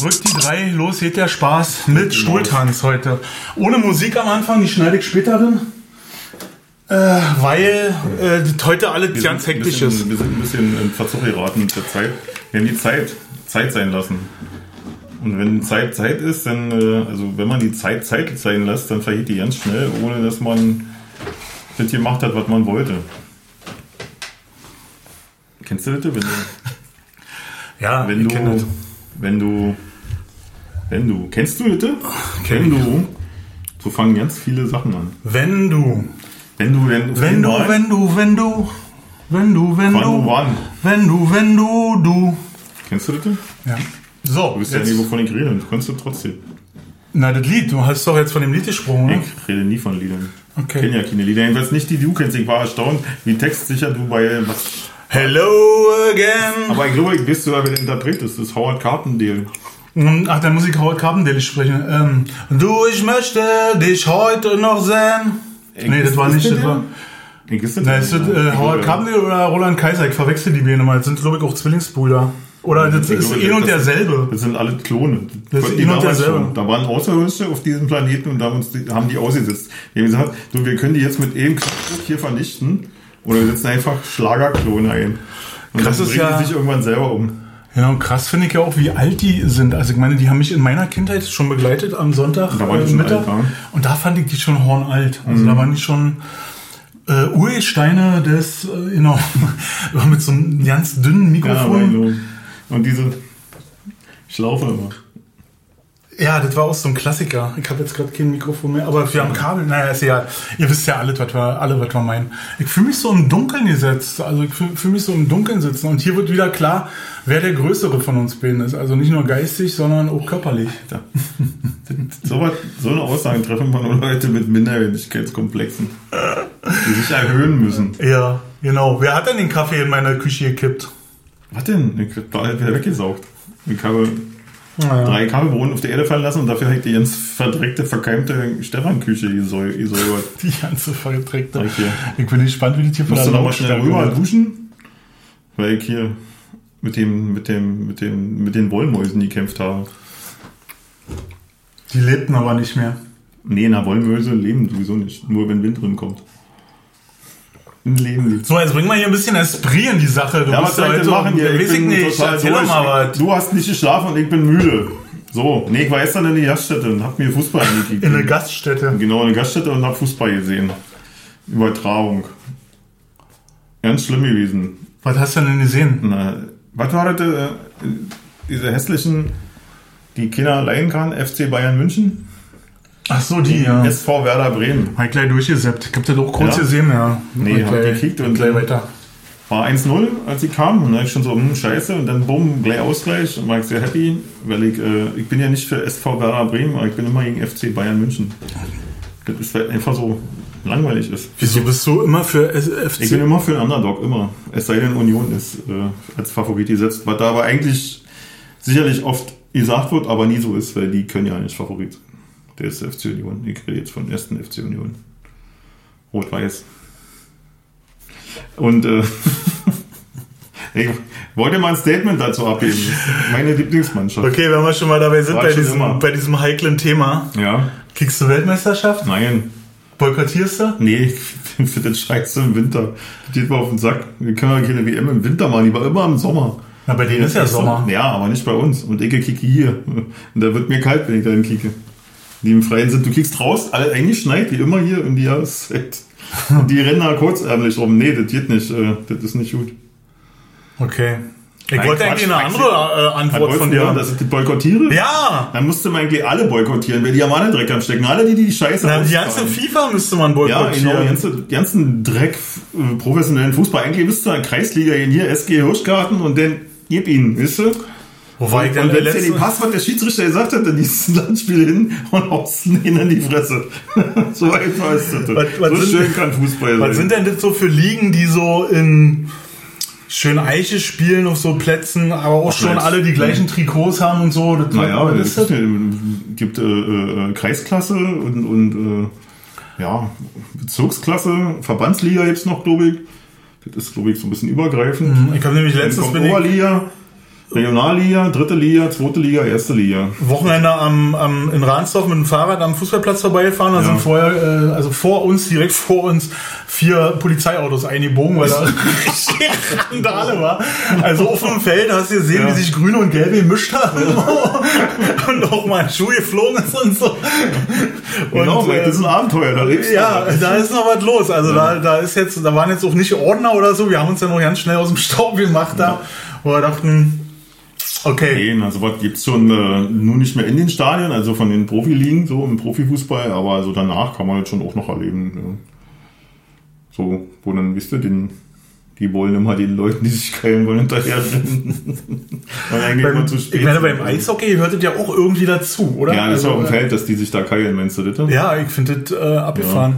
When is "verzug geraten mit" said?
10.90-11.76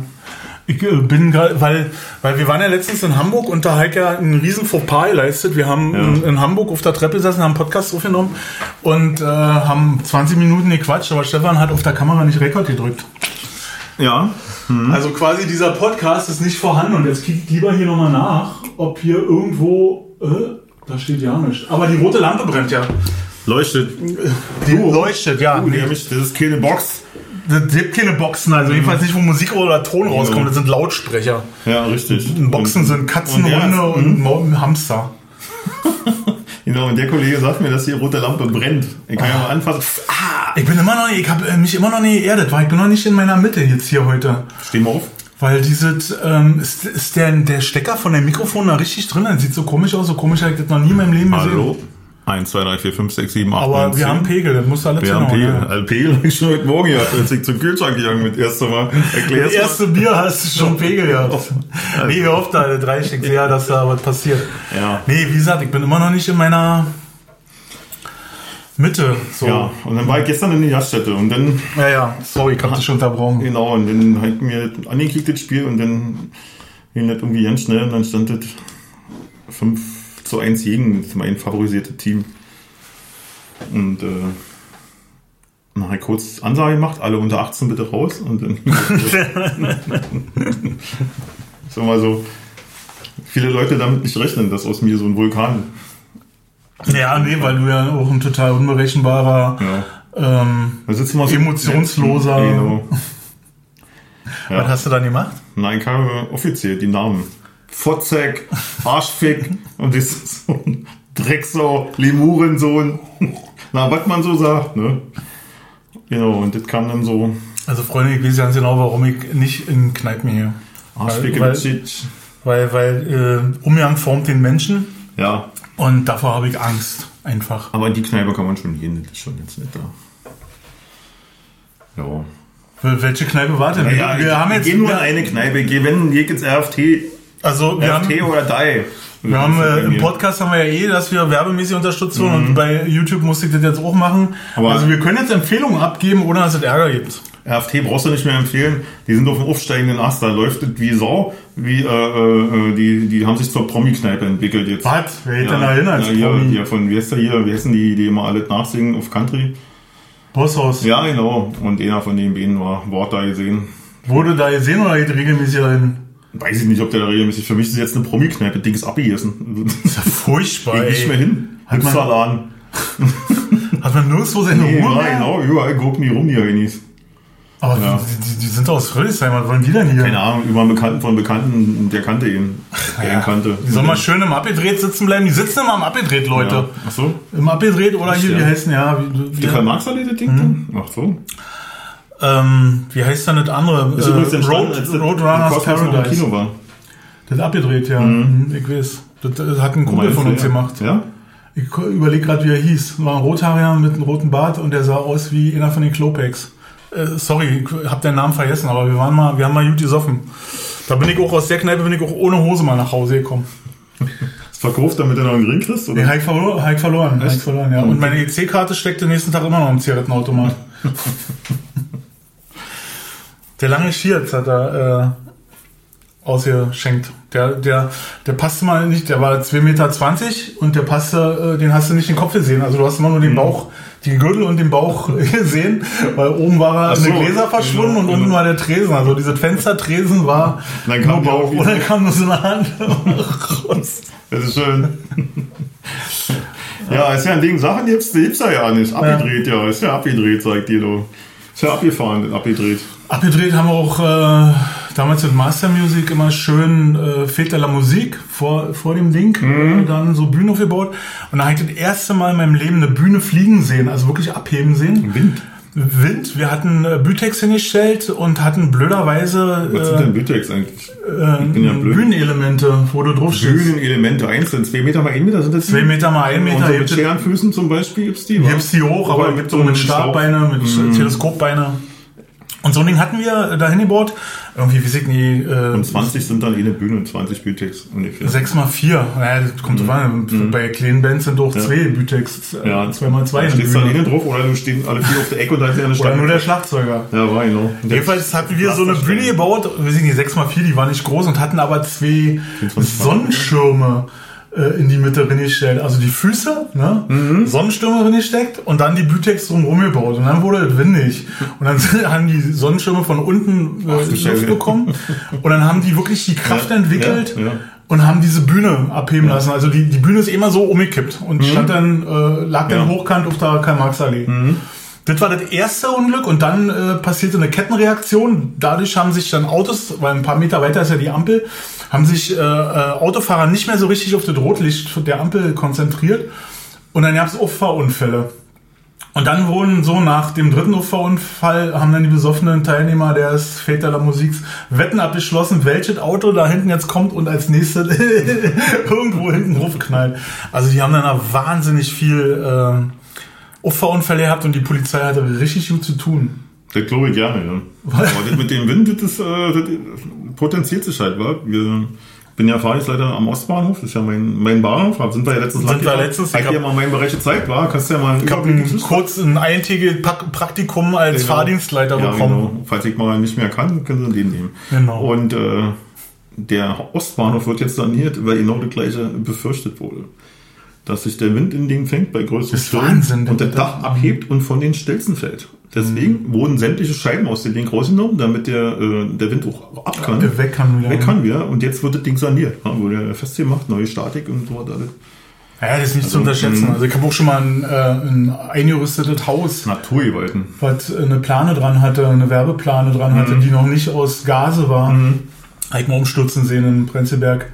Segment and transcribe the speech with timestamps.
[0.66, 1.90] Ich äh, bin gerade, weil,
[2.22, 5.56] weil wir waren ja letztens in Hamburg und da hat ja einen riesen Fauxpas geleistet.
[5.56, 6.00] Wir haben Ja.
[6.00, 8.34] in, in Hamburg auf der Treppe gesessen, haben einen Podcast aufgenommen
[8.82, 13.04] und äh, haben 20 Minuten gequatscht, aber Stefan hat auf der Kamera nicht Rekord gedrückt.
[13.98, 14.30] Ja.
[14.90, 18.62] Also quasi dieser Podcast ist nicht vorhanden und jetzt kicke ich lieber hier nochmal nach,
[18.78, 20.56] ob hier irgendwo, äh,
[20.86, 21.68] da steht ja nichts.
[21.68, 22.82] Aber die rote Lampe brennt ja.
[23.44, 23.90] Leuchtet.
[24.66, 25.60] Die leuchtet, ja.
[25.60, 27.02] Uh, mich, das ist keine Box.
[27.48, 31.42] Das gibt keine Boxen, also jedenfalls nicht, wo Musik oder Ton rauskommt, das sind Lautsprecher.
[31.66, 32.32] Ja, richtig.
[32.50, 35.10] Boxen Und- sind Katzen, und und Mo- Hamster.
[36.64, 38.86] Genau, und der Kollege sagt mir, dass die rote Lampe brennt.
[39.08, 39.82] Ich kann ja mal anfassen.
[40.06, 40.52] Ah!
[40.54, 42.78] Ich bin immer noch nicht, ich habe mich immer noch nicht geerdet, weil ich bin
[42.78, 44.44] noch nicht in meiner Mitte jetzt hier heute.
[44.64, 45.02] Steh mal auf.
[45.40, 49.24] Weil dieses, ähm, ist, ist der, der Stecker von dem Mikrofon da richtig drin?
[49.24, 51.32] Das sieht so komisch aus, so komisch habe ich das noch nie in meinem Leben
[51.32, 51.50] gesehen.
[51.50, 51.76] Hallo.
[52.24, 54.06] 1, 2, 3, 4, 5, 6, 7, 8, Aber 9, wir 10.
[54.06, 55.48] haben Pegel, das musst du alles Wir haben Pegel.
[55.48, 55.66] ja.
[55.66, 58.38] Also Pegel habe ich schon heute Morgen gehabt, als ich zum Kühlschrank gegangen bin.
[58.40, 58.90] Erst einmal.
[59.14, 61.52] Erklär's Das erste Bier hast du schon Pegel gehabt.
[62.06, 63.12] Nee, wie oft da, das reicht.
[63.12, 64.40] Ich sehe ja, dass da was passiert.
[64.74, 65.02] Ja.
[65.06, 66.86] Nee, wie gesagt, ich bin immer noch nicht in meiner
[68.76, 69.16] Mitte.
[69.38, 69.46] So.
[69.46, 72.16] Ja, und dann war ich gestern in der Gaststätte und dann, ja, ja.
[72.24, 73.40] Sorry, ich hab dich unterbrochen.
[73.40, 76.30] genau, und dann habe ich mir angeklickt, das Spiel, und dann
[76.94, 78.38] ging das irgendwie ganz schnell und dann stand das
[79.50, 79.80] 5
[80.32, 82.24] zu 1 gegen mein favorisiertes Team.
[83.70, 84.06] Und äh,
[85.74, 88.56] ich kurz Ansage gemacht, alle unter 18 bitte raus und dann
[91.68, 92.24] so mal so
[93.26, 95.64] viele Leute damit nicht rechnen, dass aus mir so ein Vulkan
[96.86, 99.84] Ja, nee, weil du ja auch ein total unberechenbarer, ja.
[100.42, 102.88] ähm, so Emotionsloser- Genau.
[104.48, 105.32] was hast du dann gemacht?
[105.56, 107.24] Nein, habe offiziell die Namen.
[107.72, 108.48] Fotzek,
[108.84, 112.98] Arschfick und ist so ein Drecksau, Lemurensohn.
[113.72, 115.00] Na, was man so sagt, ne?
[116.08, 117.34] Genau, und das kam dann so
[117.66, 120.52] Also Freunde, ich weiß ganz genau, warum ich nicht in Kneipen gehe.
[120.94, 122.02] Arschfick weil, Witschitsch.
[122.44, 124.86] weil, weil äh, Umgang formt den Menschen
[125.16, 127.08] Ja, und davor habe ich Angst.
[127.24, 127.72] Einfach.
[127.72, 129.80] aber in die Kneipe kann man schon gehen, das ist schon jetzt nicht da.
[131.96, 132.24] Ja.
[132.82, 133.96] Wel- Welche Kneipe war denn?
[133.96, 136.78] Ja, wir haben jetzt geh nur in wir, eine Kneipe, geh, wenn, geh jetzt RFT,
[137.42, 138.84] also wir haben, RFT oder DAI.
[139.22, 139.98] wir haben äh, im.
[139.98, 143.52] Podcast haben wir ja eh, dass wir werbemäßig unterstützt wurden und bei YouTube musste ich
[143.52, 144.20] das jetzt auch machen.
[144.22, 144.34] Mhm.
[144.56, 147.20] Aber- also wir können jetzt Empfehlungen abgeben, ohne dass es Ärger gibt.
[147.44, 148.82] RFT brauchst du nicht mehr empfehlen.
[149.08, 150.22] Die sind auf dem aufsteigenden Ast.
[150.22, 151.34] Da läuft es wie Sau.
[151.56, 154.84] Wie, äh, äh, die, die haben sich zur Promi-Kneipe entwickelt jetzt.
[154.84, 155.22] Was?
[155.24, 156.50] Wer geht denn da hin als ja, Promi?
[156.50, 157.44] hier von, wie heißt der hier?
[157.44, 159.54] Wie heißen die, die immer alles nachsingen auf Country?
[160.32, 160.84] Bosshaus.
[160.84, 161.52] Ja, genau.
[161.60, 163.64] Und einer von den beiden war, Wort da gesehen.
[164.06, 165.96] Wurde da gesehen oder geht regelmäßig dahin?
[166.34, 168.84] Weiß ich nicht, ob der da regelmäßig, für mich ist jetzt eine Promi-Kneipe, Ding ist
[168.84, 169.66] abgegessen.
[169.84, 171.48] ist ja furchtbar, Geh nicht mehr hin.
[171.66, 172.38] Hat man- Hipsterladen.
[173.82, 176.80] Hat man nirgendwo seine Nee, Ruhe ja, genau, überall gucken die rum, die Heinis.
[177.60, 178.00] Aber Ja.
[178.00, 180.02] die, die, die sind aus Friedrichshain, was wollen die denn hier?
[180.02, 182.58] Keine Ahnung, über einen Bekannten von Bekannten, der kannte ihn.
[183.00, 183.56] Der ihn kannte.
[183.66, 185.26] Die sollen mal schön im Abgedreht sitzen bleiben.
[185.26, 186.54] Die sitzen immer im Abgedreht, Leute.
[186.54, 186.68] Ja.
[186.86, 187.14] Ach so.
[187.32, 188.38] Im Abgedreht oder hier, Ja.
[188.38, 190.34] wie heißen, ja, wie, wie, Die Karl Marx das Ding?
[190.34, 190.68] Mhm.
[190.76, 191.16] Ach so.
[192.22, 193.94] Ähm, wie heißt denn das andere?
[193.98, 196.14] Ist Äh, Road, Roadrunners Paradise.
[196.14, 196.48] Kino war.
[197.28, 198.00] Das abgedreht, ja.
[198.00, 198.54] Mhm.
[198.54, 199.02] Ich weiß.
[199.22, 200.80] Das, das hat ein Kumpel von uns gemacht.
[200.80, 201.02] Ja?
[201.54, 202.94] Ich überlege gerade, wie er hieß.
[203.04, 205.92] War ein Rothaariger mit einem roten Bart und der sah aus wie einer von den
[205.92, 206.52] Klopex.
[206.94, 209.80] Äh, sorry, ich hab den Namen vergessen, aber wir waren mal, wir haben mal gut
[209.80, 210.20] gesoffen.
[210.88, 213.18] Da bin ich auch aus der Kneipe bin ich auch ohne Hose mal nach Hause
[213.18, 213.46] gekommen.
[214.50, 215.88] Ist verkauft, damit du noch einen Ring kriegst?
[215.88, 216.02] Oder?
[216.02, 217.82] Nee, hab ich hab ich verloren, hab ich verloren, ja.
[217.82, 220.54] Und meine EC-Karte steckt den nächsten Tag immer noch im Zigarettenautomat.
[223.62, 225.14] der lange Schierz hat er
[226.24, 227.10] äh, ausgeschenkt.
[227.32, 227.90] Der, der,
[228.26, 229.90] der passte mal nicht, der war 2,20 Meter
[230.60, 232.60] und der passte, äh, den hast du nicht den Kopf gesehen.
[232.60, 233.68] Also du hast immer nur den Bauch,
[234.04, 237.94] den Gürtel und den Bauch gesehen, weil oben war er so, in den Gläser verschwunden
[237.94, 238.34] genau, und unten genau.
[238.34, 238.92] war der Tresen.
[238.92, 241.50] Also dieses Fenstertresen war Dann kam nur Bauch.
[241.50, 244.02] Und dann kam nur so eine Hand raus.
[244.30, 244.88] Das ist schön.
[246.90, 247.58] Ja, ist ja ein Ding.
[247.58, 248.94] Sachen gibt's, gibt's da ja nicht.
[248.94, 249.68] Abgedreht, ja.
[249.68, 251.04] Ist ja abgedreht, sagt ihr du.
[251.54, 252.80] Ist ja abgefahren, abgedreht.
[253.12, 254.54] Abgedreht haben wir auch äh,
[254.94, 259.84] damals mit Master Music immer schön äh, Fete la Musik vor, vor dem Ding, äh,
[259.86, 260.94] dann so Bühne aufgebaut.
[261.30, 264.06] Und da habe ich das erste Mal in meinem Leben eine Bühne fliegen sehen, also
[264.06, 265.14] wirklich abheben sehen.
[265.14, 265.42] Wind.
[265.74, 266.38] Wind.
[266.38, 270.90] Wir hatten äh, Bütex hingestellt und hatten blöderweise Was sind denn Bütex eigentlich?
[271.06, 271.94] äh, bin ja blöd.
[271.94, 273.52] Bühnenelemente, wo du drauf stehst.
[273.52, 274.64] Bühnenelemente einzeln.
[274.64, 276.56] Zwei Meter mal ein Meter sind das Zwei Meter mal ein Meter.
[276.56, 278.42] Und so mit Gibt es- Scherenfüßen zum Beispiel gibt's die.
[278.42, 278.48] wa?
[278.48, 280.94] gibt's die hoch, aber Oder mit so mit einem Stabbeine, mit Mhm.
[280.94, 281.72] Teleskopbeine.
[282.62, 284.12] Und so ein Ding hatten wir dahin gebaut.
[284.56, 288.28] Irgendwie, wie sieht die, äh, Und 20 sind dann eine Bühne und 20 Bütex ungefähr.
[288.28, 289.06] 6 mal 4.
[289.16, 290.50] Naja, das kommt drauf an.
[290.50, 292.54] Bei kleinen Bands sind auch zwei Bütex.
[292.54, 295.18] Äh, Ja, 2 mal 2 Da steht dann innen drauf oder du stehen alle vier
[295.20, 297.06] auf der Ecke und da ist ja eine Oder nur der Schlagzeuger.
[297.10, 297.70] Ja, war genau.
[297.82, 300.86] Jedenfalls hatten wir so eine Bühne gebaut, wir sind die 6 mal 4, die war
[300.86, 304.06] nicht groß und hatten aber zwei 24 Sonnenschirme
[304.56, 305.80] äh, in die Mitte reingestellt.
[305.80, 307.04] Also die Füße, ne?
[307.08, 307.46] Mhm.
[307.46, 310.16] Sonnenschirme reingesteckt und dann die Bütex drumherum gebaut.
[310.18, 311.26] Und dann wurde es windig.
[311.60, 311.78] Und dann
[312.12, 314.92] haben die Sonnenschirme von unten Ach, äh, du Luft bekommen.
[315.42, 317.34] Und dann haben die wirklich die Kraft Ja, entwickelt.
[317.36, 317.52] ja, ja.
[317.88, 319.50] Und haben diese Bühne abheben lassen.
[319.50, 322.84] Also die, die Bühne ist immer so umgekippt und stand dann, äh, lag dann Mhm.
[322.84, 322.84] Ja.
[322.84, 322.88] Mhm.
[323.00, 324.26] hochkant auf der Karl-Marx-Allee.
[325.04, 328.54] Das war das erste Unglück und dann äh, passierte eine Kettenreaktion.
[328.58, 331.46] Dadurch haben sich dann Autos, weil ein paar Meter weiter ist ja die Ampel,
[331.90, 336.30] haben sich äh, äh, Autofahrer nicht mehr so richtig auf das Rotlicht der Ampel konzentriert.
[336.92, 338.30] Und dann gab es Auffahrunfälle.
[339.14, 343.90] Und dann wurden so nach dem dritten Auffahrunfall haben dann die besoffenen Teilnehmer des Väter
[343.90, 344.38] der Musiks
[344.70, 347.88] Wetten abgeschlossen, welches Auto da hinten jetzt kommt und als nächstes
[348.88, 350.16] irgendwo hinten draufknallt.
[350.50, 353.01] Also die haben dann da wahnsinnig viel äh,
[353.62, 356.30] Auffahrunfälle gehabt und die Polizei hatte richtig gut zu tun.
[356.74, 357.62] Das glaube ich gerne, ja.
[357.92, 361.36] Aber das mit dem Wind, das, ist, äh, das potenziert sich halt, wa?
[361.44, 361.84] Wir
[362.34, 365.50] bin ja Fahrdienstleiter am Ostbahnhof, das ist ja mein, mein Bahnhof, da sind wir ja
[365.50, 367.94] Sind wir letztens, ich ich hab hab- dir mal meinen Bereich gezeigt, war, kannst du
[367.94, 371.34] ja mal einen Ich habe Überblick- kurz ein eintägiges Praktikum als Genau.
[371.34, 372.34] Fahrdienstleiter ja, bekommen.
[372.48, 372.62] Genau.
[372.64, 374.50] Falls ich mal nicht mehr kann, können sie den nehmen.
[374.70, 375.12] Genau.
[375.12, 375.62] Und äh,
[376.36, 380.04] der Ostbahnhof wird jetzt saniert, weil genau das gleiche befürchtet wurde.
[380.84, 383.28] Dass sich der Wind in den fängt bei größeren Das ist Wahnsinn.
[383.28, 385.48] und das Dach abhebt und von den Stelzen fällt.
[385.74, 386.32] Deswegen Mhm.
[386.34, 390.20] wurden sämtliche Scheiben aus dem Ding rausgenommen, damit der, äh, der Wind auch ab kann.
[390.20, 390.90] Der weg kann wieder.
[390.90, 391.48] Weg kann wieder.
[391.48, 392.56] Und jetzt wird das Ding saniert.
[392.64, 394.76] Ja, wurde festgemacht, neue Statik und so weiter.
[395.62, 396.64] Ja, das ist nicht zu unterschätzen.
[396.66, 396.72] mh.
[396.72, 397.66] Also ich habe auch schon mal ein, äh,
[398.08, 400.46] ein eingerüstetes Haus, Naturgewalten.
[400.58, 404.88] was eine Plane dran hatte, eine Werbeplane dran hatte, die noch nicht aus Gase war.
[404.88, 407.46] Habe ich mal umstürzen sehen in Prenzlberg.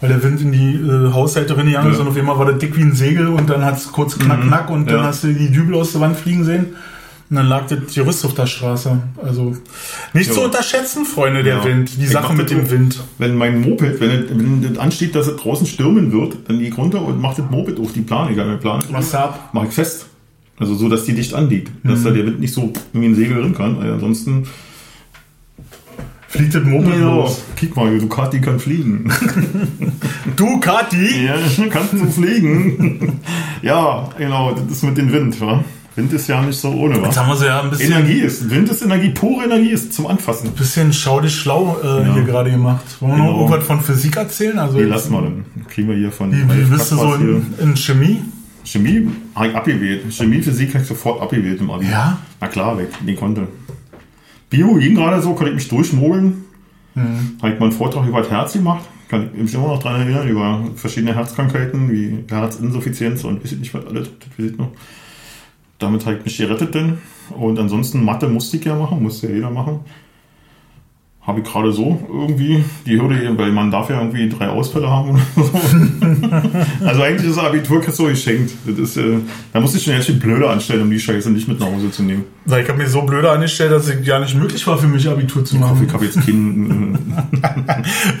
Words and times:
Weil 0.00 0.08
der 0.10 0.22
Wind 0.22 0.40
in 0.40 0.52
die 0.52 0.74
äh, 0.74 1.12
Hausseite 1.12 1.56
reingegangen 1.56 1.90
ist 1.92 1.96
Ja. 1.98 2.02
und 2.02 2.08
auf 2.10 2.16
einmal 2.16 2.38
war 2.38 2.46
das 2.46 2.58
dick 2.58 2.76
wie 2.76 2.82
ein 2.82 2.94
Segel 2.94 3.28
und 3.28 3.48
dann 3.48 3.64
hat 3.64 3.78
es 3.78 3.90
kurz 3.92 4.18
knack, 4.18 4.42
knack 4.42 4.70
und 4.70 4.86
dann 4.90 4.98
Ja. 4.98 5.04
hast 5.04 5.24
du 5.24 5.32
die 5.32 5.50
Dübel 5.50 5.74
aus 5.76 5.92
der 5.92 6.00
Wand 6.00 6.16
fliegen 6.16 6.44
sehen. 6.44 6.66
Und 7.30 7.36
dann 7.36 7.46
lag 7.46 7.66
das 7.68 7.94
Gerüst 7.94 8.22
auf 8.26 8.34
der 8.34 8.46
Straße. 8.46 8.98
Also 9.24 9.56
nicht 10.12 10.28
Ja. 10.28 10.34
zu 10.34 10.42
unterschätzen, 10.42 11.06
Freunde, 11.06 11.42
der 11.42 11.56
Ja. 11.56 11.64
Wind. 11.64 11.90
Die 11.96 12.04
Ich 12.04 12.10
Sache 12.10 12.28
mach 12.32 12.36
mit 12.36 12.50
dem. 12.50 12.70
Wind. 12.70 13.00
Wenn 13.18 13.34
mein 13.36 13.62
Moped, 13.62 13.98
wenn, 13.98 14.10
es- 14.10 14.28
wenn 14.30 14.78
ansteht, 14.78 15.14
dass 15.14 15.26
es 15.26 15.36
draußen 15.36 15.66
stürmen 15.66 16.12
wird, 16.12 16.36
dann 16.48 16.58
gehe 16.58 16.68
ich 16.68 16.76
runter 16.76 17.00
und 17.00 17.20
mache 17.20 17.40
das 17.40 17.50
Moped 17.50 17.80
auf 17.80 17.92
die 17.92 18.02
Plane, 18.02 18.32
egal 18.32 18.46
meine 18.46 18.58
Plane. 18.58 18.82
Du 18.86 18.94
ab? 19.16 19.50
Mache 19.54 19.66
ich 19.68 19.72
fest. 19.72 20.06
Also 20.58 20.74
so, 20.74 20.88
dass 20.88 21.04
die 21.04 21.14
dicht 21.14 21.32
anliegt. 21.34 21.72
Dass 21.82 22.00
Mhm. 22.00 22.04
da 22.04 22.10
der 22.10 22.26
Wind 22.26 22.40
nicht 22.40 22.52
so 22.54 22.72
wie 22.92 23.06
ein 23.06 23.14
Segel 23.14 23.40
drin 23.40 23.54
kann. 23.54 23.78
Weil 23.80 23.92
ansonsten. 23.92 24.46
Fliegt 26.34 26.54
das 26.54 26.64
Moped 26.64 26.98
los. 26.98 27.42
Kick 27.56 27.76
mal, 27.76 27.96
Ducati 27.98 28.40
kann 28.40 28.58
fliegen. 28.58 29.10
Du, 30.36 30.58
Kathi! 30.58 31.26
ja, 31.26 31.34
kannst 31.70 31.92
du 31.92 32.06
fliegen. 32.06 33.20
ja, 33.62 34.08
genau, 34.18 34.52
das 34.52 34.78
ist 34.78 34.82
mit 34.82 34.96
dem 34.98 35.12
Wind, 35.12 35.40
wa? 35.40 35.62
Wind 35.94 36.12
ist 36.12 36.26
ja 36.26 36.42
nicht 36.42 36.58
so 36.58 36.70
ohne, 36.72 36.96
Jetzt 36.96 37.06
was? 37.08 37.16
haben 37.18 37.28
wir 37.28 37.36
sie 37.36 37.46
ja 37.46 37.60
ein 37.62 37.70
bisschen, 37.70 37.92
Energie 37.92 38.18
ist. 38.20 38.50
Wind 38.50 38.68
ist 38.68 38.82
Energie, 38.82 39.10
pure 39.10 39.44
Energie 39.44 39.70
ist 39.70 39.92
zum 39.92 40.08
Anfassen. 40.08 40.50
bisschen 40.50 40.92
schau 40.92 41.20
dich 41.20 41.36
schlau 41.36 41.76
äh, 41.84 41.86
Ja. 42.04 42.14
hier 42.14 42.24
gerade 42.24 42.50
gemacht. 42.50 42.82
Wollen 43.00 43.12
wir 43.12 43.18
noch 43.18 43.26
Genau. 43.26 43.40
irgendwas 43.42 43.66
von 43.66 43.80
Physik 43.80 44.16
erzählen? 44.16 44.58
Also 44.58 44.80
jetzt- 44.80 44.88
lassen 44.88 45.12
wir 45.12 45.22
dann. 45.22 45.44
Kriegen 45.68 45.88
wir 45.88 45.96
hier 45.96 46.10
von. 46.10 46.32
Wie, 46.32 46.42
wie 46.42 46.64
bist 46.64 46.90
du 46.90 46.96
so 46.96 47.14
in, 47.14 47.44
in 47.60 47.76
Chemie? 47.76 48.22
Chemie 48.64 49.08
habe 49.36 49.48
ich 49.48 49.54
abgewählt. 49.54 50.12
Chemie, 50.12 50.42
Physik 50.42 50.70
habe 50.74 50.82
ich 50.82 50.88
sofort 50.88 51.22
abgewählt 51.22 51.60
im 51.60 51.70
Abi. 51.70 51.86
Ja? 51.88 52.18
Na 52.40 52.48
klar, 52.48 52.76
weg. 52.76 52.88
Den 53.06 53.14
konnte. 53.14 53.46
Bio 54.54 54.74
ging 54.74 54.94
gerade 54.94 55.20
so, 55.20 55.34
konnte 55.34 55.50
ich 55.50 55.56
mich 55.56 55.68
durchmogeln. 55.68 56.44
Mhm. 56.94 57.36
Habe 57.42 57.52
ich 57.52 57.60
mal 57.60 57.66
einen 57.66 57.72
Vortrag 57.72 58.06
über 58.06 58.20
das 58.20 58.30
Herz 58.30 58.52
gemacht. 58.52 58.84
Kann 59.08 59.30
ich 59.34 59.42
mich 59.42 59.54
immer 59.54 59.68
noch 59.68 59.82
daran 59.82 60.02
erinnern, 60.02 60.28
über 60.28 60.64
verschiedene 60.76 61.14
Herzkrankheiten, 61.14 61.90
wie 61.90 62.24
Herzinsuffizienz 62.28 63.24
und 63.24 63.42
weiß 63.42 63.52
ich 63.52 63.58
nicht 63.58 63.74
was 63.74 63.86
alles. 63.86 64.10
Das 64.20 64.38
weiß 64.38 64.52
ich 64.52 64.58
noch. 64.58 64.70
Damit 65.78 66.06
habe 66.06 66.16
ich 66.16 66.24
mich 66.24 66.38
gerettet 66.38 66.74
denn. 66.74 66.98
Und 67.36 67.58
ansonsten 67.58 68.04
Mathe 68.04 68.28
musste 68.28 68.56
ich 68.56 68.64
ja 68.64 68.76
machen, 68.76 69.02
musste 69.02 69.28
ja 69.28 69.34
jeder 69.34 69.50
machen. 69.50 69.80
Habe 71.26 71.40
ich 71.40 71.46
gerade 71.46 71.72
so 71.72 72.06
irgendwie 72.12 72.62
die 72.84 73.00
Hürde, 73.00 73.32
weil 73.38 73.50
man 73.50 73.70
darf 73.70 73.88
ja 73.88 73.98
irgendwie 73.98 74.28
drei 74.28 74.46
Ausfälle 74.48 74.90
haben 74.90 75.10
oder 75.36 75.46
so. 75.46 75.50
Also 76.84 77.02
eigentlich 77.02 77.30
ist 77.30 77.38
das 77.38 77.44
Abitur 77.44 77.82
so 77.90 78.04
geschenkt. 78.04 78.52
Das 78.66 78.78
ist, 78.78 78.96
äh, 78.98 79.18
da 79.52 79.60
muss 79.60 79.74
ich 79.74 79.82
schon 79.82 79.94
echt 79.94 80.04
viel 80.04 80.16
blöder 80.16 80.50
anstellen, 80.50 80.82
um 80.82 80.90
die 80.90 81.00
Scheiße 81.00 81.30
nicht 81.30 81.48
mit 81.48 81.60
nach 81.60 81.66
Hause 81.68 81.90
zu 81.90 82.02
nehmen. 82.02 82.24
Weil 82.44 82.62
ich 82.62 82.68
habe 82.68 82.76
mir 82.82 82.88
so 82.88 83.00
blöde 83.02 83.30
angestellt, 83.30 83.72
dass 83.72 83.88
es 83.88 84.06
gar 84.06 84.20
nicht 84.20 84.34
möglich 84.34 84.66
war 84.66 84.76
für 84.76 84.86
mich 84.86 85.08
Abitur 85.08 85.44
zu 85.46 85.56
machen. 85.56 85.82
ich 85.86 85.92
habe 85.94 86.04
jetzt 86.04 86.20
keinen. 86.20 86.98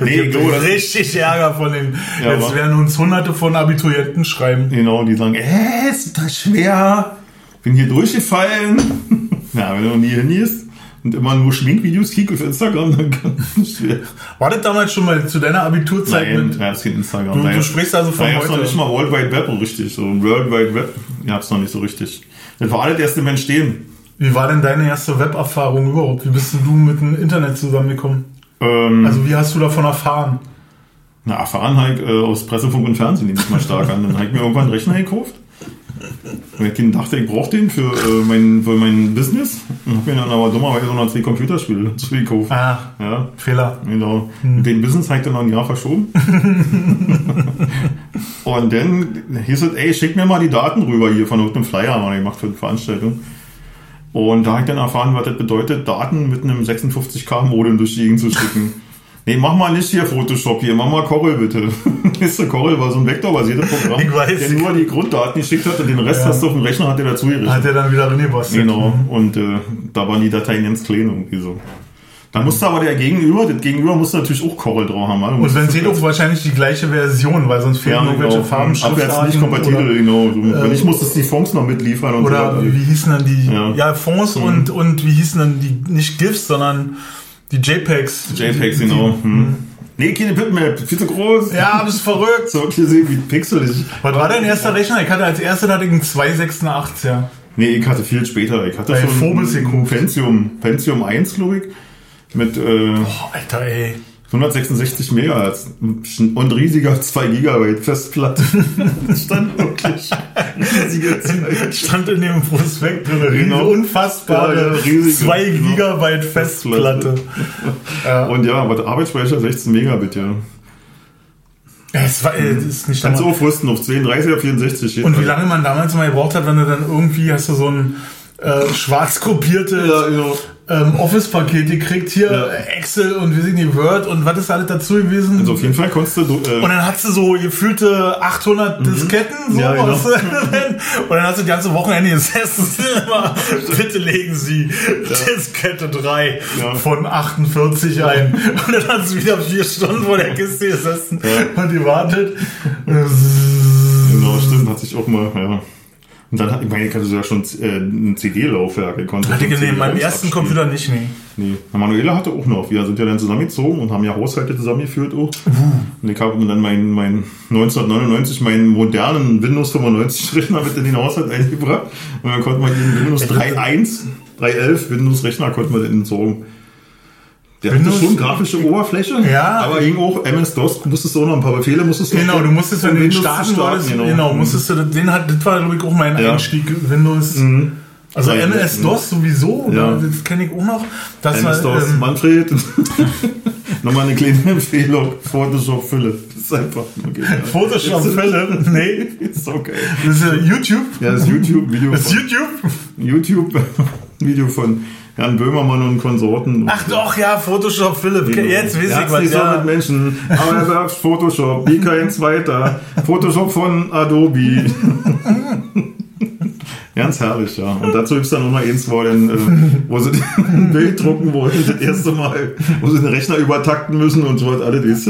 nee, 0.00 0.30
das, 0.30 0.62
richtig 0.62 1.16
Ärger 1.16 1.54
von 1.54 1.72
den. 1.72 1.94
Ja, 2.22 2.32
jetzt 2.32 2.46
aber- 2.46 2.54
werden 2.54 2.78
uns 2.78 2.98
hunderte 2.98 3.34
von 3.34 3.54
Abiturienten 3.54 4.24
schreiben. 4.24 4.70
genau, 4.70 5.04
die 5.04 5.14
sagen, 5.14 5.34
äh, 5.34 5.90
ist 5.90 6.16
das 6.16 6.38
schwer. 6.40 7.16
Bin 7.62 7.74
hier 7.74 7.86
durchgefallen. 7.88 8.76
ja, 9.52 9.74
wenn 9.74 9.82
du 9.82 9.88
noch 9.90 9.96
nie 9.96 10.08
hingehst 10.08 10.63
und 11.04 11.14
immer 11.14 11.34
nur 11.34 11.52
Schminkvideos 11.52 12.10
kickst 12.10 12.32
auf 12.34 12.40
Instagram, 12.46 12.96
dann 12.96 13.10
kann 13.10 13.36
es 13.60 13.76
schwer. 13.76 14.00
War 14.38 14.50
das 14.50 14.62
damals 14.62 14.92
schon 14.92 15.04
mal 15.04 15.26
zu 15.28 15.38
deiner 15.38 15.62
Abiturzeit 15.62 16.28
Nein, 16.32 16.48
mit? 16.48 16.58
ja, 16.58 16.70
ist 16.72 16.82
kein 16.82 16.94
Instagram. 16.94 17.42
Du, 17.42 17.48
du 17.48 17.62
sprichst 17.62 17.94
also 17.94 18.10
von 18.10 18.26
Da 18.26 18.32
gab's 18.32 18.46
noch 18.46 18.52
heute. 18.54 18.62
nicht 18.64 18.76
mal 18.76 18.88
World 18.88 19.12
Wide 19.12 19.30
Web 19.30 19.48
richtig. 19.60 19.94
So 19.94 20.02
World 20.02 20.50
Wide 20.50 20.74
Web 20.74 20.94
gab's 21.26 21.50
noch 21.50 21.58
nicht 21.58 21.70
so 21.70 21.80
richtig. 21.80 22.22
Das 22.58 22.70
war 22.70 22.82
alles 22.82 22.98
erst 22.98 23.18
im 23.18 23.26
Entstehen. 23.26 23.86
Wie 24.16 24.34
war 24.34 24.48
denn 24.48 24.62
deine 24.62 24.88
erste 24.88 25.18
Weberfahrung 25.18 25.90
überhaupt? 25.90 26.24
Wie 26.24 26.30
bist 26.30 26.54
du 26.54 26.70
mit 26.72 27.00
dem 27.00 27.20
Internet 27.20 27.58
zusammengekommen? 27.58 28.24
Ähm, 28.60 29.04
Also 29.04 29.26
wie 29.28 29.34
hast 29.34 29.54
du 29.54 29.58
davon 29.58 29.84
erfahren? 29.84 30.38
Na, 31.26 31.34
erfahren 31.36 31.76
halt 31.76 32.00
äh, 32.00 32.04
aus 32.22 32.46
Presse, 32.46 32.70
Funk 32.70 32.86
und 32.86 32.96
Fernsehen, 32.96 33.26
nehme 33.26 33.40
ich 33.40 33.50
mal 33.50 33.60
stark 33.60 33.90
an. 33.90 34.02
Dann 34.04 34.14
habe 34.14 34.26
ich 34.26 34.32
mir 34.32 34.38
irgendwann 34.40 34.64
einen 34.64 34.72
Rechner 34.72 34.94
gekauft. 34.94 35.34
Weil 36.58 36.72
ich 36.76 36.90
dachte, 36.92 37.16
ich 37.18 37.26
brauche 37.26 37.50
den 37.50 37.70
für, 37.70 37.92
äh, 37.92 38.24
mein, 38.26 38.62
für 38.62 38.74
mein 38.76 39.14
Business. 39.14 39.60
Und 39.86 39.96
habe 39.96 40.10
mir 40.10 40.16
dann 40.20 40.30
aber 40.30 40.50
dummerweise 40.50 40.86
noch 40.86 41.10
zwei 41.10 41.20
Computerspiele 41.20 41.84
dazu 41.90 42.14
gekauft. 42.14 42.50
Ah, 42.50 42.78
Ja, 42.98 43.28
Fehler. 43.36 43.78
genau. 43.86 44.30
Den 44.42 44.80
Business 44.80 45.08
habe 45.10 45.18
ich 45.20 45.24
dann 45.24 45.34
noch 45.34 45.40
ein 45.42 45.52
Jahr 45.52 45.64
verschoben. 45.64 46.08
und 48.44 48.72
dann 48.72 49.22
hieß 49.46 49.62
es, 49.62 49.74
ey, 49.74 49.94
schick 49.94 50.16
mir 50.16 50.26
mal 50.26 50.40
die 50.40 50.50
Daten 50.50 50.82
rüber 50.82 51.12
hier 51.12 51.26
von 51.26 51.38
irgendeinem 51.40 51.64
Flyer, 51.64 51.94
haben 51.94 52.10
wir 52.10 52.18
gemacht 52.18 52.38
für 52.38 52.48
die 52.48 52.54
Veranstaltung. 52.56 53.20
Und 54.12 54.44
da 54.44 54.52
habe 54.52 54.60
ich 54.60 54.66
dann 54.66 54.78
erfahren, 54.78 55.14
was 55.14 55.24
das 55.24 55.36
bedeutet, 55.36 55.88
Daten 55.88 56.30
mit 56.30 56.44
einem 56.44 56.62
56K-Modem 56.62 57.78
durch 57.78 57.94
die 57.96 58.02
Gegend 58.02 58.20
zu 58.20 58.30
schicken. 58.30 58.72
Nee, 59.26 59.36
mach 59.38 59.56
mal 59.56 59.72
nicht 59.72 59.88
hier 59.88 60.04
Photoshop 60.04 60.60
hier, 60.60 60.74
mach 60.74 60.90
mal 60.90 61.02
Corel 61.04 61.38
bitte. 61.38 61.68
Weißt 62.20 62.40
du, 62.40 62.46
Corel 62.46 62.78
war 62.78 62.90
so 62.92 62.98
ein 62.98 63.06
vektorbasiertes 63.06 63.70
Programm, 63.70 64.00
Ich 64.00 64.12
weiß. 64.14 64.38
der 64.38 64.50
nur 64.50 64.72
die 64.74 64.86
Grunddaten 64.86 65.40
geschickt 65.40 65.64
hat 65.64 65.80
und 65.80 65.86
den 65.86 65.98
Rest 65.98 66.20
Ja. 66.22 66.26
hast 66.28 66.42
du 66.42 66.48
auf 66.48 66.52
dem 66.52 66.60
Rechner 66.62 66.88
hat 66.88 66.98
er 66.98 67.06
dazu 67.06 67.26
gerichtet. 67.26 67.48
Hat 67.50 67.64
er 67.64 67.72
dann 67.72 67.90
wieder 67.90 68.10
reingebastelt. 68.10 68.62
Genau, 68.66 68.92
und 69.08 69.36
äh, 69.36 69.40
da 69.94 70.06
waren 70.06 70.20
die 70.20 70.28
Dateien 70.30 70.64
ganz 70.64 70.84
klein 70.84 71.08
irgendwie 71.08 71.40
so. 71.40 71.58
Da 72.32 72.42
musste 72.42 72.66
aber 72.66 72.80
der 72.80 72.96
Gegenüber, 72.96 73.46
das 73.46 73.60
Gegenüber 73.62 73.94
musste 73.94 74.16
natürlich 74.18 74.42
auch 74.44 74.56
Corel 74.56 74.86
drauf 74.86 75.08
haben. 75.08 75.22
Also 75.22 75.36
Und 75.36 75.54
wenn 75.54 75.70
sie 75.70 75.80
doch 75.82 76.02
wahrscheinlich 76.02 76.42
die 76.42 76.50
gleiche 76.50 76.88
Version, 76.88 77.48
weil 77.48 77.62
sonst 77.62 77.78
fehlen 77.78 77.94
ja, 77.96 78.04
irgendwelche 78.06 78.38
genau, 78.38 78.48
Farben, 78.48 78.76
abwärts 78.82 79.22
nicht 79.28 79.40
kompatibel, 79.40 79.94
genau. 79.94 80.30
So, 80.34 80.62
wenn 80.62 80.72
ich 80.72 80.84
musste 80.84 81.04
es 81.06 81.12
die 81.14 81.22
Fonts 81.22 81.54
noch 81.54 81.64
mitliefern 81.64 82.12
und 82.16 82.24
Oder 82.24 82.56
so. 82.56 82.64
wie, 82.64 82.74
wie 82.74 82.84
hießen 82.84 83.12
dann 83.12 83.24
die 83.24 83.46
Ja. 83.52 83.70
ja. 83.74 83.94
Fonds 83.94 84.34
und, 84.36 84.68
und 84.68 85.06
wie 85.06 85.12
hießen 85.12 85.38
dann 85.38 85.60
die, 85.60 85.92
nicht 85.92 86.18
GIFs, 86.18 86.48
sondern 86.48 86.96
die 87.58 87.72
JPEGs. 87.72 88.32
JPEGs, 88.34 88.80
genau. 88.80 89.18
Hm. 89.22 89.56
Nee, 89.96 90.12
keine 90.12 90.32
Bitmap, 90.32 90.80
viel 90.80 90.98
zu 90.98 91.06
groß. 91.06 91.52
Ja, 91.52 91.82
das 91.84 91.94
ist 91.94 92.00
verrückt. 92.00 92.50
So, 92.50 92.68
hier 92.70 92.86
sehen, 92.86 93.08
wie 93.08 93.16
pixelig. 93.16 93.84
Was 94.02 94.14
war 94.14 94.28
dein 94.28 94.44
erster 94.44 94.74
Rechner? 94.74 95.00
Ich 95.02 95.08
hatte 95.08 95.24
als 95.24 95.38
erster 95.38 95.68
hatte 95.68 95.84
ich 95.84 95.90
einen 95.90 96.02
286, 96.02 97.04
ja. 97.04 97.30
Nee, 97.56 97.76
ich 97.76 97.86
hatte 97.86 98.02
viel 98.02 98.26
später. 98.26 98.66
Ich 98.66 98.76
hatte 98.76 98.92
Bei 98.92 99.00
schon 99.00 99.10
Phobos. 99.10 99.54
Pentium, 99.88 100.58
Pentium 100.60 101.04
1, 101.04 101.34
glaube 101.36 101.58
ich, 101.58 101.62
mit 102.34 102.56
äh, 102.56 102.60
Boah, 102.60 103.30
Alter, 103.32 103.62
ey. 103.62 103.94
166 104.34 105.12
Megahertz 105.12 105.68
und 105.80 106.52
riesiger 106.52 107.00
2 107.00 107.26
Gigabyte 107.28 107.80
Festplatte. 107.84 108.42
Stand 109.16 109.56
wirklich 109.58 110.10
Stand 111.70 112.08
in 112.08 112.20
dem 112.20 112.42
Prospekt 112.42 113.08
drin, 113.08 113.22
eine 113.22 113.30
Genau. 113.36 113.68
unfassbare 113.68 114.54
Ja, 114.56 114.66
ja, 114.66 114.72
riesige, 114.82 115.26
2 115.26 115.44
genau. 115.44 115.70
Gigabyte 115.70 116.24
Festplatte. 116.24 117.14
Und 118.30 118.44
ja, 118.44 118.54
aber 118.54 118.74
der 118.76 118.86
Arbeitsspeicher 118.86 119.38
16 119.40 119.72
Megabit, 119.72 120.16
ja. 120.16 120.34
Es 121.92 122.24
war, 122.24 122.34
äh, 122.36 122.54
das 122.56 122.64
ist 122.64 122.88
nicht 122.88 123.02
Kannst 123.02 123.20
du 123.20 123.26
aufrüsten 123.28 123.68
auf 123.68 123.80
10, 123.82 124.02
30 124.02 124.32
oder 124.32 124.40
64. 124.40 124.90
steht 124.90 125.04
Und 125.04 125.18
wie 125.20 125.24
lange 125.24 125.46
man 125.46 125.62
damals 125.62 125.94
mal 125.94 126.06
gebraucht 126.06 126.34
hat, 126.34 126.44
wenn 126.44 126.56
du 126.56 126.64
dann 126.66 126.82
irgendwie 126.88 127.32
hast 127.32 127.48
du 127.48 127.54
so 127.54 127.68
ein 127.68 127.94
äh, 128.38 128.66
schwarz 128.74 129.20
kopiertes 129.20 129.88
Ja, 129.88 130.08
genau. 130.08 130.36
Ähm, 130.66 130.94
Office-Paket 130.98 131.68
gekriegt, 131.70 132.08
hier 132.10 132.30
Ja. 132.32 132.46
Excel 132.78 133.12
und 133.16 133.36
wie 133.36 133.40
sind 133.42 133.56
die 133.56 133.74
Word 133.74 134.06
und 134.06 134.24
was 134.24 134.38
ist 134.38 134.50
alles 134.50 134.66
dazu 134.66 134.94
gewesen? 134.94 135.40
Also 135.40 135.52
auf 135.52 135.62
jeden 135.62 135.74
Fall 135.74 135.90
konntest 135.90 136.16
du. 136.16 136.22
Äh, 136.22 136.54
und 136.54 136.62
dann 136.62 136.86
hast 136.86 137.04
du 137.04 137.12
so 137.12 137.32
gefühlte 137.32 138.16
800 138.22 138.84
Disketten, 138.86 139.36
so 139.48 139.54
Mhm. 139.54 139.60
Ja, 139.60 139.72
genau. 139.72 139.92
und 141.08 141.10
dann 141.10 141.22
hast 141.22 141.36
du 141.38 141.42
die 141.42 141.48
ganze 141.48 141.72
Wochenende 141.74 142.10
gesessen. 142.10 142.66
Immer, 143.06 143.34
Bitte 143.76 143.98
legen 143.98 144.34
Sie 144.34 144.70
Diskette 145.36 145.88
3 145.90 146.40
Ja. 146.58 146.74
von 146.74 147.04
48 147.04 148.02
ein. 148.02 148.34
Und 148.66 148.72
dann 148.74 148.88
hast 149.00 149.12
du 149.12 149.16
wieder 149.16 149.38
vier 149.38 149.64
Stunden 149.64 150.02
vor 150.04 150.16
der 150.16 150.34
Kiste 150.34 150.68
gesessen 150.68 151.20
und 151.56 151.72
die 151.72 151.84
wartet. 151.84 152.36
genau, 152.86 154.38
stimmt, 154.40 154.68
hat 154.70 154.78
sich 154.80 154.96
auch 154.96 155.06
mal, 155.06 155.30
ja. 155.34 155.62
Und 156.34 156.40
dann 156.40 156.50
hat, 156.50 156.64
ich 156.64 156.68
meine, 156.68 156.86
ich 156.86 156.92
hatte 156.92 157.04
sogar 157.04 157.22
schon 157.22 157.44
äh, 157.60 157.76
ein 157.76 158.16
CD-Laufwerk. 158.16 159.12
Hatte 159.12 159.46
ich 159.46 159.62
in 159.62 159.78
meinem 159.78 159.96
ersten 159.96 160.26
abspielen. 160.26 160.32
Computer 160.32 160.66
nicht, 160.66 160.88
nee. 160.88 161.06
Nee. 161.36 161.54
Manuela 161.72 162.16
hatte 162.16 162.30
auch 162.30 162.44
noch. 162.44 162.68
Wir 162.72 162.84
sind 162.84 162.98
ja 162.98 163.04
dann 163.04 163.20
zusammengezogen 163.20 163.78
und 163.78 163.92
haben 163.92 164.02
ja 164.02 164.16
Haushalte 164.16 164.56
zusammengeführt 164.56 165.14
auch. 165.14 165.30
Und 166.02 166.10
ich 166.10 166.20
habe 166.20 166.44
dann 166.44 166.60
mein, 166.60 166.90
mein 166.90 167.22
1999 167.50 168.40
meinen 168.40 168.66
modernen 168.66 169.40
Windows 169.44 169.70
95 169.70 170.34
Rechner 170.34 170.64
mit 170.64 170.76
in 170.76 170.82
den 170.82 170.96
Haushalt 170.96 171.30
eingebracht. 171.30 171.86
Und 172.24 172.30
dann 172.32 172.40
konnte 172.40 172.58
man 172.58 172.72
den 172.72 173.04
Windows 173.04 173.30
3.1, 173.30 174.00
3.11 174.40 174.90
Windows 174.90 175.22
Rechner 175.22 175.50
konnte 175.50 175.70
man 175.70 175.84
dann 175.84 175.92
entsorgen. 175.92 176.46
Der 177.64 177.72
Windows- 177.74 177.94
hatte 177.96 178.04
schon 178.06 178.16
grafische 178.16 178.64
Oberfläche, 178.64 179.14
Ja. 179.30 179.60
aber 179.64 179.80
ging 179.80 179.96
auch 179.96 180.24
MS-DOS, 180.24 180.84
musstest 180.84 181.14
du 181.14 181.22
auch 181.22 181.26
noch 181.26 181.34
ein 181.36 181.40
paar 181.42 181.56
Befehle, 181.56 181.82
musstest 181.84 182.12
du 182.12 182.18
Genau, 182.18 182.38
du 182.40 182.50
musstest, 182.50 182.82
wenn 182.84 182.94
du 182.94 183.00
den 183.02 183.12
starten 183.12 183.56
wolltest, 183.56 183.88
genau, 183.92 184.32
musstest 184.34 184.70
du, 184.70 184.74
den 184.84 185.10
hat, 185.10 185.28
das 185.30 185.44
war, 185.44 185.58
glaube 185.60 185.76
ich, 185.76 185.82
auch 185.82 185.92
mein 185.92 186.16
Ja. 186.22 186.32
Einstieg, 186.32 186.64
Windows. 186.88 187.36
Also 188.16 188.30
Ja, 188.32 188.44
MS-DOS 188.44 189.10
sowieso, 189.10 189.70
Ja. 189.74 189.92
das 190.00 190.22
kenne 190.22 190.44
ich 190.44 190.52
auch 190.52 190.64
noch. 190.64 190.84
Das 191.22 191.38
MS-DOS, 191.40 191.64
war, 191.82 191.88
ähm, 191.88 191.98
Manfred. 191.98 192.52
Nochmal 193.82 194.06
eine 194.06 194.14
kleine 194.14 194.38
Empfehlung, 194.46 195.14
Photoshop 195.22 195.88
Fülle. 195.88 196.14
Das 196.34 196.42
ist 196.44 196.52
einfach. 196.54 196.84
Photoshop 197.52 198.04
Fälle, 198.14 198.62
nee, 198.70 199.24
Ist 199.26 199.48
okay. 199.48 199.72
das 200.06 200.16
ist 200.16 200.24
YouTube. 200.46 200.84
Ja, 201.00 201.12
das 201.12 201.26
YouTube-Video 201.26 201.90
Das 201.90 202.00
ist 202.06 202.12
YouTube? 202.12 202.48
YouTube-Video 202.98 204.48
von 204.48 204.84
Herrn 205.16 205.36
Böhmermann 205.36 205.80
und 205.82 205.98
Konsorten. 205.98 206.66
Ach 206.68 206.82
doch, 206.88 207.16
ja, 207.16 207.36
Photoshop 207.38 207.96
Philipp. 207.96 208.34
Jetzt 208.36 208.76
weiß 208.76 208.84
ich 209.06 209.12
was. 209.12 209.20
nicht 209.22 209.32
so 209.32 209.38
Ja. 209.38 209.56
mit 209.58 209.66
Menschen, 209.66 210.18
aber 210.28 210.56
er 210.58 210.66
sagt 210.66 210.90
Photoshop, 210.90 211.68
wie 211.68 211.78
kein 211.78 212.10
zweiter. 212.10 212.80
Photoshop 213.06 213.52
von 213.52 213.92
Adobe. 213.92 214.64
Ganz 216.96 217.18
herrlich, 217.20 217.56
ja. 217.58 217.72
Und 217.72 217.92
dazu 217.92 218.14
gibt 218.14 218.24
es 218.26 218.30
dann 218.30 218.44
noch 218.44 218.50
mal 218.52 218.62
eins, 218.64 218.88
wo, 218.88 219.02
dann, 219.02 219.28
äh, 219.30 219.32
wo 219.88 219.98
sie 219.98 220.10
ein 220.36 220.72
Bild 220.72 221.02
drucken 221.02 221.32
wollen, 221.32 221.64
das 221.66 221.80
erste 221.80 222.12
Mal, 222.12 222.52
wo 222.80 222.88
sie 222.88 222.98
den 223.00 223.06
Rechner 223.12 223.36
übertakten 223.36 223.98
müssen 223.98 224.22
und 224.24 224.38
so 224.38 224.46
was 224.52 224.60
alles. 224.60 225.08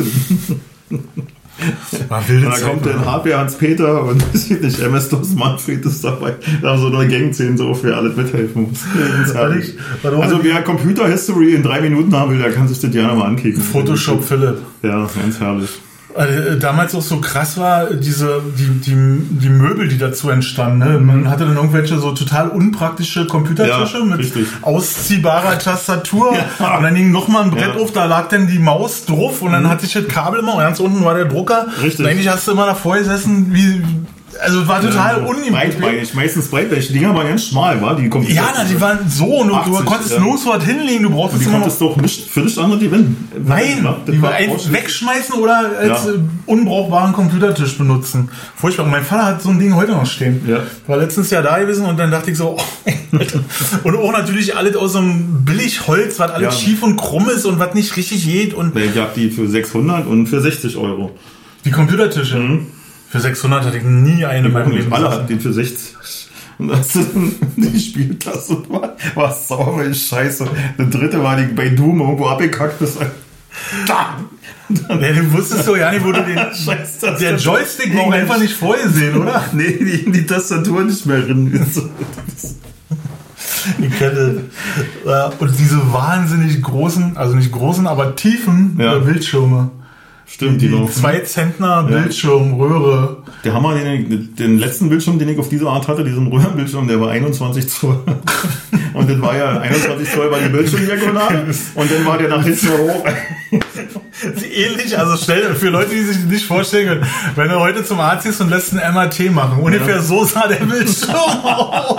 Und 2.08 2.42
dann 2.42 2.62
kommt 2.62 2.86
dann? 2.86 3.04
HP 3.04 3.34
Hans-Peter 3.34 4.02
und 4.02 4.34
nicht, 4.62 4.80
MS-DOS 4.80 5.34
Manfred 5.34 5.84
ist 5.86 6.02
dabei. 6.02 6.34
Da 6.60 6.70
haben 6.70 6.80
so 6.80 6.96
eine 6.96 7.08
Gangszene 7.08 7.56
so, 7.56 7.78
wer 7.82 7.96
alles 7.96 8.16
mithelfen 8.16 8.70
muss. 8.70 8.80
Also 10.20 10.42
wer 10.42 10.62
Computer 10.62 11.06
History 11.06 11.54
in 11.54 11.62
drei 11.62 11.80
Minuten 11.80 12.14
haben 12.14 12.32
will, 12.32 12.38
der 12.38 12.52
kann 12.52 12.66
sich 12.68 12.80
das 12.80 12.90
gerne 12.90 13.14
mal 13.14 13.26
ankicken. 13.26 13.62
Photoshop 13.62 14.24
Philipp. 14.24 14.58
Ja, 14.82 15.08
ganz 15.14 15.38
herrlich. 15.38 15.70
Äh, 16.16 16.58
damals 16.58 16.94
auch 16.94 17.02
so 17.02 17.20
krass 17.20 17.56
war, 17.58 17.86
diese, 17.92 18.40
die, 18.56 18.68
die, 18.80 18.94
die 19.30 19.48
Möbel, 19.48 19.88
die 19.88 19.98
dazu 19.98 20.30
entstanden. 20.30 20.78
Ne? 20.78 20.98
Man 21.00 21.28
hatte 21.28 21.44
dann 21.44 21.56
irgendwelche 21.56 21.98
so 21.98 22.12
total 22.12 22.50
unpraktische 22.50 23.26
Computertische 23.26 23.98
Ja, 23.98 24.04
mit 24.04 24.18
richtig. 24.20 24.46
ausziehbarer 24.62 25.58
Tastatur. 25.58 26.32
Ja. 26.60 26.76
Und 26.76 26.84
dann 26.84 26.94
ging 26.94 27.10
noch 27.10 27.26
mal 27.26 27.42
ein 27.44 27.50
Brett 27.50 27.68
Ja. 27.68 27.74
Mhm. 27.74 27.80
auf, 27.80 27.92
da 27.92 28.04
lag 28.04 28.28
dann 28.28 28.46
die 28.46 28.58
Maus 28.60 29.04
drauf 29.06 29.42
und 29.42 29.52
dann 29.52 29.68
hatte 29.68 29.86
ich 29.86 29.92
das 29.92 30.06
Kabel 30.06 30.38
immer 30.40 30.54
und 30.54 30.60
ganz 30.60 30.78
unten 30.78 31.04
war 31.04 31.14
der 31.14 31.24
Drucker. 31.24 31.66
Richtig. 31.82 32.00
Und 32.00 32.06
eigentlich 32.12 32.28
hast 32.28 32.46
du 32.46 32.52
immer 32.52 32.66
davor 32.66 32.96
gesessen, 32.96 33.48
wie, 33.52 33.82
also 34.40 34.66
war 34.68 34.80
total 34.80 35.18
Ja, 35.18 35.24
ungemütlich. 35.24 35.52
Breitbeinig, 35.52 36.14
meistens 36.14 36.48
breitbeinig. 36.48 36.86
Die 36.88 36.92
Dinger 36.94 37.14
waren 37.14 37.28
ganz 37.28 37.44
schmal, 37.46 37.80
war 37.82 37.96
die 37.96 38.08
Computer. 38.08 38.34
Ja, 38.34 38.52
na, 38.56 38.64
die 38.64 38.80
waren 38.80 38.98
so 39.08 39.24
und 39.26 39.48
du, 39.48 39.54
du 39.54 39.58
80, 39.76 39.84
konntest 39.86 40.12
ja. 40.14 40.20
nirgendwo 40.20 40.50
was 40.50 40.64
hinlegen, 40.64 41.02
du 41.04 41.10
brauchtest 41.10 41.42
die 41.42 41.46
immer 41.46 41.54
noch 41.58 41.60
konntest 41.62 41.80
doch 41.80 41.96
nicht 41.96 42.28
für 42.30 42.40
nichts 42.40 42.58
anderes 42.58 42.82
gewinnen. 42.82 43.28
Nein, 43.46 43.80
Ja, 43.84 43.96
die 44.06 44.20
war 44.22 44.32
einfach 44.32 44.72
wegschmeißen 44.72 45.34
oder 45.36 45.70
als 45.78 46.04
Ja. 46.04 46.10
äh, 46.12 46.18
unbrauchbaren 46.46 47.12
Computertisch 47.12 47.76
benutzen. 47.78 48.28
Furchtbar. 48.56 48.84
Und 48.84 48.90
mein 48.92 49.04
Vater 49.04 49.24
hat 49.26 49.42
so 49.42 49.50
ein 49.50 49.58
Ding 49.58 49.74
heute 49.74 49.92
noch 49.92 50.06
stehen. 50.06 50.42
Ja. 50.46 50.58
War 50.86 50.96
letztens 50.98 51.30
Jahr 51.30 51.42
da 51.42 51.58
gewesen 51.58 51.86
und 51.86 51.98
dann 51.98 52.10
dachte 52.10 52.30
ich 52.30 52.36
so, 52.38 52.56
oh, 52.56 53.18
und 53.84 53.96
auch 53.96 54.12
natürlich 54.12 54.56
alles 54.56 54.76
aus 54.76 54.92
so 54.92 54.98
einem 54.98 55.44
Billigholz, 55.44 56.18
was 56.18 56.30
alles 56.30 56.54
Ja. 56.54 56.60
schief 56.60 56.82
und 56.82 56.96
krumm 56.96 57.28
ist 57.30 57.44
und 57.46 57.58
was 57.58 57.74
nicht 57.74 57.96
richtig 57.96 58.24
geht 58.24 58.54
und 58.54 58.74
Nee, 58.74 58.86
Ich 58.92 58.98
hab 59.00 59.14
die 59.14 59.30
für 59.30 59.48
600 59.48 60.06
und 60.06 60.26
für 60.26 60.40
60 60.40 60.76
Euro. 60.76 61.12
die 61.64 61.70
Computertische. 61.70 62.60
Für 63.14 63.20
600 63.20 63.64
hatte 63.64 63.76
ich 63.76 63.84
nie 63.84 64.24
eine 64.24 64.48
in 64.48 64.52
meinem 64.52 64.72
Leben. 64.72 64.92
alle 64.92 65.08
hatten 65.08 65.28
den 65.28 65.38
für 65.38 65.52
60. 65.52 65.94
Und 66.58 66.66
das 66.66 66.88
die 67.56 67.78
Spieltasse 67.78 68.56
und 68.56 68.68
war, 68.70 68.96
war 69.14 69.32
sauber 69.32 69.88
wie 69.88 69.94
Scheiße. 69.94 70.48
Der 70.76 70.86
dritte 70.86 71.22
war 71.22 71.36
die 71.36 71.44
bei 71.44 71.68
Doom 71.68 72.00
irgendwo 72.00 72.26
abgekackt 72.26 72.80
bis 72.80 72.98
da. 73.86 74.16
Nee, 74.68 75.12
du 75.12 75.32
wusstest 75.32 75.64
so 75.64 75.76
ja 75.76 75.92
nicht, 75.92 76.04
wo 76.04 76.10
du 76.10 76.24
den. 76.24 76.36
Scheiß. 76.64 76.98
Der 77.20 77.36
Joystick 77.36 77.96
war 77.96 78.12
einfach 78.12 78.40
nicht 78.40 78.54
vorgesehen, 78.54 79.16
oder? 79.16 79.44
Nee, 79.52 79.78
die, 79.78 80.10
die 80.10 80.26
Tastatur 80.26 80.82
nicht 80.82 81.06
mehr 81.06 81.20
drin. 81.20 81.52
Die 83.78 83.90
Kette. 83.90 84.40
Ja, 85.06 85.30
Und 85.38 85.56
diese 85.56 85.92
wahnsinnig 85.92 86.60
großen, 86.62 87.16
also 87.16 87.36
nicht 87.36 87.52
großen, 87.52 87.86
aber 87.86 88.16
tiefen 88.16 88.76
Ja. 88.80 88.96
äh, 88.96 88.98
Bildschirme. 88.98 89.70
Stimmt, 90.34 90.60
Die 90.60 90.68
genau. 90.68 90.88
2 90.88 91.20
Zentner 91.20 91.84
Bildschirmröhre. 91.84 93.18
Der 93.44 93.54
Hammer, 93.54 93.76
den, 93.76 94.34
den 94.34 94.58
letzten 94.58 94.88
Bildschirm, 94.88 95.16
den 95.16 95.28
ich 95.28 95.38
auf 95.38 95.48
diese 95.48 95.68
Art 95.68 95.86
hatte, 95.86 96.02
diesen 96.02 96.26
Röhrenbildschirm, 96.26 96.88
der 96.88 97.00
war 97.00 97.10
21 97.10 97.68
Zoll. 97.68 98.00
Und 98.94 99.08
das 99.08 99.20
war 99.20 99.36
ja 99.36 99.60
21 99.60 100.10
Zoll 100.10 100.32
war 100.32 100.40
die 100.40 100.48
Bildschirmdiagonale. 100.48 101.46
Und 101.76 101.88
dann 101.88 102.04
war 102.04 102.18
der 102.18 102.30
nach 102.30 102.42
hinten 102.42 102.66
hoch. 102.66 103.04
Ähnlich, 104.52 104.98
also 104.98 105.16
stell 105.16 105.54
für 105.54 105.68
Leute, 105.68 105.90
die 105.90 106.02
sich 106.02 106.24
nicht 106.24 106.46
vorstellen 106.46 106.88
können, 106.88 107.06
wenn 107.36 107.48
du 107.48 107.60
heute 107.60 107.84
zum 107.84 108.00
Arzt 108.00 108.24
gehst 108.24 108.40
und 108.40 108.50
lässt 108.50 108.72
ein 108.72 108.92
MRT 108.92 109.30
machen, 109.30 109.62
ungefähr 109.62 109.96
ja. 109.96 110.02
so 110.02 110.24
sah 110.24 110.48
der 110.48 110.64
Bildschirm 110.64 111.14
aus. 111.14 111.96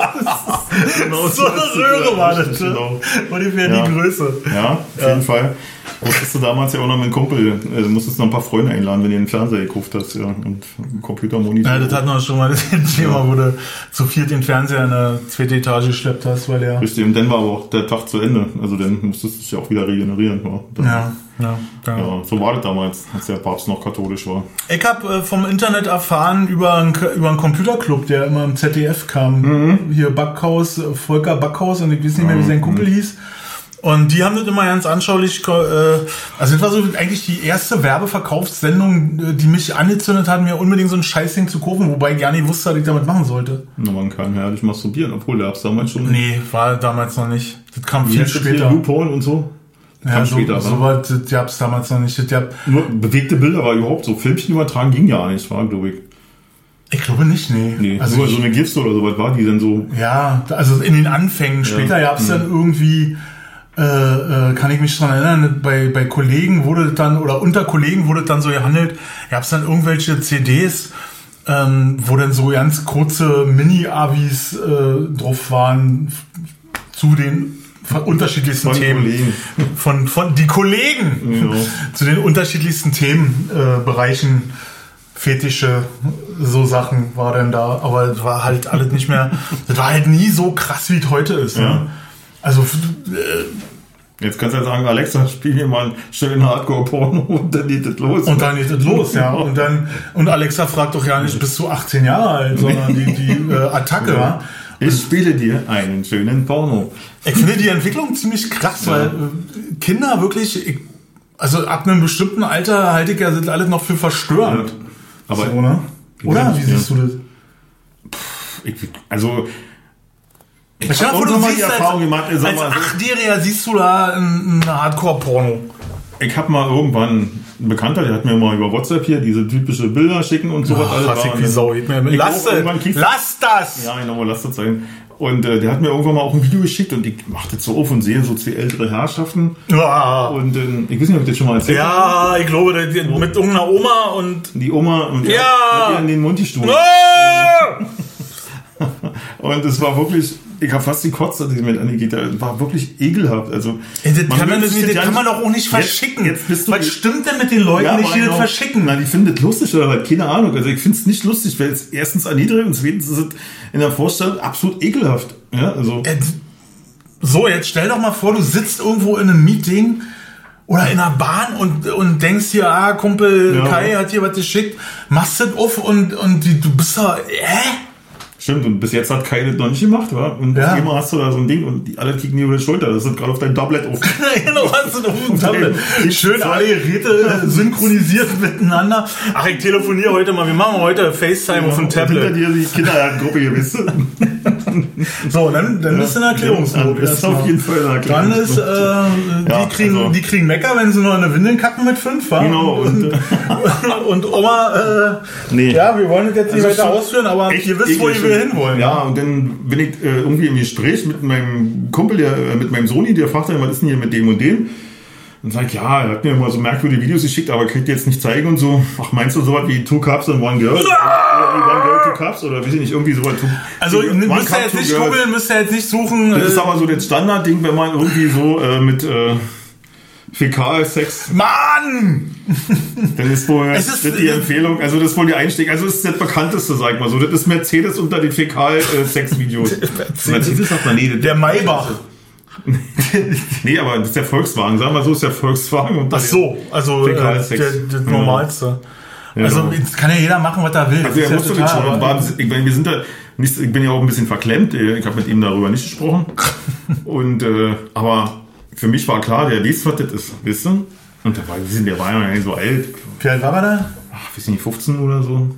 genau, 1.01 1.27
so 1.29 1.45
eine 1.45 1.61
Röhre 1.61 2.17
war 2.17 2.35
das. 2.35 2.59
Genau. 2.59 2.99
Ungefähr 3.29 3.69
ja. 3.69 3.85
die 3.85 3.93
Größe. 3.93 4.41
Ja, 4.53 4.71
auf 4.71 4.79
jeden 4.97 5.09
ja. 5.09 5.21
Fall. 5.21 5.55
Musstest 6.03 6.35
du 6.35 6.39
damals 6.39 6.73
ja 6.73 6.79
auch 6.81 6.87
noch 6.87 6.95
mit 6.95 7.05
einem 7.05 7.13
Kumpel, 7.13 7.59
äh, 7.75 7.81
musstest 7.81 8.19
noch 8.19 8.25
ein 8.25 8.31
paar 8.31 8.41
Freunde 8.41 8.71
einladen, 8.71 9.03
wenn 9.03 9.11
du 9.11 9.17
einen 9.17 9.27
Fernseher 9.27 9.61
gekauft 9.61 9.95
hast, 9.95 10.15
ja, 10.15 10.25
und 10.25 10.45
einen 10.45 11.01
Computermonitor. 11.01 11.71
Ja, 11.71 11.79
das 11.79 11.93
hatten 11.93 12.07
wir 12.07 12.19
schon 12.19 12.37
mal 12.37 12.49
das 12.71 12.95
Thema, 12.95 13.19
ja. 13.19 13.27
wo 13.27 13.35
du 13.35 13.57
zu 13.91 14.05
viert 14.05 14.31
den 14.31 14.43
Fernseher 14.43 14.85
in 14.85 14.91
eine 14.91 15.19
zweite 15.27 15.55
Etage 15.55 15.87
geschleppt 15.87 16.25
hast, 16.25 16.49
weil 16.49 16.63
er. 16.63 16.81
Richtig, 16.81 17.03
und 17.03 17.13
dann 17.13 17.29
war 17.29 17.39
aber 17.39 17.51
auch 17.51 17.69
der 17.69 17.87
Tag 17.87 18.09
zu 18.09 18.19
Ende. 18.19 18.45
Also 18.61 18.75
dann 18.75 18.99
musstest 19.01 19.35
du 19.35 19.39
dich 19.39 19.51
ja 19.51 19.59
auch 19.59 19.69
wieder 19.69 19.87
regenerieren. 19.87 20.41
Ja, 20.77 20.83
ja, 20.83 21.13
ja, 21.39 21.59
ja. 21.87 21.97
ja. 21.97 22.23
So 22.23 22.39
war 22.39 22.53
das 22.53 22.63
damals, 22.63 23.05
als 23.13 23.25
der 23.27 23.37
Papst 23.37 23.67
noch 23.67 23.83
katholisch 23.83 24.27
war. 24.27 24.43
Ich 24.69 24.83
habe 24.85 25.15
äh, 25.15 25.21
vom 25.21 25.45
Internet 25.45 25.87
erfahren 25.87 26.47
über 26.47 26.75
einen, 26.75 26.93
über 27.15 27.29
einen 27.29 27.37
Computerclub, 27.37 28.07
der 28.07 28.25
immer 28.25 28.43
im 28.43 28.55
ZDF 28.55 29.07
kam. 29.07 29.41
Mhm. 29.41 29.79
Hier 29.91 30.09
Backhaus, 30.09 30.81
Volker 30.93 31.35
Backhaus 31.35 31.81
und 31.81 31.91
ich 31.91 32.03
weiß 32.03 32.17
nicht 32.17 32.27
mehr, 32.27 32.37
wie 32.37 32.43
sein 32.43 32.61
Kumpel 32.61 32.85
mhm. 32.85 32.93
hieß. 32.93 33.17
Und 33.85 34.11
die 34.11 34.23
haben 34.23 34.35
das 34.35 34.47
immer 34.47 34.65
ganz 34.65 34.87
anschaulich, 34.87 35.47
äh, 35.47 35.51
also 35.51 36.53
das 36.53 36.59
war 36.59 36.71
so 36.71 36.81
eigentlich 36.97 37.27
die 37.27 37.45
erste 37.45 37.83
Werbeverkaufssendung, 37.83 39.19
äh, 39.19 39.33
die 39.35 39.45
mich 39.45 39.75
angezündet 39.75 40.27
hat, 40.27 40.41
mir 40.41 40.55
unbedingt 40.55 40.89
so 40.89 40.95
ein 40.95 41.03
Scheißding 41.03 41.47
zu 41.49 41.59
kaufen, 41.59 41.91
wobei 41.91 42.13
ich 42.13 42.19
gar 42.19 42.31
nicht 42.31 42.47
wusste, 42.47 42.71
was 42.71 42.77
ich 42.77 42.83
damit 42.83 43.05
machen 43.05 43.25
sollte. 43.25 43.67
Na, 43.77 43.91
man 43.91 44.09
kann 44.09 44.33
herrlich 44.33 44.63
masturbieren, 44.63 45.13
obwohl 45.13 45.37
der 45.37 45.51
es 45.51 45.61
damals 45.61 45.91
schon. 45.91 46.09
Nee, 46.09 46.41
war 46.51 46.77
damals 46.77 47.15
noch 47.15 47.27
nicht. 47.27 47.59
Das 47.75 47.83
kam 47.83 48.07
viel 48.07 48.27
später. 48.27 48.71
YouPorn 48.71 49.13
und 49.13 49.21
so. 49.21 49.51
Das 50.01 50.13
ja, 50.13 50.25
so, 50.25 50.35
später, 50.35 50.61
so 50.61 50.79
was, 50.79 51.07
das 51.07 51.29
gab's 51.29 51.59
damals 51.59 51.91
noch 51.91 51.99
nicht. 51.99 52.17
Das 52.17 52.25
gab 52.25 52.55
Nur 52.65 52.89
bewegte 52.89 53.35
Bilder 53.35 53.63
war 53.63 53.73
überhaupt 53.73 54.05
so. 54.05 54.15
Filmchen 54.15 54.55
übertragen 54.55 54.89
ging 54.89 55.05
ja 55.07 55.27
nicht, 55.27 55.47
war, 55.51 55.63
glaube 55.67 55.89
ich. 55.89 55.95
Ich 56.89 57.03
glaube 57.03 57.23
nicht, 57.23 57.51
nee. 57.51 57.75
nee 57.79 57.99
also 57.99 58.17
nur 58.17 58.27
so 58.29 58.37
eine 58.37 58.49
GIFs 58.49 58.75
oder 58.77 58.93
so, 58.93 59.03
was 59.03 59.15
war 59.19 59.35
die 59.35 59.45
denn 59.45 59.59
so? 59.59 59.85
Ja, 59.95 60.43
also 60.49 60.81
in 60.81 60.95
den 60.95 61.05
Anfängen. 61.05 61.65
Später 61.65 61.99
ja. 61.99 62.09
gab's 62.09 62.29
dann 62.29 62.49
irgendwie 62.49 63.15
äh, 63.77 63.81
äh, 63.81 64.53
kann 64.53 64.71
ich 64.71 64.79
mich 64.79 64.97
daran 64.97 65.17
erinnern, 65.17 65.59
bei, 65.61 65.89
bei 65.89 66.05
Kollegen 66.05 66.63
wurde 66.63 66.93
dann, 66.93 67.17
oder 67.17 67.41
unter 67.41 67.65
Kollegen 67.65 68.07
wurde 68.07 68.23
dann 68.23 68.41
so 68.41 68.49
gehandelt, 68.49 68.97
gab 69.29 69.43
es 69.43 69.49
dann 69.49 69.63
irgendwelche 69.63 70.21
CDs, 70.21 70.91
ähm, 71.47 71.97
wo 72.05 72.15
dann 72.17 72.31
so 72.31 72.47
ganz 72.47 72.85
kurze 72.85 73.45
Mini-Avis 73.45 74.53
äh, 74.53 75.17
drauf 75.17 75.51
waren 75.51 76.11
zu 76.91 77.15
den 77.15 77.59
unterschiedlichsten 78.05 78.69
von 78.69 78.79
Themen. 78.79 79.01
Kollegen. 79.03 79.33
Von, 79.75 80.07
von 80.07 80.35
die 80.35 80.47
Kollegen 80.47 81.51
ja. 81.51 81.57
zu 81.93 82.05
den 82.05 82.17
unterschiedlichsten 82.17 82.91
Themenbereichen. 82.91 84.37
Äh, 84.37 84.53
Fetische, 85.17 85.85
so 86.39 86.65
Sachen 86.65 87.15
war 87.15 87.33
dann 87.33 87.51
da, 87.51 87.79
aber 87.81 88.03
es 88.03 88.23
war 88.23 88.43
halt 88.43 88.67
alles 88.67 88.91
nicht 88.91 89.07
mehr, 89.07 89.31
das 89.67 89.77
war 89.77 89.87
halt 89.87 90.07
nie 90.07 90.29
so 90.29 90.51
krass, 90.51 90.89
wie 90.89 90.97
es 90.97 91.09
heute 91.09 91.35
ist. 91.35 91.57
Ja. 91.57 91.61
Ne? 91.69 91.89
Also 92.45 92.61
äh, 92.61 93.45
Jetzt 94.21 94.39
kannst 94.39 94.55
du 94.55 94.59
ja 94.59 94.63
sagen, 94.63 94.85
Alexa, 94.87 95.27
spiel 95.27 95.55
mir 95.55 95.67
mal 95.67 95.87
einen 95.87 95.95
schönen 96.11 96.41
Hardcore-Porno 96.43 97.21
und 97.27 97.53
dann 97.53 97.67
geht 97.67 97.85
es 97.85 97.99
los. 97.99 98.27
Und 98.27 98.41
dann 98.41 98.55
geht 98.55 98.71
es 98.71 98.83
los, 98.85 99.13
ja. 99.13 99.33
Und 99.45 99.57
dann, 99.57 99.89
und 100.13 100.29
Alexa 100.29 100.67
fragt 100.67 100.95
doch 100.95 101.05
ja 101.05 101.21
nicht, 101.21 101.37
bist 101.37 101.59
du 101.59 101.67
18 101.67 102.05
Jahre 102.05 102.29
alt, 102.29 102.59
sondern 102.59 102.95
die, 102.95 103.13
die 103.13 103.51
äh, 103.51 103.55
Attacke, 103.55 104.13
ja. 104.13 104.41
Ich 104.79 104.97
spiele 105.01 105.33
dir 105.33 105.63
einen 105.67 106.05
schönen 106.05 106.45
Porno. 106.45 106.91
Ich 107.23 107.33
finde 107.33 107.57
die 107.57 107.67
Entwicklung 107.67 108.13
ziemlich 108.13 108.49
krass, 108.49 108.85
ja. 108.85 108.91
weil 108.91 109.05
äh, 109.07 109.75
Kinder 109.81 110.21
wirklich, 110.21 110.65
ich, 110.67 110.79
also 111.37 111.65
ab 111.67 111.85
einem 111.87 111.99
bestimmten 112.01 112.43
Alter 112.43 112.93
halte 112.93 113.13
ich 113.13 113.19
ja, 113.19 113.33
sind 113.33 113.49
alle 113.49 113.67
noch 113.67 113.83
für 113.83 113.95
verstörend. 113.95 114.69
Ja. 114.69 114.75
Aber, 115.27 115.45
so, 115.47 115.61
ne? 115.61 115.79
Oder? 116.23 116.55
Wie 116.57 116.63
siehst 116.63 116.89
du 116.89 116.95
das? 116.95 117.11
Ich, 118.63 118.75
also, 119.09 119.47
ich, 120.85 121.01
ich 121.01 121.03
habe 121.03 121.17
auch 121.17 121.39
mal 121.39 121.53
die 121.55 121.61
Erfahrung 121.61 122.01
gemacht. 122.01 122.25
Als, 122.29 122.43
als 122.43 122.59
Achtjähriger 122.59 123.39
siehst 123.39 123.65
du 123.67 123.75
da 123.75 124.13
ein, 124.13 124.59
ein 124.59 124.65
Hardcore-Porno. 124.65 125.59
Ich 126.19 126.35
habe 126.37 126.51
mal 126.51 126.69
irgendwann 126.69 127.29
ein 127.59 127.69
Bekannter, 127.69 128.03
der 128.03 128.13
hat 128.13 128.25
mir 128.25 128.35
mal 128.35 128.55
über 128.55 128.71
WhatsApp 128.71 129.05
hier 129.05 129.19
diese 129.19 129.47
typische 129.47 129.87
Bilder 129.87 130.23
schicken 130.23 130.51
und 130.51 130.65
so 130.65 130.77
was. 130.77 130.91
Alles 130.91 131.39
wie 131.39 131.45
Sau. 131.45 131.73
Lass, 131.73 132.47
lass 132.93 133.37
das! 133.39 133.85
Ja, 133.85 133.99
genau, 133.99 134.23
lass 134.23 134.43
das 134.43 134.55
sein. 134.55 134.87
Und 135.17 135.45
äh, 135.45 135.61
der 135.61 135.71
hat 135.71 135.81
mir 135.81 135.87
irgendwann 135.87 136.15
mal 136.15 136.21
auch 136.21 136.33
ein 136.33 136.43
Video 136.43 136.59
geschickt 136.59 136.91
und 136.91 137.05
ich 137.05 137.25
mache 137.27 137.55
das 137.55 137.63
so 137.63 137.77
auf 137.77 137.89
und 137.89 138.01
sehe 138.01 138.21
so 138.21 138.35
zwei 138.35 138.51
ältere 138.51 138.91
Herrschaften. 138.91 139.55
Ja. 139.69 140.27
Und 140.27 140.57
äh, 140.57 140.93
ich 140.93 140.99
weiß 140.99 141.07
nicht, 141.07 141.17
ob 141.17 141.23
ich 141.23 141.29
das 141.29 141.37
schon 141.37 141.47
mal 141.47 141.55
erzählt 141.55 141.77
Ja, 141.77 141.85
habe. 141.85 142.39
ich 142.41 142.47
glaube, 142.47 142.73
die, 142.87 143.01
mit 143.01 143.35
irgendeiner 143.35 143.69
Oma 143.69 144.09
und. 144.17 144.49
Die 144.53 144.71
Oma 144.71 145.05
und 145.05 145.25
ja. 145.25 145.39
hat 145.71 145.93
ihr 145.93 145.99
in 145.99 146.07
den 146.07 146.19
Mund 146.19 146.37
gestoßen. 146.39 146.69
und 149.39 149.65
es 149.65 149.79
war 149.79 149.95
wirklich 149.95 150.35
ich 150.59 150.71
habe 150.71 150.83
fast 150.83 151.03
die 151.03 151.11
Kotze, 151.11 151.47
die 151.47 151.61
mit 151.61 151.77
angeht. 151.77 152.13
Das 152.13 152.39
war 152.39 152.59
wirklich 152.59 152.99
ekelhaft. 152.99 153.51
Also, 153.51 153.79
das, 154.03 154.13
man 154.27 154.37
kann 154.37 154.49
man, 154.49 154.61
das, 154.61 154.79
das 154.79 154.93
kann 154.93 155.13
man 155.13 155.25
doch 155.25 155.43
auch 155.43 155.49
nicht 155.49 155.67
verschicken. 155.67 156.25
Jetzt, 156.25 156.49
jetzt 156.49 156.69
was 156.69 156.87
stimmt 156.87 157.25
denn 157.25 157.37
mit 157.37 157.51
den 157.51 157.61
Leuten 157.61 157.85
ja, 157.85 157.97
nicht, 157.97 158.15
die 158.15 158.21
das 158.21 158.35
verschicken? 158.35 158.83
Na, 158.85 158.95
die 158.95 159.05
finden 159.05 159.33
das 159.33 159.41
lustig 159.43 159.75
oder 159.75 159.89
was? 159.89 160.07
Keine 160.07 160.25
Ahnung. 160.25 160.55
Also 160.55 160.69
ich 160.69 160.79
finde 160.79 160.97
es 160.97 161.05
nicht 161.05 161.23
lustig, 161.23 161.59
weil 161.59 161.69
es 161.69 161.87
erstens 161.87 162.25
erniedrigt 162.25 162.65
und 162.65 162.73
zweitens 162.73 163.09
ist 163.09 163.17
es 163.17 163.27
in 163.73 163.79
der 163.79 163.91
Vorstellung 163.91 164.39
absolut 164.39 164.83
ekelhaft. 164.83 165.35
Ja, 165.53 165.73
also. 165.73 166.03
So, 167.21 167.47
jetzt 167.47 167.67
stell 167.67 167.87
doch 167.87 167.97
mal 167.97 168.11
vor, 168.11 168.33
du 168.33 168.41
sitzt 168.41 168.79
irgendwo 168.79 169.17
in 169.17 169.29
einem 169.29 169.43
Meeting 169.43 170.01
oder 170.67 170.89
in 170.89 170.99
einer 170.99 171.15
Bahn 171.15 171.55
und, 171.57 171.87
und 171.87 172.21
denkst 172.21 172.47
hier, 172.51 172.69
ah, 172.69 172.93
Kumpel 172.93 173.55
ja. 173.55 173.67
Kai 173.67 173.95
hat 173.95 174.11
hier 174.11 174.21
was 174.21 174.35
geschickt, 174.35 174.79
machst 175.09 175.39
das 175.39 175.55
auf 175.55 175.77
und, 175.77 176.13
und 176.13 176.43
die, 176.43 176.59
du 176.59 176.75
bist 176.75 176.97
da, 176.97 177.17
hä? 177.27 177.84
Stimmt, 178.45 178.63
und 178.63 178.79
bis 178.79 178.91
jetzt 178.91 179.09
hat 179.09 179.25
keine 179.25 179.53
noch 179.53 179.71
nicht 179.71 179.79
gemacht, 179.79 180.13
wa? 180.13 180.27
Und 180.39 180.55
ja. 180.55 180.75
immer 180.75 180.97
hast 180.97 181.11
du 181.11 181.17
da 181.17 181.31
so 181.31 181.39
ein 181.39 181.47
Ding 181.47 181.63
und 181.63 181.85
die 181.85 181.97
alle 181.97 182.15
kicken 182.15 182.37
dir 182.37 182.43
über 182.43 182.57
die 182.57 182.63
Schulter. 182.63 182.93
Das 182.93 183.03
ist 183.03 183.17
gerade 183.17 183.31
auf 183.31 183.39
dein 183.39 183.55
Tablet 183.55 183.87
auf. 183.87 183.99
genau, 184.45 184.71
hast 184.71 185.03
du 185.03 185.09
auf 185.09 185.15
dem 185.27 185.39
Tablet. 185.39 185.75
Schön 186.11 186.43
alle 186.43 186.67
Geräte 186.67 187.41
synchronisiert 187.47 188.27
miteinander. 188.39 189.07
Ach, 189.33 189.47
ich 189.47 189.57
telefoniere 189.57 190.11
heute 190.11 190.31
mal. 190.31 190.45
Wir 190.45 190.53
machen 190.53 190.79
heute 190.79 191.11
FaceTime 191.11 191.61
ja, 191.61 191.67
auf 191.69 191.75
dem 191.77 191.89
Tablet. 191.89 192.21
Hinter 192.21 192.37
dir 192.37 192.49
die 192.49 192.65
Kindergartengruppe 192.65 193.39
gewissen. 193.41 194.07
so, 195.29 195.49
dann, 195.49 195.81
dann 195.81 195.97
bist 195.97 196.15
du 196.15 196.19
in 196.19 196.25
Erklärungsnot. 196.25 197.01
Das 197.01 197.13
ist 197.13 197.25
auf 197.25 197.47
jeden 197.47 197.59
Fall 197.59 197.77
in 197.77 197.95
Erklärungsnot. 197.95 198.35
Dann 198.35 198.43
ist, 198.43 198.57
äh, 198.59 199.43
die, 199.43 199.51
ja, 199.51 199.65
kriegen, 199.65 199.97
also. 199.97 200.09
die 200.11 200.21
kriegen 200.21 200.45
Mecker, 200.45 200.73
wenn 200.75 200.91
sie 200.91 200.99
nur 200.99 201.15
eine 201.15 201.33
Windeln 201.33 201.57
kacken 201.57 201.83
mit 201.83 201.97
fünf, 201.97 202.29
wa? 202.29 202.43
Genau. 202.43 202.81
Und, 202.81 203.11
und, 204.07 204.31
Oma, 204.31 204.75
äh, 204.75 205.55
nee. 205.55 205.71
ja, 205.71 205.97
wir 205.97 206.07
wollen 206.07 206.27
das 206.27 206.35
jetzt 206.35 206.53
nicht 206.53 206.63
also 206.63 206.77
weiter 206.77 206.91
ausführen, 206.91 207.25
aber 207.25 207.51
ihr 207.51 207.79
wisst, 207.79 207.99
wo 207.99 208.09
ihr 208.09 208.21
will 208.21 208.34
hinwollen. 208.39 208.79
Ja, 208.79 208.99
und 208.99 209.17
dann 209.17 209.67
bin 209.67 209.79
ich 209.79 210.03
äh, 210.03 210.19
irgendwie 210.21 210.47
im 210.47 210.55
Gespräch 210.55 211.05
mit 211.05 211.23
meinem 211.23 211.89
Kumpel, 211.91 212.17
der, 212.17 212.37
äh, 212.37 212.55
mit 212.55 212.71
meinem 212.71 212.87
Soni, 212.87 213.13
der 213.13 213.27
fragt 213.27 213.49
dann, 213.49 213.61
was 213.61 213.71
ist 213.71 213.81
denn 213.81 213.89
hier 213.89 213.97
mit 213.97 214.13
dem 214.13 214.27
und 214.27 214.39
dem? 214.39 214.69
Und 215.43 215.51
sagt, 215.51 215.73
ja, 215.73 216.01
er 216.01 216.09
hat 216.09 216.23
mir 216.23 216.31
immer 216.31 216.49
so 216.49 216.59
merkwürdige 216.59 217.03
Videos 217.03 217.21
geschickt, 217.21 217.51
aber 217.51 217.67
kriegt 217.67 217.87
jetzt 217.87 218.07
nicht 218.07 218.19
zeigen 218.19 218.47
und 218.47 218.57
so. 218.57 218.83
Ach, 218.99 219.11
meinst 219.11 219.35
du 219.35 219.41
sowas 219.41 219.67
wie 219.67 219.83
Two 219.83 219.99
Cups 219.99 220.27
and 220.27 220.41
One 220.41 220.57
Girl? 220.57 220.75
Ja! 220.75 221.71
One 221.71 221.83
Girl, 221.83 221.99
Two 222.03 222.17
Cups? 222.17 222.43
Oder 222.43 222.65
weiß 222.65 222.73
ich 222.73 222.79
nicht, 222.79 222.91
irgendwie 222.91 223.13
sowas. 223.13 223.35
Also, 223.79 224.01
müsst 224.01 224.49
ihr 224.49 224.63
jetzt 224.63 224.73
nicht 224.73 224.95
googeln, 224.95 225.29
müsst 225.29 225.51
ihr 225.51 225.61
jetzt 225.61 225.71
nicht 225.71 225.87
suchen. 225.87 226.31
Das 226.31 226.47
ist 226.47 226.57
äh, 226.57 226.61
aber 226.61 226.79
so 226.79 226.87
das 226.87 227.05
Standardding, 227.05 227.61
wenn 227.61 227.75
man 227.75 227.91
irgendwie 227.91 228.27
so 228.27 228.59
äh, 228.59 228.79
mit, 228.79 229.03
äh, 229.03 229.35
Fäkalsex. 230.35 231.31
Mann! 231.31 232.35
Dann 233.15 233.31
ist 233.31 233.47
wohl 233.47 233.67
es 233.69 233.87
ist, 233.87 234.19
die 234.19 234.27
Empfehlung, 234.27 234.81
also 234.81 234.99
das 234.99 235.11
ist 235.11 235.17
wohl 235.17 235.27
die 235.27 235.33
Einstieg, 235.33 235.69
also 235.69 235.85
das 235.85 235.95
ist 235.95 236.05
das 236.05 236.17
bekannteste, 236.17 236.75
sag 236.75 236.95
ich 236.95 236.99
mal 236.99 237.07
so. 237.07 237.19
Das 237.19 237.31
ist 237.31 237.47
Mercedes 237.47 237.97
unter 237.97 238.19
den 238.19 238.33
Fäkal-Sex-Videos. 238.33 239.77
Mercedes 240.25 240.67
sagt 240.67 240.85
man, 240.85 240.95
nee, 240.95 241.07
der 241.07 241.35
Maybach. 241.35 241.89
nee, 243.63 243.79
aber 243.79 243.99
das 243.99 244.09
ist 244.09 244.17
der 244.17 244.25
Volkswagen. 244.25 244.77
Sagen 244.77 244.93
wir 244.93 245.03
so, 245.03 245.13
ist 245.13 245.23
der 245.23 245.31
Volkswagen. 245.31 245.99
Und 245.99 246.13
Ach 246.13 246.19
so, 246.19 246.57
also 246.69 247.07
äh, 247.07 247.15
der, 247.15 247.39
der 247.39 248.01
normalste. 248.01 248.81
Ja. 249.35 249.43
Also 249.45 249.71
jetzt 249.71 249.95
kann 249.95 250.11
ja 250.11 250.17
jeder 250.17 250.39
machen, 250.39 250.63
was 250.63 250.75
er 250.75 250.91
will. 250.91 251.05
Also 251.05 251.19
er 251.19 251.29
musste 251.29 251.53
ja 251.53 251.67
schon. 251.67 252.01
War, 252.01 252.21
ich 252.37 252.47
meine, 252.47 252.65
wir 252.65 252.73
sind 252.73 252.87
da 252.87 253.03
nicht, 253.37 253.57
ich 253.57 253.71
bin 253.71 253.83
ja 253.83 253.91
auch 253.91 254.01
ein 254.01 254.05
bisschen 254.05 254.27
verklemmt. 254.27 254.73
Ich 254.73 255.05
habe 255.05 255.15
mit 255.15 255.27
ihm 255.27 255.39
darüber 255.39 255.69
nicht 255.69 255.83
gesprochen. 255.83 256.25
Und 257.05 257.41
äh, 257.41 257.75
aber 257.93 258.44
für 258.75 258.87
mich 258.87 259.07
war 259.07 259.21
klar, 259.21 259.49
der 259.49 259.63
weiß, 259.63 259.85
was 259.85 259.95
das 259.95 260.11
ist, 260.11 260.33
wisst 260.43 260.65
ihr? 260.65 260.85
Und 261.23 261.37
der 261.37 261.47
war, 261.47 261.57
der 261.57 261.99
war 261.99 262.11
ja 262.11 262.27
nicht 262.27 262.43
so 262.43 262.53
alt. 262.53 262.89
Wie 263.19 263.29
alt 263.29 263.41
war 263.41 263.55
er 263.55 263.61
da? 263.61 263.89
Ach, 264.13 264.37
weiß 264.37 264.47
nicht, 264.49 264.61
15 264.61 264.99
oder 264.99 265.23
so. 265.23 265.49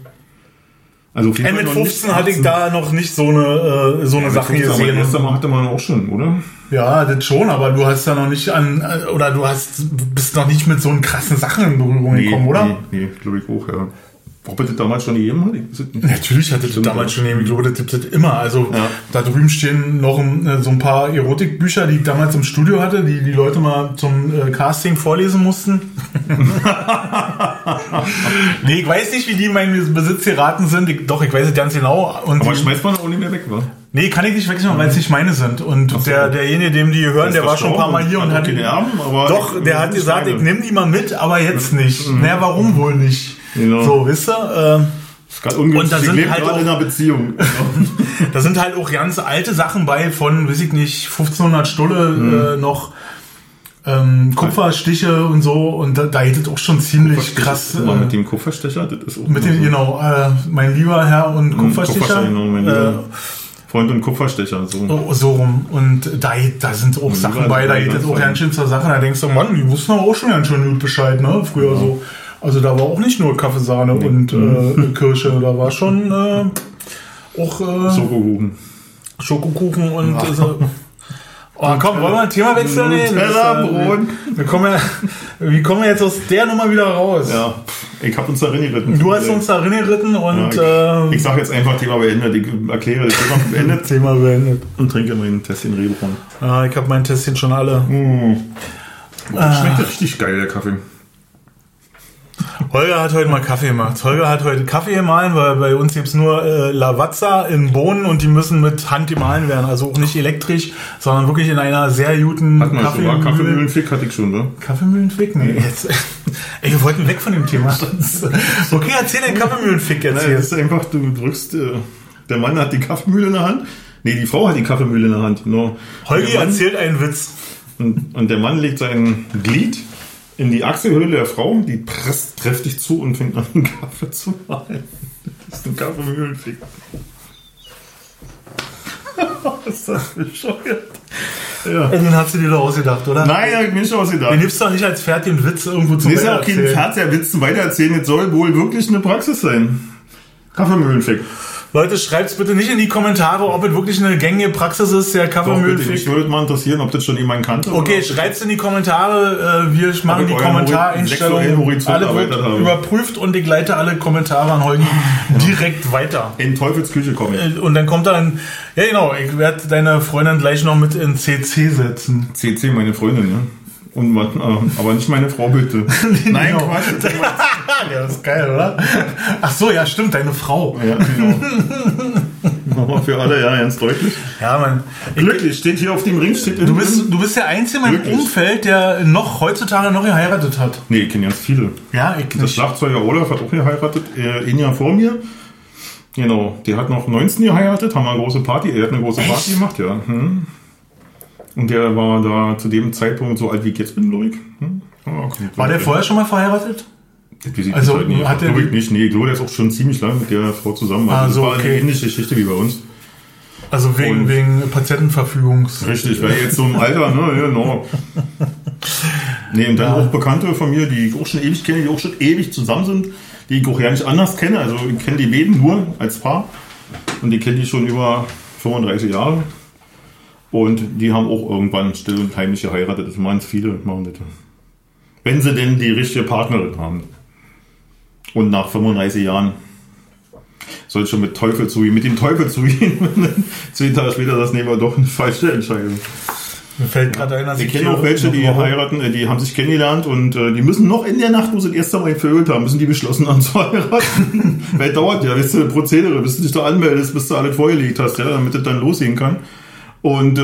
Also 1.14 1.32
auf 1.32 1.38
jeden 1.40 1.56
Fall 1.56 1.64
mit 1.64 1.74
15 1.74 2.16
hatte 2.16 2.30
ich 2.30 2.42
da 2.42 2.70
noch 2.70 2.92
nicht 2.92 3.14
so 3.14 3.28
eine, 3.28 4.02
äh, 4.04 4.06
so 4.06 4.18
eine 4.18 4.28
ja, 4.28 4.32
Sache 4.32 4.54
gesehen. 4.54 4.98
Das 4.98 5.14
hatte 5.14 5.48
man 5.48 5.68
auch 5.68 5.80
schon, 5.80 6.10
oder? 6.10 6.36
Ja, 6.70 7.06
das 7.06 7.26
schon, 7.26 7.50
aber 7.50 7.72
du 7.72 7.86
hast 7.86 8.06
da 8.06 8.14
noch 8.14 8.30
nicht 8.30 8.50
an, 8.50 8.82
äh, 8.82 9.10
oder 9.10 9.32
du 9.32 9.46
hast, 9.48 9.88
bist 10.14 10.36
noch 10.36 10.48
nicht 10.48 10.68
mit 10.68 10.80
so 10.80 10.90
einen 10.90 11.02
krassen 11.02 11.36
Sachen 11.36 11.66
in 11.66 11.78
Berührung 11.80 12.14
nee, 12.14 12.26
gekommen, 12.26 12.48
oder? 12.48 12.66
Nee, 12.66 12.78
nee 12.92 13.10
glaube 13.20 13.40
ich 13.40 13.50
auch, 13.50 13.68
ja. 13.68 13.88
Ob 14.48 14.60
er 14.62 14.66
das 14.66 14.76
damals 14.78 15.04
schon 15.04 15.16
gegeben 15.16 15.46
hat? 15.46 15.54
Es 15.74 15.80
nicht. 15.80 16.04
Natürlich 16.04 16.52
hatte 16.52 16.62
das 16.64 16.72
Stimmt, 16.72 16.86
damals 16.86 17.12
schon 17.12 17.26
gegeben. 17.26 17.42
Ich 17.42 17.48
glaube, 17.48 17.64
das 17.64 17.74
gibt 17.74 17.94
es 17.94 18.06
immer. 18.06 18.34
Also 18.40 18.70
Ja. 18.74 18.88
da 19.12 19.22
drüben 19.22 19.50
stehen 19.50 20.00
noch 20.00 20.20
äh, 20.20 20.62
so 20.62 20.70
ein 20.70 20.80
paar 20.80 21.10
Erotikbücher, 21.14 21.86
die 21.88 21.98
ich 21.98 22.04
damals 22.04 22.34
im 22.34 22.44
Studio 22.44 22.82
hatte, 22.82 23.04
die 23.04 23.20
die 23.24 23.34
Leute 23.34 23.60
mal 23.60 23.96
zum 23.98 24.32
äh, 24.34 24.50
Casting 24.52 24.96
vorlesen 24.96 25.44
mussten. 25.44 25.82
nee, 28.66 28.80
ich 28.80 28.88
weiß 28.88 29.12
nicht, 29.12 29.28
wie 29.28 29.36
die 29.36 29.46
in 29.46 29.54
meinem 29.54 29.94
Besitz 29.94 30.24
geraten 30.24 30.68
sind. 30.68 30.90
Ich, 30.90 31.06
doch, 31.06 31.22
ich 31.22 31.34
weiß 31.34 31.48
es 31.50 31.54
ganz 31.54 31.74
genau. 31.74 32.18
Und 32.26 32.42
Aber 32.42 32.54
die, 32.54 32.60
schmeißt 32.60 32.84
man 32.84 32.96
auch 32.96 33.08
nicht 33.08 33.20
mehr 33.20 33.32
weg, 33.32 33.44
wa? 33.50 33.62
nee, 33.92 34.10
kann 34.10 34.26
ich 34.26 34.34
nicht 34.34 34.50
wegnehmen, 34.50 34.78
weil 34.78 34.88
es 34.90 34.96
nicht 34.96 35.10
meine 35.10 35.34
sind. 35.34 35.62
Und 35.62 35.92
so. 35.92 35.98
der, 36.00 36.30
derjenige, 36.30 36.72
dem 36.72 36.92
die 36.92 37.06
hören, 37.06 37.34
der, 37.34 37.46
war 37.46 37.58
schon 37.58 37.72
ein 37.72 37.78
paar 37.78 37.92
Mal 37.92 38.08
hier 38.08 38.20
und 38.20 38.32
hat 38.32 38.48
hat... 38.48 38.54
Erben, 38.56 38.92
aber 39.04 39.28
Doch, 39.28 39.62
der 39.62 39.80
hat 39.80 39.94
gesagt, 39.94 40.28
ich 40.28 40.40
nehme 40.40 40.62
die 40.62 40.72
mal 40.72 40.86
mit, 40.86 41.14
aber 41.14 41.40
jetzt 41.42 41.74
nicht. 41.74 42.10
Naja, 42.10 42.38
warum 42.40 42.76
wohl 42.76 42.96
nicht? 42.96 43.37
Genau. 43.56 43.84
So, 43.84 44.08
wisst 44.08 44.30
ihr? 44.30 44.34
Äh, 44.34 44.86
Das 45.28 45.36
ist 45.36 45.44
gerade 45.44 45.58
ungünstig. 45.58 45.84
Und 45.84 45.92
da 45.92 45.98
ich 46.00 46.06
sind 46.06 46.16
lebe 46.16 46.30
halt 46.32 46.42
gerade 46.44 46.54
auch- 46.56 46.62
in 46.62 46.68
einer 46.68 46.80
Beziehung. 46.80 47.34
Da 48.34 48.42
sind 48.42 48.60
halt 48.60 48.76
auch 48.76 48.92
ganz 48.92 49.20
alte 49.20 49.54
Sachen 49.54 49.86
bei 49.86 50.10
von, 50.12 50.50
weiß 50.50 50.60
ich 50.62 50.74
nicht, 50.74 51.06
1500 51.08 51.68
Stulle 51.68 52.10
Mhm. 52.10 52.34
äh, 52.34 52.58
noch 52.58 52.92
ähm, 53.86 54.34
Kupferstiche 54.36 55.24
und 55.26 55.42
so 55.44 55.70
und 55.70 55.98
da, 55.98 56.06
da 56.06 56.24
geht 56.26 56.36
es 56.38 56.48
auch 56.50 56.58
schon 56.58 56.82
ziemlich 56.82 57.36
krass. 57.36 57.76
Mal 57.86 57.96
Äh, 57.96 58.00
mit 58.00 58.12
dem 58.12 58.26
Kupferstecher, 58.26 58.86
das 58.88 59.16
ist 59.16 59.24
auch 59.24 59.28
mit 59.30 59.46
dem, 59.46 59.58
so- 59.58 59.62
genau, 59.64 60.02
äh, 60.04 60.30
mein 60.50 60.76
lieber 60.76 61.06
Herr 61.06 61.30
und 61.36 61.56
Kupfersticher. 61.58 62.00
Kupferstecher, 62.00 62.28
genau, 62.28 62.46
mein 62.46 62.68
äh, 62.68 62.70
lieber 62.90 63.04
Freund 63.70 63.92
und 63.92 64.02
Kupferstecher. 64.02 64.66
So. 64.68 64.80
oh, 64.90 65.14
so 65.14 65.32
rum. 65.32 65.66
Und 65.72 66.10
da, 66.22 66.34
da 66.60 66.74
sind 66.74 67.02
auch 67.02 67.14
Sachen 67.14 67.48
bei, 67.48 67.66
da 67.68 67.80
geht 67.80 67.94
das 67.94 68.04
es 68.04 68.10
auch 68.10 68.18
ganz 68.18 68.38
schön 68.40 68.52
zur 68.52 68.68
Sache. 68.68 68.88
Da 68.88 68.98
denkst 69.00 69.22
du, 69.22 69.30
Mann, 69.30 69.54
die 69.56 69.70
wussten 69.70 69.92
aber 69.94 70.02
auch 70.04 70.16
schon 70.16 70.30
ganz 70.30 70.48
schön 70.48 70.68
gut 70.70 70.80
Bescheid, 70.80 71.22
ne? 71.22 71.44
Früher 71.46 71.76
so. 71.78 72.02
Also 72.42 72.60
da 72.60 72.70
war 72.78 72.84
auch 72.86 73.00
nicht 73.00 73.20
nur 73.20 73.36
Kaffeesahne 73.36 73.94
und 73.94 74.32
Mhm. 74.32 74.92
äh, 74.92 74.94
Kirsche, 74.98 75.32
da 75.42 75.58
war 75.58 75.72
schon 75.72 76.12
äh, 76.12 77.42
auch 77.42 77.62
äh, 77.62 77.96
Schokokuchen. 77.96 78.52
Schokokuchen 79.20 79.92
und 79.92 80.16
äh, 80.16 80.34
so. 80.34 80.60
Oh, 81.60 81.74
komm, 81.80 82.00
wollen 82.02 82.14
wir 82.14 82.22
ein 82.22 82.30
Thema 82.30 82.56
wechseln? 82.56 82.90
Nee, 82.90 83.10
Nutella, 83.10 83.64
äh, 83.64 83.68
Brot. 83.68 84.00
Wir, 84.28 84.38
wir 84.38 84.46
kommen 84.46 84.72
ja, 84.72 84.80
wie 85.40 85.64
kommen 85.64 85.82
wir 85.82 85.90
jetzt 85.90 86.04
aus 86.04 86.14
der 86.30 86.46
Nummer 86.46 86.70
wieder 86.70 86.86
raus? 86.86 87.32
Ja, 87.34 87.52
ich 88.00 88.16
habe 88.16 88.28
uns 88.32 88.42
darin 88.42 88.62
geritten. 88.62 89.00
Du 89.00 89.12
hast 89.12 89.28
uns 89.28 89.48
darin 89.48 89.72
geritten 89.72 90.16
und 90.16 90.54
Ja, 90.54 91.04
ich, 91.08 91.12
äh, 91.14 91.16
ich 91.16 91.24
sage 91.24 91.40
jetzt 91.40 91.52
einfach 91.52 91.76
Thema 91.80 91.98
beendet. 91.98 92.36
Ich 92.36 92.46
erkläre 92.70 93.06
das 93.06 93.16
Thema 93.18 93.40
beendet 93.52 93.86
Thema 93.88 94.14
beendet. 94.14 94.62
und 94.78 94.92
trinke 94.92 95.16
mein 95.16 95.42
Tässchen 95.42 95.74
Rebron. 95.74 96.16
Ah, 96.42 96.64
ich 96.70 96.76
habe 96.78 96.88
mein 96.88 97.04
Testchen 97.04 97.36
schon 97.36 97.52
alle. 97.52 97.82
Schmeckt 97.90 99.80
richtig 99.80 100.20
geil, 100.20 100.36
der 100.38 100.48
Kaffee. 100.48 100.74
Holger 102.72 103.02
hat 103.02 103.14
heute 103.14 103.30
mal 103.30 103.40
Kaffee 103.42 103.68
gemacht. 103.70 104.04
Holger 104.04 104.30
hat 104.30 104.44
heute 104.44 104.66
Kaffee 104.66 104.94
gemahlen, 104.96 105.34
weil 105.36 105.56
bei 105.56 105.76
uns 105.76 105.94
gibt's 105.94 106.14
nur 106.14 106.44
äh, 106.44 106.72
Lavazza 106.72 107.44
in 107.44 107.72
Bohnen 107.72 108.06
und 108.06 108.22
die 108.22 108.28
müssen 108.28 108.62
mit 108.62 108.92
Hand 108.92 109.08
gemahlen 109.10 109.48
werden. 109.50 109.66
Also 109.66 109.90
auch 109.92 109.98
nicht 109.98 110.16
elektrisch, 110.16 110.72
sondern 111.00 111.28
wirklich 111.28 111.48
in 111.50 111.58
einer 111.60 111.90
sehr 111.90 112.18
guten 112.20 112.60
Hat 112.62 112.74
man 112.74 112.84
schon. 112.94 113.22
Kaffeemühlenfick 113.24 113.90
hatte 113.92 114.06
ich 114.06 114.14
schon, 114.14 114.32
ne? 114.32 114.48
Kaffeemühlenfick? 114.60 115.36
Nee, 115.36 115.54
jetzt. 115.54 115.88
Ey, 116.62 116.72
wir 116.72 116.82
wollten 116.84 117.08
weg 117.08 117.22
von 117.22 117.34
dem 117.34 117.46
Thema. 117.48 117.76
Okay, 118.72 118.92
erzähl 119.00 119.22
den 119.22 119.36
Kaffeemühlenfick 119.36 120.04
jetzt 120.04 120.16
Nein, 120.18 120.26
hier. 120.28 120.36
das 120.38 120.46
ist 120.52 120.54
einfach, 120.54 120.86
du 120.86 121.12
drückst, 121.14 121.54
äh, 121.56 121.72
der 122.30 122.38
Mann 122.38 122.60
hat 122.60 122.74
die 122.74 122.80
Kaffeemühle 122.80 123.28
in 123.28 123.34
der 123.34 123.44
Hand. 123.48 123.62
Nee, 124.04 124.16
die 124.20 124.26
Frau 124.28 124.48
hat 124.50 124.56
die 124.58 124.64
Kaffeemühle 124.64 125.06
in 125.08 125.14
der 125.14 125.22
Hand. 125.22 125.44
Genau. 125.46 125.78
Holgi 126.08 126.32
Der 126.32 126.40
Mann- 126.42 126.50
erzählt 126.50 126.76
einen 126.76 127.00
Witz. 127.00 127.32
Und, 127.80 128.16
und 128.16 128.30
der 128.30 128.38
Mann 128.40 128.58
legt 128.60 128.80
sein 128.80 129.26
Glied 129.44 129.78
in 130.38 130.52
die 130.52 130.64
Achselhöhle 130.64 131.10
der 131.10 131.26
Frau, 131.26 131.62
die 131.62 131.78
presst 131.78 132.42
kräftig 132.42 132.80
zu 132.80 133.02
und 133.02 133.16
fängt 133.16 133.36
an, 133.36 133.46
den 133.54 133.64
Kaffee 133.64 134.12
zu 134.12 134.34
mahlen. 134.48 134.84
Das 135.50 135.60
ist 135.60 135.66
ein 135.66 135.76
Kaffeemühlenfick. 135.76 136.58
ist 139.66 139.90
das 139.90 140.10
bescheuert? 140.10 140.92
Ja. 141.66 141.88
Den 141.88 142.16
hast 142.16 142.34
du 142.34 142.38
dir 142.38 142.50
doch 142.50 142.62
ausgedacht, 142.62 143.08
oder? 143.08 143.26
Nein, 143.26 143.56
hab 143.56 143.64
ich 143.64 143.74
mir 143.74 143.82
nicht 143.82 143.94
ausgedacht. 143.94 144.32
Den 144.32 144.40
gibst 144.40 144.62
du 144.62 144.66
doch 144.66 144.72
nicht 144.72 144.84
als 144.84 145.02
fertigen 145.02 145.44
Witz 145.44 145.66
irgendwo 145.66 145.96
zum 145.96 146.12
Das 146.12 146.22
ist 146.22 146.26
ja 146.26 146.38
auch 146.38 146.42
kein 146.42 146.58
Weitererzählen. 146.58 146.94
Fernsehwitz 146.94 147.32
zum 147.32 147.42
Weitererzählen. 147.42 147.94
Jetzt 147.96 148.08
soll 148.08 148.32
wohl 148.32 148.56
wirklich 148.56 148.88
eine 148.88 149.00
Praxis 149.00 149.42
sein. 149.42 149.97
Kaffeemühlenfick. 150.58 151.22
Leute, 151.74 151.98
schreibt's 151.98 152.34
bitte 152.36 152.56
nicht 152.56 152.72
in 152.72 152.78
die 152.78 152.88
Kommentare, 152.88 153.44
ob 153.46 153.64
es 153.66 153.74
wirklich 153.74 154.04
eine 154.04 154.18
gängige 154.18 154.50
Praxis 154.50 154.92
ist, 154.94 155.14
der. 155.14 155.28
Kaffeemühlenfick. 155.28 155.90
Mich 155.92 156.08
würde 156.08 156.30
mal 156.30 156.42
interessieren, 156.42 156.80
ob 156.80 156.92
das 156.92 157.04
schon 157.06 157.18
jemand 157.18 157.46
kannte. 157.46 157.72
Okay, 157.74 157.98
oder 157.98 158.00
ob- 158.00 158.04
schreibt's 158.06 158.42
in 158.42 158.50
die 158.50 158.56
Kommentare. 158.58 159.68
äh, 159.70 159.78
Wir 159.78 159.94
machen 160.06 160.28
ich 160.28 160.36
die 160.36 160.42
Kommentareinstellungen. 160.42 161.84
Alle 161.86 162.16
wird 162.16 162.60
überprüft 162.60 163.18
und 163.18 163.36
ich 163.36 163.46
leite 163.46 163.76
alle 163.76 163.98
Kommentare 163.98 164.52
an 164.54 164.64
Holgi 164.64 164.86
direkt 165.46 165.92
weiter. 165.92 166.34
In 166.38 166.56
Teufels 166.56 166.92
Küche 166.92 167.14
komme 167.14 167.36
ich. 167.36 167.58
Äh, 167.58 167.60
Und 167.60 167.74
dann 167.74 167.86
kommt 167.86 168.08
dann, 168.08 168.40
ja 168.78 168.86
genau, 168.88 169.14
ich 169.14 169.38
werde 169.38 169.68
deine 169.68 170.00
Freundin 170.02 170.40
gleich 170.40 170.64
noch 170.64 170.76
mit 170.76 170.96
in 170.96 171.18
CC 171.18 171.68
setzen. 171.70 172.30
CC, 172.34 172.72
meine 172.72 172.94
Freundin, 172.94 173.28
ne? 173.28 173.40
Und 173.94 174.16
äh, 174.16 174.20
aber 174.80 174.94
nicht 174.94 175.10
meine 175.10 175.30
Frau, 175.30 175.50
bitte. 175.50 175.84
Nein, 176.26 176.54
Genau. 176.54 176.68
Quatsch. 176.70 177.14
ja, 177.92 178.02
das 178.02 178.14
ist 178.14 178.24
geil, 178.24 178.50
oder? 178.50 178.78
Ach 179.42 179.52
so, 179.52 179.72
ja, 179.72 179.86
stimmt, 179.86 180.14
deine 180.14 180.34
Frau. 180.34 180.80
Ja, 180.86 180.96
genau. 180.96 181.36
Nochmal 182.76 183.02
für 183.02 183.20
alle, 183.20 183.42
ja, 183.42 183.56
ganz 183.58 183.78
deutlich. 183.78 184.14
Ja, 184.40 184.58
man. 184.58 184.84
Ich, 185.16 185.24
Glücklich, 185.24 185.58
steht 185.58 185.80
hier 185.80 185.94
auf 185.94 186.04
dem 186.04 186.20
Ring, 186.20 186.36
steht 186.36 186.60
du, 186.60 186.76
bist, 186.76 187.12
du 187.12 187.20
bist 187.20 187.36
der 187.36 187.48
Einzige 187.48 187.78
in 187.78 187.84
meinem. 187.84 188.20
Umfeld, 188.20 188.66
der 188.66 189.04
noch 189.04 189.42
heutzutage 189.42 189.92
noch 189.92 190.04
geheiratet 190.04 190.60
hat. 190.60 190.80
Nee, 190.90 191.00
ich 191.00 191.10
kenne 191.10 191.28
ganz 191.28 191.40
viele. 191.40 191.72
Ja, 191.92 192.16
ich 192.20 192.28
Der 192.28 192.44
nicht. 192.44 192.54
Schlagzeuger 192.54 193.04
Olaf 193.04 193.30
hat 193.32 193.42
auch 193.42 193.50
geheiratet, 193.50 194.04
äh, 194.16 194.50
ein 194.50 194.58
Jahr 194.60 194.74
vor 194.74 194.94
mir. 194.94 195.20
Genau, 196.14 196.58
der 196.66 196.78
hat 196.78 196.90
noch 196.90 197.08
19 197.08 197.46
geheiratet, 197.46 197.96
haben 197.96 198.06
wir 198.06 198.12
eine 198.12 198.20
große 198.22 198.40
Party, 198.42 198.72
er 198.72 198.84
hat 198.84 198.94
eine 198.94 199.02
große 199.02 199.22
Party 199.22 199.52
gemacht, 199.52 199.78
ja. 199.80 200.00
Hm. 200.06 200.48
Und 201.56 201.70
der 201.70 201.96
war 201.96 202.22
da 202.22 202.58
zu 202.58 202.70
dem 202.70 202.94
Zeitpunkt 202.94 203.40
so 203.40 203.50
alt 203.50 203.64
wie 203.64 203.70
ich 203.70 203.78
jetzt 203.78 203.96
bin, 203.96 204.10
glaube 204.10 204.28
ich. 204.28 204.36
Hm? 204.60 204.82
Okay. 205.06 205.50
War 205.56 205.68
der 205.68 205.80
vorher 205.80 206.04
schon 206.04 206.16
mal 206.16 206.26
verheiratet? 206.26 206.86
Ich 207.56 207.74
Also, 207.74 207.98
halt 207.98 208.08
nicht. 208.10 208.28
hat 208.28 208.40
Glaube 208.40 208.64
ich 208.64 208.72
nicht. 208.72 208.92
Nee, 208.92 209.10
der 209.10 209.34
ist 209.34 209.42
auch 209.42 209.50
schon 209.50 209.72
ziemlich 209.72 210.02
lange 210.02 210.16
mit 210.16 210.32
der 210.32 210.54
Frau 210.54 210.72
zusammen. 210.74 211.10
Also, 211.10 211.36
so, 211.36 211.42
das 211.42 211.50
war 211.52 211.58
okay. 211.60 211.70
eine 211.70 211.80
ähnliche 211.82 212.06
Geschichte 212.06 212.36
wie 212.36 212.44
bei 212.44 212.54
uns. 212.54 212.80
Also 213.70 213.98
wegen, 213.98 214.22
Und- 214.22 214.28
wegen 214.30 214.64
Patientenverfügungs. 214.72 215.86
Richtig, 215.88 216.22
weil 216.22 216.32
jetzt 216.32 216.56
so 216.56 216.64
im 216.66 216.76
Alter, 216.78 217.12
ne, 217.14 217.22
ja, 217.38 217.48
genau. 217.48 217.86
Nee, 219.54 219.68
und 219.68 219.78
dann 219.78 219.94
auch 219.94 220.08
Bekannte 220.08 220.54
von 220.54 220.70
mir, 220.72 220.88
die 220.88 221.08
ich 221.08 221.16
auch 221.16 221.26
schon 221.26 221.42
ewig 221.42 221.64
kenne, 221.64 221.82
die 221.82 221.88
auch 221.88 221.98
schon 222.00 222.12
ewig 222.20 222.52
zusammen 222.52 222.86
sind, 222.86 223.08
die 223.50 223.60
ich 223.60 223.68
auch 223.68 223.80
ja 223.80 223.90
nicht 223.90 224.04
anders 224.04 224.36
kenne. 224.38 224.60
Also 224.60 224.76
ich 224.76 225.04
kenne 225.04 225.18
die 225.18 225.26
beiden 225.28 225.58
nur 225.62 225.88
als 226.00 226.20
Paar 226.20 226.50
und 227.22 227.32
die 227.32 227.40
kenne 227.40 227.58
ich 227.62 227.70
schon 227.70 227.88
über 227.88 228.26
35 228.60 229.12
Jahre. 229.12 229.44
Und 230.52 230.82
die 231.02 231.12
haben 231.12 231.28
auch 231.28 231.50
irgendwann 231.50 231.96
still 231.96 232.20
und 232.20 232.36
heimlich 232.38 232.62
geheiratet. 232.62 233.08
Das 233.08 233.18
meinen 233.18 233.42
viele, 233.42 233.80
machen 233.84 234.04
das. 234.06 234.14
Wenn 235.24 235.42
sie 235.42 235.56
denn 235.56 235.80
die 235.80 235.92
richtige 235.92 236.24
Partnerin 236.24 236.78
haben. 236.78 237.04
Und 238.38 238.52
nach 238.52 238.70
35 238.70 239.24
Jahren 239.24 239.54
soll 240.88 241.04
es 241.04 241.10
schon 241.10 241.22
mit 241.22 241.36
Teufel 241.36 241.68
zugehen, 241.68 241.96
mit 241.96 242.04
dem 242.04 242.16
Teufel 242.16 242.48
zugehen. 242.52 243.00
Zehn 243.74 243.96
Tage 243.96 244.12
später 244.12 244.38
das 244.38 244.54
nehmen 244.54 244.70
wir 244.70 244.78
doch 244.78 244.96
eine 244.96 245.08
falsche 245.08 245.52
Entscheidung. 245.52 246.00
Mir 246.78 246.86
fällt 246.86 247.14
gerade 247.16 247.38
ein, 247.38 247.48
dass 247.48 247.60
Ich 247.60 247.72
kenne 247.72 247.90
auch 247.90 248.04
welche, 248.04 248.30
die 248.30 248.46
noch- 248.46 248.58
heiraten, 248.58 249.02
äh, 249.02 249.10
die 249.10 249.28
haben 249.28 249.40
sich 249.40 249.56
kennengelernt 249.56 250.06
und 250.06 250.36
äh, 250.36 250.54
die 250.54 250.62
müssen 250.62 250.88
noch 250.88 251.04
in 251.04 251.18
der 251.18 251.32
Nacht, 251.32 251.50
wo 251.52 251.60
sie 251.60 251.70
das 251.70 251.78
erste 251.78 251.98
Mal 251.98 252.14
gevögelt 252.14 252.50
haben, 252.50 252.62
müssen 252.62 252.78
die 252.78 252.86
beschlossen 252.86 253.28
haben 253.28 253.42
zu 253.42 253.56
heiraten. 253.56 254.64
Weil 254.74 254.94
dauert 254.94 255.24
ja, 255.24 255.36
weißt 255.36 255.56
du, 255.56 255.68
Prozedere, 255.70 256.22
bis 256.22 256.38
du 256.38 256.44
dich 256.44 256.52
da 256.52 256.64
anmeldest, 256.66 257.16
bis 257.16 257.28
du 257.30 257.36
alles 257.38 257.56
vorgelegt 257.56 257.98
hast, 257.98 258.20
ja, 258.20 258.26
damit 258.26 258.54
das 258.54 258.62
dann 258.62 258.80
losgehen 258.80 259.16
kann. 259.16 259.38
Und 260.04 260.38
äh, 260.38 260.44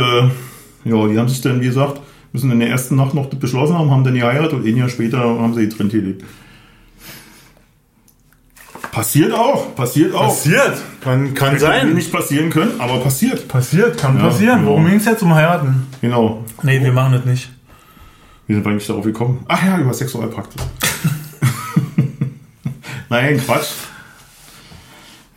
ja, 0.85 1.07
die 1.07 1.19
haben 1.19 1.27
sich 1.29 1.41
dann, 1.41 1.61
wie 1.61 1.67
gesagt, 1.67 2.01
müssen 2.31 2.49
in 2.49 2.59
der 2.59 2.69
ersten 2.69 2.95
Nacht 2.95 3.13
noch 3.13 3.27
beschlossen 3.27 3.77
haben, 3.77 3.91
haben 3.91 4.03
dann 4.03 4.15
geheiratet 4.15 4.53
und 4.53 4.65
ein 4.65 4.75
Jahr 4.77 4.89
später 4.89 5.19
haben 5.19 5.53
sie 5.53 5.69
getrennt 5.69 5.91
gelebt. 5.91 6.23
Passiert 8.93 9.33
auch, 9.33 9.73
passiert 9.75 10.13
auch. 10.13 10.27
Passiert. 10.27 10.77
Kann, 11.01 11.33
kann 11.33 11.57
sein. 11.57 11.93
nicht 11.95 12.11
passieren 12.11 12.51
können, 12.51 12.79
aber 12.79 12.99
passiert. 12.99 13.47
Passiert, 13.47 13.97
kann 13.97 14.17
Ja, 14.17 14.25
passieren. 14.27 14.59
genau. 14.59 14.71
Worum 14.71 14.85
ging 14.85 14.95
es 14.97 15.05
jetzt 15.05 15.23
um 15.23 15.33
heiraten? 15.33 15.87
Genau. 16.01 16.43
Nee, 16.61 16.79
wir 16.81 16.91
machen 16.93 17.13
das 17.13 17.25
nicht. 17.25 17.49
Wie 18.45 18.53
sind 18.53 18.63
wir 18.63 18.71
eigentlich 18.71 18.85
darauf 18.87 19.03
gekommen? 19.03 19.43
Ach 19.47 19.65
ja, 19.65 19.79
über 19.79 19.93
Sexualpraktik. 19.93 20.61
Nein, 23.09 23.41
Quatsch. 23.43 23.69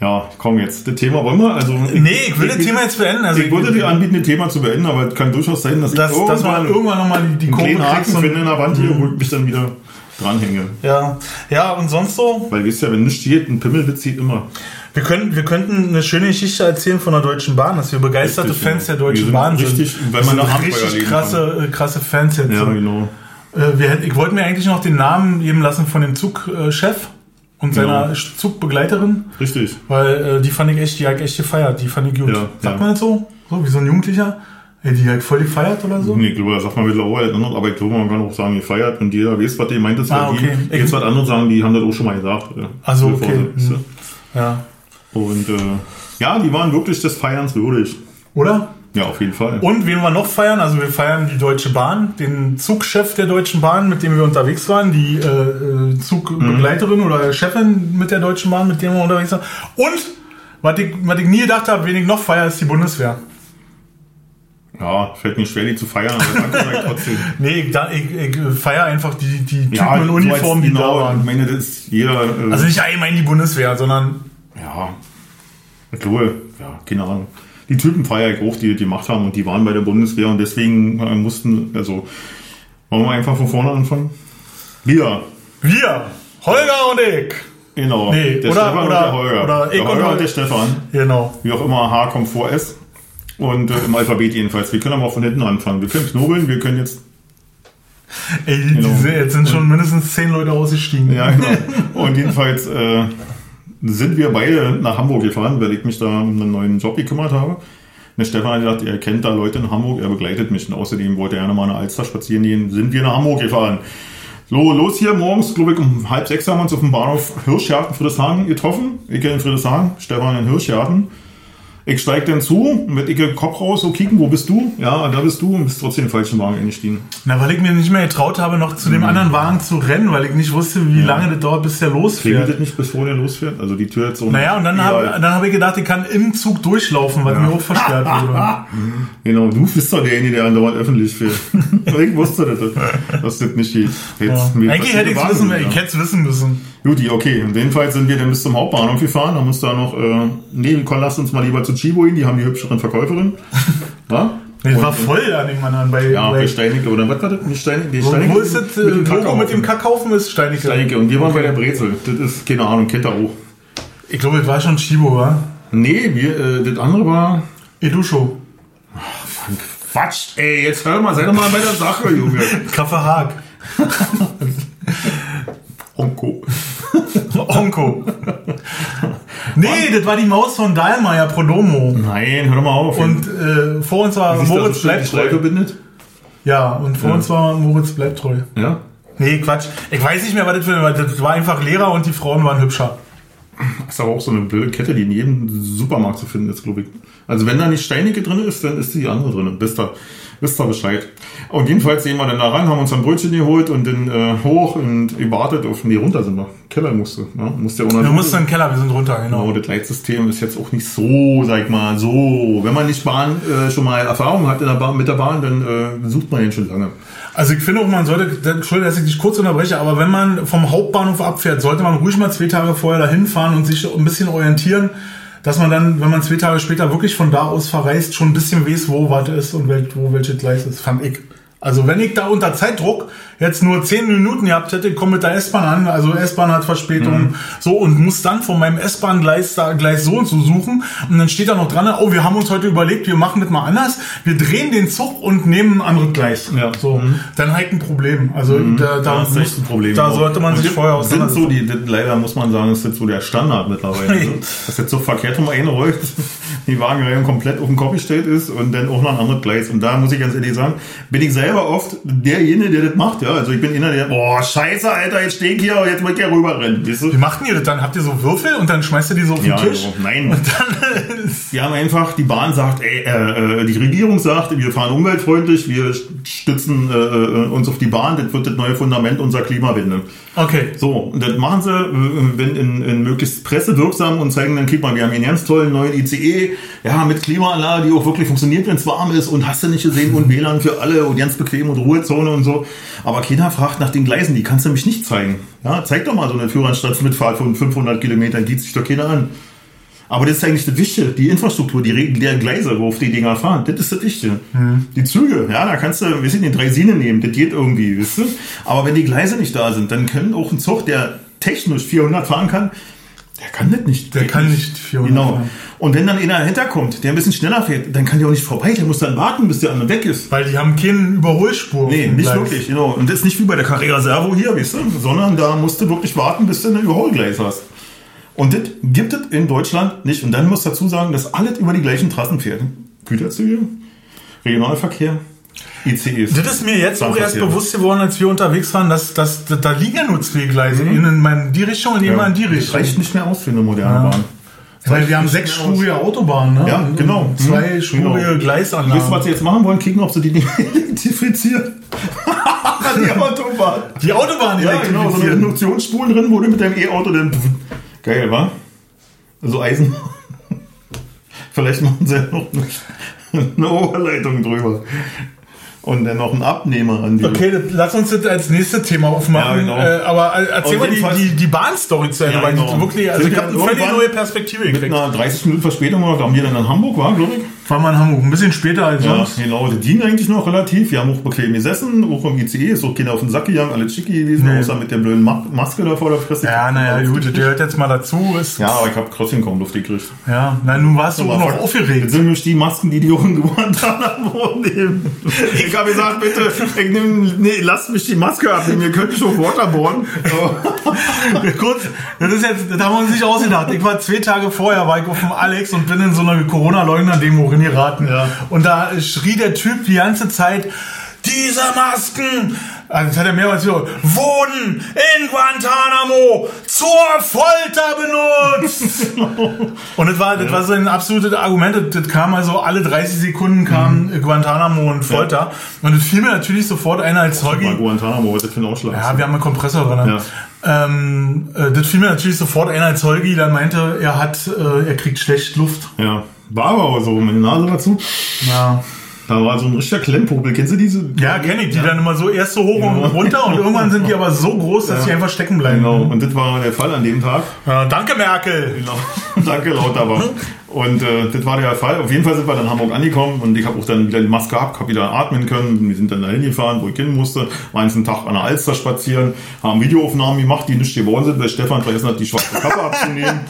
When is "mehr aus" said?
343.14-343.42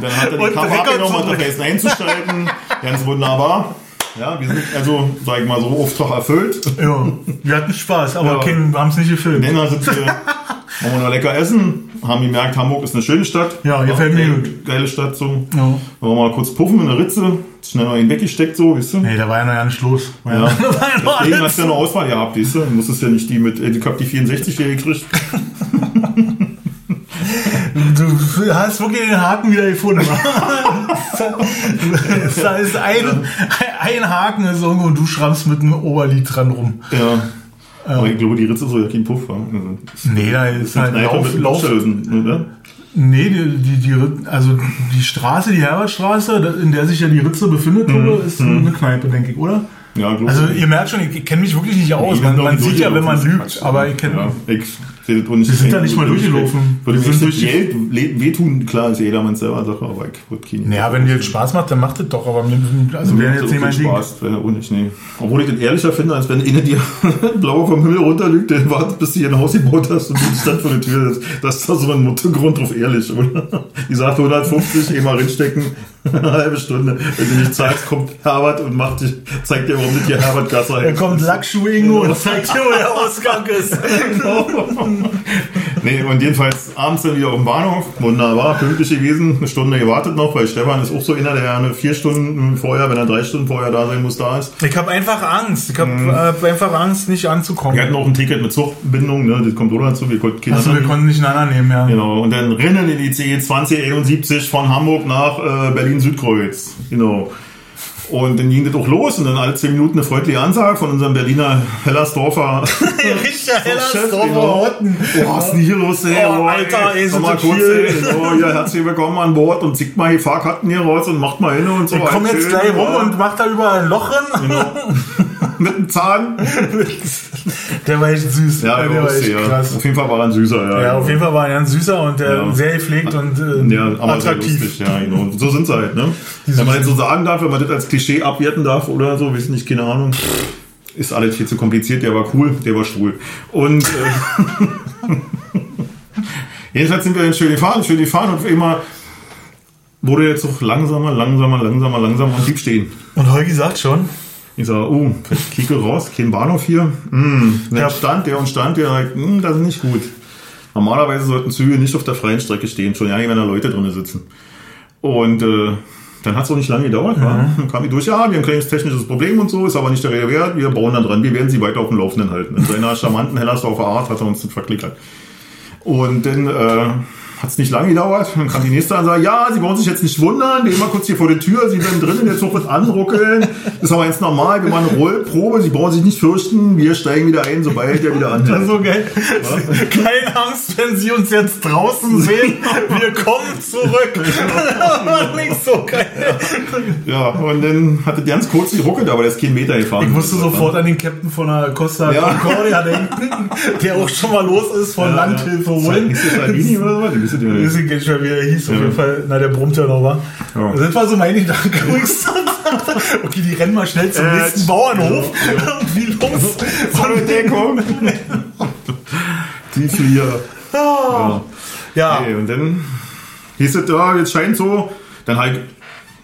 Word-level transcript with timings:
Dann 0.00 0.16
hat 0.16 0.32
er 0.32 0.38
die 0.38 0.44
Rekord 0.44 0.70
abgenommen, 0.70 1.16
hat 1.18 1.24
vergessen 1.26 1.62
einzuschalten. 1.62 2.50
Ganz 2.82 3.04
wunderbar. 3.06 3.74
Ja, 4.18 4.40
wir 4.40 4.48
sind 4.48 4.62
also, 4.76 5.10
sag 5.24 5.40
ich 5.40 5.46
mal, 5.46 5.60
so 5.60 5.68
Auftrag 5.68 6.10
erfüllt. 6.10 6.60
Ja, 6.80 7.06
wir 7.44 7.56
hatten 7.56 7.72
Spaß, 7.72 8.16
aber 8.16 8.40
Ja. 8.44 8.46
wir 8.46 8.78
haben 8.78 8.88
es 8.90 8.96
nicht 8.96 9.10
gefilmt. 9.10 9.44
Dann 9.46 9.68
sind 9.68 9.86
wir, 9.86 10.06
haben 10.06 10.92
wir 10.92 10.98
noch 11.04 11.10
lecker 11.10 11.36
essen, 11.36 11.88
haben 12.04 12.22
gemerkt, 12.22 12.56
Hamburg 12.56 12.82
ist 12.82 12.94
eine 12.94 13.02
schöne 13.02 13.24
Stadt. 13.24 13.58
Ja, 13.62 13.84
gefällt 13.84 14.14
mir 14.14 14.28
gut. 14.28 14.64
Geile 14.64 14.88
Stadt 14.88 15.14
so. 15.16 15.26
Ja. 15.26 15.38
Dann 15.52 15.80
waren 16.00 16.10
wir 16.10 16.14
mal 16.28 16.32
kurz 16.32 16.52
puffen 16.52 16.80
in 16.80 16.86
der 16.88 16.98
Ritze, 16.98 17.38
schnell 17.64 17.84
mal 17.86 18.00
ihn 18.00 18.08
weggesteckt, 18.08 18.56
so, 18.56 18.76
weißt 18.76 18.94
du? 18.94 18.98
Nee, 18.98 19.16
da 19.16 19.28
war 19.28 19.38
ja 19.38 19.44
noch 19.44 19.54
gar 19.54 19.64
nicht 19.66 19.80
los. 19.82 20.10
Ja. 20.24 20.32
Da 20.32 20.40
war 20.40 20.88
ja 20.96 21.02
noch 21.04 21.18
Deswegen 21.20 21.40
hast 21.42 21.58
du 21.58 21.62
ja 21.62 21.68
eine 21.68 21.76
Auswahl 21.76 22.08
gehabt, 22.08 22.36
weißt 22.36 22.54
du? 22.56 22.58
Du 22.60 22.70
musstest 22.70 23.02
ja 23.02 23.08
nicht 23.08 23.30
die 23.30 23.38
mit, 23.38 23.60
äh, 23.60 23.68
ich 23.70 23.84
hab 23.84 23.98
die 23.98 24.04
64 24.04 24.56
hier 24.56 24.74
gekriegt. 24.74 25.04
Du 27.96 28.54
hast 28.54 28.80
wirklich 28.80 29.00
den 29.00 29.20
Haken 29.20 29.52
wieder 29.52 29.70
gefunden. 29.70 30.02
da 32.42 32.56
ist 32.56 32.76
ein, 32.76 33.04
ein 33.80 34.08
Haken 34.08 34.44
ist 34.46 34.62
irgendwo 34.62 34.86
und 34.86 34.98
du 34.98 35.06
schrammst 35.06 35.46
mit 35.46 35.60
einem 35.60 35.74
Oberlid 35.74 36.24
dran 36.34 36.50
rum. 36.50 36.74
Ja. 36.90 37.22
Aber 37.86 38.06
ich 38.06 38.18
glaube, 38.18 38.36
die 38.36 38.44
Ritze 38.44 38.68
soll 38.68 38.84
ja 38.84 38.88
kein 38.90 39.04
Puff 39.04 39.28
haben. 39.28 39.46
Also, 39.52 40.12
Nee, 40.14 40.30
da 40.30 40.46
ist 40.46 40.76
halt 40.76 40.92
Kneipe 40.92 41.16
Lauf, 41.16 41.34
Lauf. 41.34 41.62
Luftschlösen, 41.62 42.22
oder? 42.24 42.44
Nee, 42.94 43.30
die, 43.30 43.56
die, 43.58 43.76
die, 43.76 44.26
also 44.26 44.58
die 44.94 45.02
Straße, 45.02 45.52
die 45.52 45.62
Herbertstraße, 45.62 46.58
in 46.62 46.72
der 46.72 46.86
sich 46.86 47.00
ja 47.00 47.08
die 47.08 47.20
Ritze 47.20 47.48
befindet, 47.48 47.88
Tobe, 47.88 48.22
ist 48.26 48.40
eine 48.40 48.72
Kneipe, 48.72 49.08
denke 49.08 49.32
ich, 49.32 49.38
oder? 49.38 49.64
Ja, 49.94 50.16
Also 50.26 50.48
ihr 50.48 50.66
merkt 50.66 50.90
schon, 50.90 51.00
ich 51.00 51.24
kenne 51.24 51.42
mich 51.42 51.54
wirklich 51.54 51.76
nicht 51.76 51.92
aus. 51.94 52.16
Ich 52.18 52.22
Man, 52.22 52.36
man 52.36 52.58
sieht 52.58 52.78
ja, 52.78 52.92
wenn 52.94 53.04
man 53.04 53.22
lügt, 53.22 53.62
aber 53.62 53.88
ich 53.88 53.96
kenne... 53.96 54.14
Ja, 54.16 54.54
ich 54.54 54.64
auch 55.08 55.36
nicht. 55.36 55.50
Wir 55.50 55.56
sind 55.56 55.72
da 55.72 55.80
nicht 55.80 55.96
mal 55.96 56.06
durchgelaufen. 56.06 56.80
Würde 56.84 57.00
Wir 57.00 57.08
mir 57.08 57.14
sind 57.14 57.22
durch 57.22 57.40
Geld 57.40 57.74
wehtun, 58.20 58.66
klar, 58.66 58.90
ist 58.90 58.98
ja 58.98 59.06
jedermanns 59.06 59.40
selber 59.40 59.64
Sache, 59.64 59.84
aber 59.84 60.06
ich 60.06 60.30
würde 60.30 60.46
keine. 60.48 60.68
Naja, 60.68 60.92
wenn 60.92 61.06
dir 61.06 61.16
das 61.16 61.26
Spaß 61.26 61.54
macht, 61.54 61.70
dann 61.70 61.80
macht 61.80 62.00
es 62.00 62.08
doch, 62.08 62.26
aber 62.26 62.42
mir, 62.42 62.58
also 62.92 63.18
wäre 63.18 63.34
jetzt 63.34 63.50
nicht 63.50 63.60
mein 63.60 63.70
Ding. 63.70 63.86
Spaß, 63.86 64.22
wäre 64.22 64.36
auch 64.36 64.50
nicht, 64.50 64.70
nee. 64.70 64.90
Obwohl 65.18 65.42
ich 65.42 65.50
das 65.50 65.58
ehrlicher 65.58 65.92
finde, 65.92 66.14
als 66.14 66.28
wenn 66.28 66.42
eine 66.42 66.62
dir 66.62 66.80
blaue 67.40 67.66
vom 67.66 67.82
Himmel 67.82 67.98
runterlügt, 67.98 68.50
dann 68.50 68.68
wartet, 68.70 68.98
bis 68.98 69.12
du 69.12 69.20
hier 69.20 69.28
ein 69.28 69.38
Haus 69.38 69.52
gebaut 69.52 69.88
hast 69.90 70.10
und 70.10 70.18
die 70.18 70.38
stand 70.38 70.60
vor 70.60 70.70
der 70.70 70.80
Tür. 70.80 71.08
Das, 71.08 71.20
das 71.42 71.56
ist 71.56 71.68
da 71.68 71.74
so 71.74 71.92
ein 71.92 72.02
Muttergrund 72.02 72.58
drauf 72.58 72.76
ehrlich, 72.76 73.10
oder? 73.12 73.64
Die 73.88 73.94
sagt 73.94 74.18
150, 74.18 74.96
eh 74.96 75.00
mal 75.00 75.16
reinstecken, 75.16 75.62
eine 76.12 76.32
halbe 76.32 76.56
Stunde. 76.56 76.98
Wenn 77.16 77.28
du 77.28 77.34
nicht 77.36 77.54
zahlst, 77.54 77.86
kommt 77.86 78.10
Herbert 78.22 78.60
und 78.60 78.76
macht 78.76 79.00
dich, 79.00 79.14
zeigt 79.42 79.68
dir, 79.68 79.76
warum 79.76 79.94
das 79.98 80.06
hier 80.06 80.20
Herbert 80.20 80.48
Gasser 80.50 80.82
Da 80.82 80.92
kommt 80.92 81.20
Lackschuh 81.20 81.66
Ingo 81.66 82.02
und 82.02 82.16
zeigt 82.16 82.48
dir, 82.54 82.60
wo 82.64 82.70
der 82.70 82.92
Ausgang 82.92 83.46
ist. 83.46 83.78
Nee, 85.82 86.02
und 86.02 86.20
jedenfalls 86.20 86.72
abends 86.76 87.02
dann 87.02 87.16
wieder 87.16 87.28
auf 87.28 87.36
dem 87.36 87.44
Bahnhof. 87.44 87.86
Wunderbar, 87.98 88.58
pünktlich 88.58 88.90
gewesen. 88.90 89.36
Eine 89.38 89.48
Stunde 89.48 89.78
gewartet 89.78 90.16
noch, 90.16 90.34
weil 90.34 90.46
Stefan 90.46 90.82
ist 90.82 90.94
auch 90.94 91.00
so 91.00 91.14
einer, 91.14 91.34
der 91.34 91.56
eine 91.56 91.74
vier 91.74 91.94
Stunden 91.94 92.56
vorher, 92.56 92.90
wenn 92.90 92.96
er 92.96 93.06
drei 93.06 93.24
Stunden 93.24 93.46
vorher 93.46 93.70
da 93.70 93.86
sein 93.86 94.02
muss, 94.02 94.16
da 94.16 94.38
ist. 94.38 94.54
Ich 94.62 94.76
habe 94.76 94.90
einfach 94.90 95.22
Angst. 95.22 95.70
Ich 95.70 95.78
habe 95.78 96.34
äh, 96.42 96.46
einfach 96.48 96.72
Angst, 96.72 97.08
nicht 97.08 97.26
anzukommen. 97.26 97.76
Wir 97.76 97.84
hatten 97.84 97.94
auch 97.94 98.06
ein 98.06 98.14
Ticket 98.14 98.42
mit 98.42 98.52
Zuchtbindung, 98.52 99.26
ne? 99.26 99.42
das 99.44 99.54
kommt 99.54 99.72
auch 99.72 99.80
dazu. 99.80 100.08
Wir 100.10 100.18
konnten 100.18 100.52
Also 100.52 100.74
wir 100.74 100.82
konnten 100.82 101.06
nicht 101.06 101.24
einander 101.24 101.54
nehmen, 101.54 101.70
ja. 101.70 101.86
Genau, 101.86 102.22
und 102.22 102.30
dann 102.30 102.52
rennen 102.52 102.88
in 102.88 102.98
die 102.98 103.06
ICE 103.06 103.38
2071 103.38 104.48
von 104.48 104.68
Hamburg 104.68 105.06
nach 105.06 105.38
äh, 105.38 105.70
Berlin-Südkreuz. 105.88 106.74
Genau. 106.90 107.32
Und 108.10 108.38
dann 108.38 108.48
ging 108.48 108.64
das 108.64 108.74
auch 108.74 108.86
los 108.88 109.18
und 109.18 109.26
dann 109.26 109.36
alle 109.36 109.54
zehn 109.54 109.72
Minuten 109.72 109.98
eine 109.98 110.02
freundliche 110.02 110.40
Ansage 110.40 110.78
von 110.78 110.90
unserem 110.92 111.12
Berliner 111.12 111.60
Hellersdorfer 111.84 112.64
Richter 113.22 113.60
Hellersdorfer 113.60 114.34
Horten. 114.34 114.96
Oh, 115.26 115.36
was 115.36 115.44
ist 115.46 115.50
denn 115.52 115.60
hier 115.60 115.76
los, 115.76 116.04
ey? 116.06 116.16
Oh, 116.26 116.44
Alter, 116.44 116.94
ey, 116.94 117.02
komm 117.02 117.10
sind 117.10 117.22
mal 117.22 117.38
so 117.38 117.48
kurz, 117.48 117.58
viel. 117.58 117.84
ey. 117.84 117.94
Oh, 118.18 118.40
ja, 118.40 118.52
herzlich 118.54 118.82
willkommen 118.82 119.18
an 119.18 119.34
Bord 119.34 119.62
und 119.62 119.76
zieht 119.76 119.94
mal 119.98 120.10
die 120.10 120.18
Fahrkarten 120.18 120.70
hier 120.70 120.80
raus 120.80 121.06
und 121.06 121.18
macht 121.20 121.40
mal 121.40 121.54
hin 121.54 121.68
und 121.68 121.86
so. 121.86 121.96
Ich 121.96 122.04
komme 122.06 122.30
jetzt 122.32 122.48
gleich 122.48 122.74
rum 122.74 122.94
und 122.94 123.18
mach 123.18 123.36
da 123.36 123.46
überall 123.46 123.80
ein 123.80 123.88
Loch 123.88 124.08
drin. 124.10 124.48
Mit 124.48 125.26
dem 125.58 125.88
Zahn. 125.88 126.36
Der 127.86 128.00
war 128.00 128.10
echt 128.10 128.30
süß. 128.30 128.62
Ja, 128.62 128.82
der 128.82 129.02
war 129.02 129.14
echt 129.16 129.28
ja. 129.28 129.40
krass. 129.40 129.76
Auf 129.76 129.84
jeden 129.84 129.96
Fall 129.96 130.08
war 130.08 130.18
er 130.18 130.24
ein 130.24 130.32
süßer, 130.32 130.70
ja. 130.70 130.82
Ja, 130.82 130.98
auf 130.98 131.08
jeden 131.08 131.20
Fall 131.20 131.32
war 131.32 131.48
er 131.48 131.54
ganz 131.54 131.70
süßer 131.72 132.02
und 132.02 132.20
äh, 132.20 132.52
sehr 132.52 132.74
gepflegt 132.74 133.14
und 133.14 133.38
äh, 133.38 133.74
Ja, 133.74 133.86
aber 133.98 134.14
attraktiv. 134.14 134.60
lustig, 134.60 134.78
ja, 134.80 134.98
genau. 135.00 135.30
So 135.36 135.50
sind 135.50 135.66
sie 135.66 135.72
halt, 135.72 135.94
ne? 135.94 136.12
Wenn 136.46 136.66
man 136.66 136.76
jetzt 136.76 136.86
so 136.86 136.94
sagen 136.94 137.24
darf, 137.24 137.42
wenn 137.42 137.50
man 137.50 137.60
das 137.60 137.70
als 137.70 137.88
Klischee 137.88 138.22
abwerten 138.22 138.64
darf 138.64 138.88
oder 138.88 139.16
so, 139.18 139.32
weiß 139.34 139.48
nicht, 139.48 139.66
keine 139.66 139.82
Ahnung. 139.82 140.12
Ist 140.96 141.12
alles 141.12 141.36
viel 141.36 141.46
zu 141.46 141.56
kompliziert, 141.56 142.02
der 142.02 142.14
war 142.14 142.26
cool, 142.34 142.56
der 142.64 142.74
war 142.74 142.84
schwul. 142.84 143.18
Und 143.52 143.84
äh, 143.84 144.66
jedenfalls 146.74 147.04
sind 147.04 147.14
wir 147.14 147.22
dann 147.22 147.34
schön 147.34 147.50
gefahren, 147.50 147.84
schön 147.84 147.98
gefahren 147.98 148.34
und 148.34 148.46
immer 148.46 148.80
wurde 150.02 150.26
der 150.26 150.36
Zug 150.36 150.60
langsamer, 150.60 151.12
langsamer, 151.12 151.62
langsamer, 151.62 151.98
langsamer 151.98 152.34
und 152.36 152.44
blieb 152.44 152.58
stehen. 152.58 152.90
Und 153.14 153.30
Holgi 153.32 153.52
sagt 153.52 153.78
schon, 153.78 154.08
Ich 154.58 154.66
sage, 154.66 154.90
oh, 154.90 155.14
ich 155.30 155.50
kicke 155.52 155.76
raus, 155.80 156.10
kein 156.14 156.30
Bahnhof 156.30 156.64
hier. 156.64 156.92
Hm, 157.10 157.60
dann 157.70 157.78
Ja. 157.78 157.88
stand 157.90 158.26
der 158.26 158.38
und 158.38 158.48
stand 158.48 158.76
der, 158.76 158.90
halt, 158.90 159.14
hm, 159.14 159.40
das 159.40 159.56
ist 159.56 159.62
nicht 159.62 159.80
gut. 159.82 160.02
Normalerweise 160.74 161.26
sollten 161.26 161.50
Züge 161.50 161.78
nicht 161.78 161.94
auf 161.96 162.04
der 162.04 162.14
freien 162.14 162.40
Strecke 162.40 162.66
stehen, 162.68 162.94
schon 162.94 163.08
ja 163.08 163.16
nicht, 163.16 163.28
wenn 163.28 163.36
da 163.36 163.44
Leute 163.44 163.70
drin 163.70 163.90
sitzen. 163.90 164.22
Und 165.00 165.42
äh, 165.42 165.70
dann 166.24 166.34
hat 166.36 166.44
es 166.44 166.50
auch 166.50 166.56
nicht 166.56 166.68
lange 166.68 166.84
gedauert. 166.84 167.20
wa? 167.20 167.48
Dann 167.56 167.68
kam 167.70 167.84
die 167.84 167.88
durch, 167.88 168.06
ja, 168.06 168.18
wir 168.18 168.24
haben 168.24 168.34
ein 168.34 168.42
kleines 168.42 168.68
technisches 168.68 169.06
Problem 169.06 169.38
und 169.38 169.48
so, 169.48 169.64
ist 169.66 169.76
aber 169.76 169.90
nicht 169.90 170.02
der 170.02 170.10
Rede 170.10 170.28
wert, 170.28 170.56
wir 170.56 170.70
bauen 170.70 170.92
dann 170.92 171.04
dran, 171.04 171.22
wir 171.22 171.32
werden 171.32 171.48
sie 171.48 171.60
weiter 171.60 171.78
auf 171.80 171.88
dem 171.88 171.98
Laufenden 171.98 172.30
halten. 172.30 172.56
In 172.56 172.64
seiner 172.64 172.96
charmanten 172.96 173.38
Hellersdorfer 173.38 173.86
Art 173.86 174.10
hat 174.10 174.20
er 174.20 174.26
uns 174.26 174.42
das 174.42 174.52
verklickert. 174.52 174.96
Und 175.84 176.26
dann 176.26 176.46
äh, 176.48 176.86
hat 177.40 177.50
es 177.50 177.58
nicht 177.58 177.70
lange 177.70 177.88
gedauert. 177.88 178.28
Dann 178.36 178.48
kam 178.48 178.62
die 178.64 178.70
nächste 178.70 178.96
Ansage, 178.96 179.22
ja, 179.22 179.48
Sie 179.52 179.60
brauchen 179.60 179.76
sich 179.76 179.86
jetzt 179.86 180.02
nicht 180.02 180.18
wundern, 180.20 180.64
wir 180.64 180.70
gehen 180.70 180.80
mal 180.80 180.88
kurz 180.88 181.06
hier 181.06 181.16
vor 181.16 181.28
der 181.28 181.38
Tür, 181.38 181.68
Sie 181.70 181.78
werden 181.82 182.00
drinnen, 182.00 182.24
der 182.26 182.36
Zug 182.38 182.52
wird 182.54 182.68
anruckeln. 182.68 183.40
Das 183.80 183.82
ist 183.90 183.92
aber 183.92 184.06
jetzt 184.06 184.20
normal, 184.20 184.62
wir 184.62 184.70
machen 184.70 184.88
eine 184.90 184.98
Rollprobe, 184.98 185.62
Sie 185.62 185.70
brauchen 185.70 185.92
sich 185.92 186.04
nicht 186.04 186.18
fürchten, 186.18 186.76
wir 186.76 186.94
steigen 186.94 187.26
wieder 187.28 187.44
ein, 187.46 187.62
sobald 187.62 188.02
der 188.02 188.14
wieder 188.14 188.30
das 188.30 188.42
ist 188.42 188.50
anhält. 188.50 188.66
so 188.68 188.80
geil. 188.80 189.06
Keine 189.90 190.36
Angst, 190.36 190.76
wenn 190.76 190.96
Sie 190.96 191.10
uns 191.12 191.30
jetzt 191.30 191.64
draußen 191.64 192.20
sehen. 192.22 192.54
Wir 192.98 193.12
kommen 193.12 193.60
zurück. 193.60 194.12
Nicht 195.36 195.64
so 195.64 195.84
geil. 195.86 196.06
Ja, 197.06 197.28
und 197.28 197.62
dann 197.62 197.98
hatte 198.04 198.24
ganz 198.24 198.48
kurz 198.48 198.72
geruckelt, 198.72 199.08
aber 199.08 199.22
der 199.22 199.32
ist 199.32 199.40
keinen 199.40 199.54
Meter 199.54 199.76
gefahren. 199.78 200.04
Ich 200.04 200.10
musste 200.12 200.36
sofort 200.36 200.74
an 200.74 200.86
den 200.86 200.98
Captain 200.98 201.30
von 201.30 201.46
der 201.46 201.70
Costa 201.70 202.12
Ja. 202.12 202.34
Concordia 202.34 202.82
denken, 202.82 203.50
der 203.82 203.96
auch 203.96 204.08
schon 204.08 204.32
mal 204.32 204.44
los 204.44 204.74
ist 204.76 204.94
von 204.94 205.14
Landhilfe 205.14 205.70
holen. 205.70 206.10
Das? 206.10 206.52
Die 206.52 206.74
ja 206.74 207.10
Ich 207.34 207.40
nicht. 207.40 207.66
weiß 207.66 207.74
nicht 207.76 208.06
mehr, 208.08 208.22
wie 208.22 208.28
er 208.28 208.42
hieß, 208.42 208.68
auf 208.68 208.74
Ja. 208.74 208.80
jeden 208.80 208.92
Fall. 208.92 209.24
Na, 209.28 209.38
der 209.38 209.48
brummt 209.48 209.76
ja 209.76 209.84
noch, 209.86 210.02
wa? 210.02 210.18
Ja. 210.54 210.72
Das 210.76 210.94
war 210.94 211.06
so 211.06 211.16
meine 211.16 211.40
Gedanken. 211.40 211.72
wo 211.88 211.96
ich 211.96 212.04
stand. 212.10 212.48
okay, 213.24 213.40
die 213.40 213.54
rennen 213.54 213.74
mal 213.74 213.86
schnell 213.86 214.10
zum 214.12 214.26
Äh, 214.26 214.36
nächsten 214.42 214.66
Bauernhof. 214.66 215.32
Wie 215.94 216.06
los? 216.06 216.56
Zur 216.92 217.16
Deckung. 217.26 217.80
Die 219.74 219.88
Flieger. 219.88 220.40
Ah. 220.72 221.40
Ja. 221.94 222.20
Okay, 222.20 222.34
und 222.34 222.46
dann 222.48 222.84
hieß 223.58 223.74
es, 223.76 223.88
ja, 223.88 224.16
jetzt 224.16 224.32
scheint 224.32 224.56
so, 224.56 224.90
dann 225.24 225.36
halt 225.38 225.60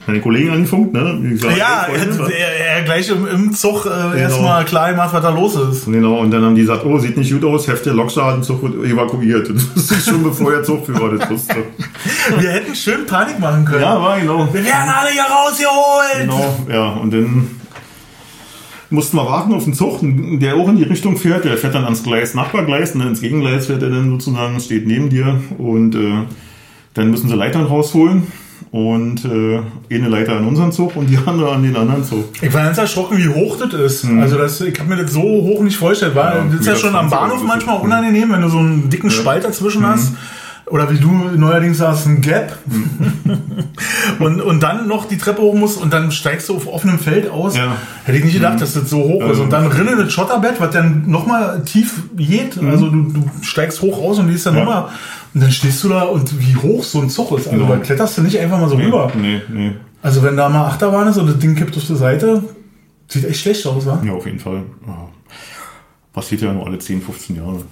meine 0.07 0.21
Kollegen 0.21 0.51
angefunkt, 0.51 0.93
ne? 0.93 1.19
Gesagt, 1.31 1.57
Ja, 1.57 1.87
ey, 1.91 1.99
Freunde, 1.99 2.33
er, 2.35 2.77
er 2.77 2.83
gleich 2.83 3.09
im, 3.09 3.27
im 3.27 3.53
Zug 3.55 3.87
äh, 3.87 4.21
erstmal 4.21 4.65
klar 4.65 4.91
gemacht, 4.91 5.13
was 5.13 5.23
da 5.23 5.31
los 5.31 5.57
ist. 5.57 5.87
Genau, 5.87 6.19
und 6.19 6.31
dann 6.31 6.45
haben 6.45 6.55
die 6.55 6.63
gesagt, 6.63 6.85
oh, 6.85 6.99
sieht 6.99 7.17
nicht 7.17 7.33
gut 7.33 7.45
aus, 7.45 7.67
Heft 7.67 7.87
der 7.87 7.95
Lokschaden, 7.95 8.43
Zug 8.43 8.63
wird 8.63 8.85
evakuiert. 8.85 9.51
Das 9.75 9.91
ist 9.91 10.09
schon 10.09 10.23
bevor 10.23 10.51
der 10.51 10.63
Zugführer 10.63 11.17
das 11.17 11.31
wusste. 11.31 11.57
Wir 12.39 12.51
hätten 12.51 12.75
schön 12.75 13.07
Panik 13.07 13.39
machen 13.39 13.65
können. 13.65 13.83
Ja, 13.83 14.01
war 14.01 14.19
genau. 14.21 14.49
Wir 14.53 14.65
werden 14.65 14.89
alle 14.89 15.11
hier 15.11 15.23
rausgeholt. 15.23 16.21
Genau, 16.21 16.57
ja, 16.71 16.89
und 17.01 17.13
dann 17.13 17.51
mussten 18.91 19.17
wir 19.17 19.27
warten 19.27 19.53
auf 19.53 19.65
den 19.65 19.75
Zug, 19.75 20.01
der 20.03 20.55
auch 20.55 20.69
in 20.69 20.77
die 20.77 20.85
Richtung 20.85 21.17
fährt. 21.17 21.45
Der 21.45 21.57
fährt 21.57 21.75
dann 21.75 21.85
ans 21.85 22.03
Gleis, 22.03 22.35
Nachbargleis, 22.35 22.93
und 22.93 23.01
dann 23.01 23.09
ins 23.09 23.21
Gegengleis 23.21 23.67
fährt 23.67 23.83
er 23.83 23.91
dann 23.91 24.11
sozusagen, 24.11 24.61
steht 24.61 24.87
neben 24.87 25.11
dir 25.11 25.41
und 25.59 25.95
äh, 25.95 26.23
dann 26.95 27.11
müssen 27.11 27.29
sie 27.29 27.35
Leitern 27.35 27.65
rausholen 27.65 28.27
und 28.75 29.25
äh, 29.25 29.61
eine 29.95 30.09
Leiter 30.09 30.37
an 30.37 30.49
unseren 30.49 30.73
Zug 30.73 30.97
und 30.97 31.07
die 31.07 31.17
andere 31.25 31.53
an 31.53 31.63
den 31.63 31.77
anderen 31.77 32.03
Zug. 32.03 32.25
Ich 32.43 32.53
war 32.53 32.65
ganz 32.65 32.77
erschrocken, 32.77 33.17
wie 33.17 33.29
hoch 33.29 33.57
das 33.57 33.73
ist. 33.73 34.05
Also 34.05 34.37
das, 34.37 34.61
ich 34.63 34.77
habe 34.81 34.89
mir 34.93 35.01
das 35.01 35.13
so 35.13 35.21
hoch 35.23 35.61
nicht 35.63 35.77
vorgestellt. 35.77 36.17
War, 36.17 36.35
Ja, 36.35 36.45
das 36.51 36.61
ist 36.63 36.67
ja 36.67 36.75
schon 36.75 36.97
am 36.97 37.09
20 37.09 37.11
Bahnhof 37.17 37.39
so. 37.39 37.45
manchmal 37.47 37.81
unangenehm, 37.81 38.33
wenn 38.33 38.43
du 38.43 38.49
so 38.49 38.59
einen 38.59 38.91
dicken 38.91 39.11
Spalt 39.13 39.45
dazwischen 39.45 39.87
hast. 39.87 40.15
Oder 40.67 40.91
wie 40.91 40.99
du 40.99 41.09
neuerdings 41.37 41.79
sagst, 41.79 42.07
ein 42.07 42.21
Gap. 42.21 42.59
und, 44.19 44.41
und 44.41 44.63
dann 44.65 44.89
noch 44.89 45.07
die 45.07 45.19
Treppe 45.19 45.43
hoch 45.43 45.55
musst 45.55 45.81
und 45.81 45.93
dann 45.93 46.11
steigst 46.11 46.49
du 46.49 46.57
auf 46.57 46.67
offenem 46.67 46.99
Feld 46.99 47.31
aus. 47.31 47.57
Ja. 47.57 47.77
Hätte 48.05 48.19
ich 48.19 48.25
nicht 48.25 48.35
gedacht, 48.35 48.61
dass 48.61 48.75
das 48.75 48.91
so 48.91 48.99
hoch 49.05 49.23
ist. 49.31 49.39
Und 49.39 49.53
dann 49.53 49.69
rinnen 49.69 49.97
das 49.99 50.13
Schotterbett, 50.13 50.61
was 50.61 50.71
dann 50.71 51.05
nochmal 51.07 51.63
tief 51.65 52.03
geht. 52.17 52.59
Also 52.59 52.89
du, 52.89 53.03
du 53.03 53.31
steigst 53.43 53.83
hoch 53.83 54.03
aus 54.03 54.19
und 54.19 54.29
liest 54.29 54.47
dann 54.47 54.55
Ja. 54.57 54.65
nochmal. 54.65 54.89
Und 55.35 55.43
dann 55.43 55.51
stehst 55.51 55.83
du 55.83 55.89
da 55.89 56.03
und 56.03 56.39
wie 56.41 56.55
hoch 56.57 56.85
so 56.85 57.01
ein 57.01 57.11
Zug 57.11 57.37
ist. 57.39 57.49
Also 57.49 57.67
da 57.67 57.77
kletterst 57.79 58.19
du 58.19 58.23
nicht 58.23 58.39
einfach 58.39 58.59
mal 58.61 58.69
so 58.69 58.77
rüber. 58.77 59.11
Nee, 59.21 59.43
nee. 59.49 59.73
Also 60.01 60.23
wenn 60.23 60.37
da 60.37 60.49
mal 60.49 60.67
Achterbahn 60.67 61.09
ist 61.09 61.17
und 61.19 61.27
das 61.27 61.39
Ding 61.39 61.57
kippt 61.57 61.77
auf 61.77 61.87
die 61.87 61.97
Seite, 61.97 62.45
sieht 63.09 63.25
echt 63.25 63.41
schlecht 63.41 63.67
aus, 63.67 63.85
wa? 63.87 64.01
Ja, 64.05 64.13
auf 64.13 64.27
jeden 64.27 64.39
Fall. 64.39 64.63
Ja. 64.87 65.09
Passiert 66.13 66.43
ja 66.43 66.53
nur 66.53 66.67
alle 66.67 66.79
10, 66.79 67.03
15 67.03 67.37
Jahre. 67.37 67.63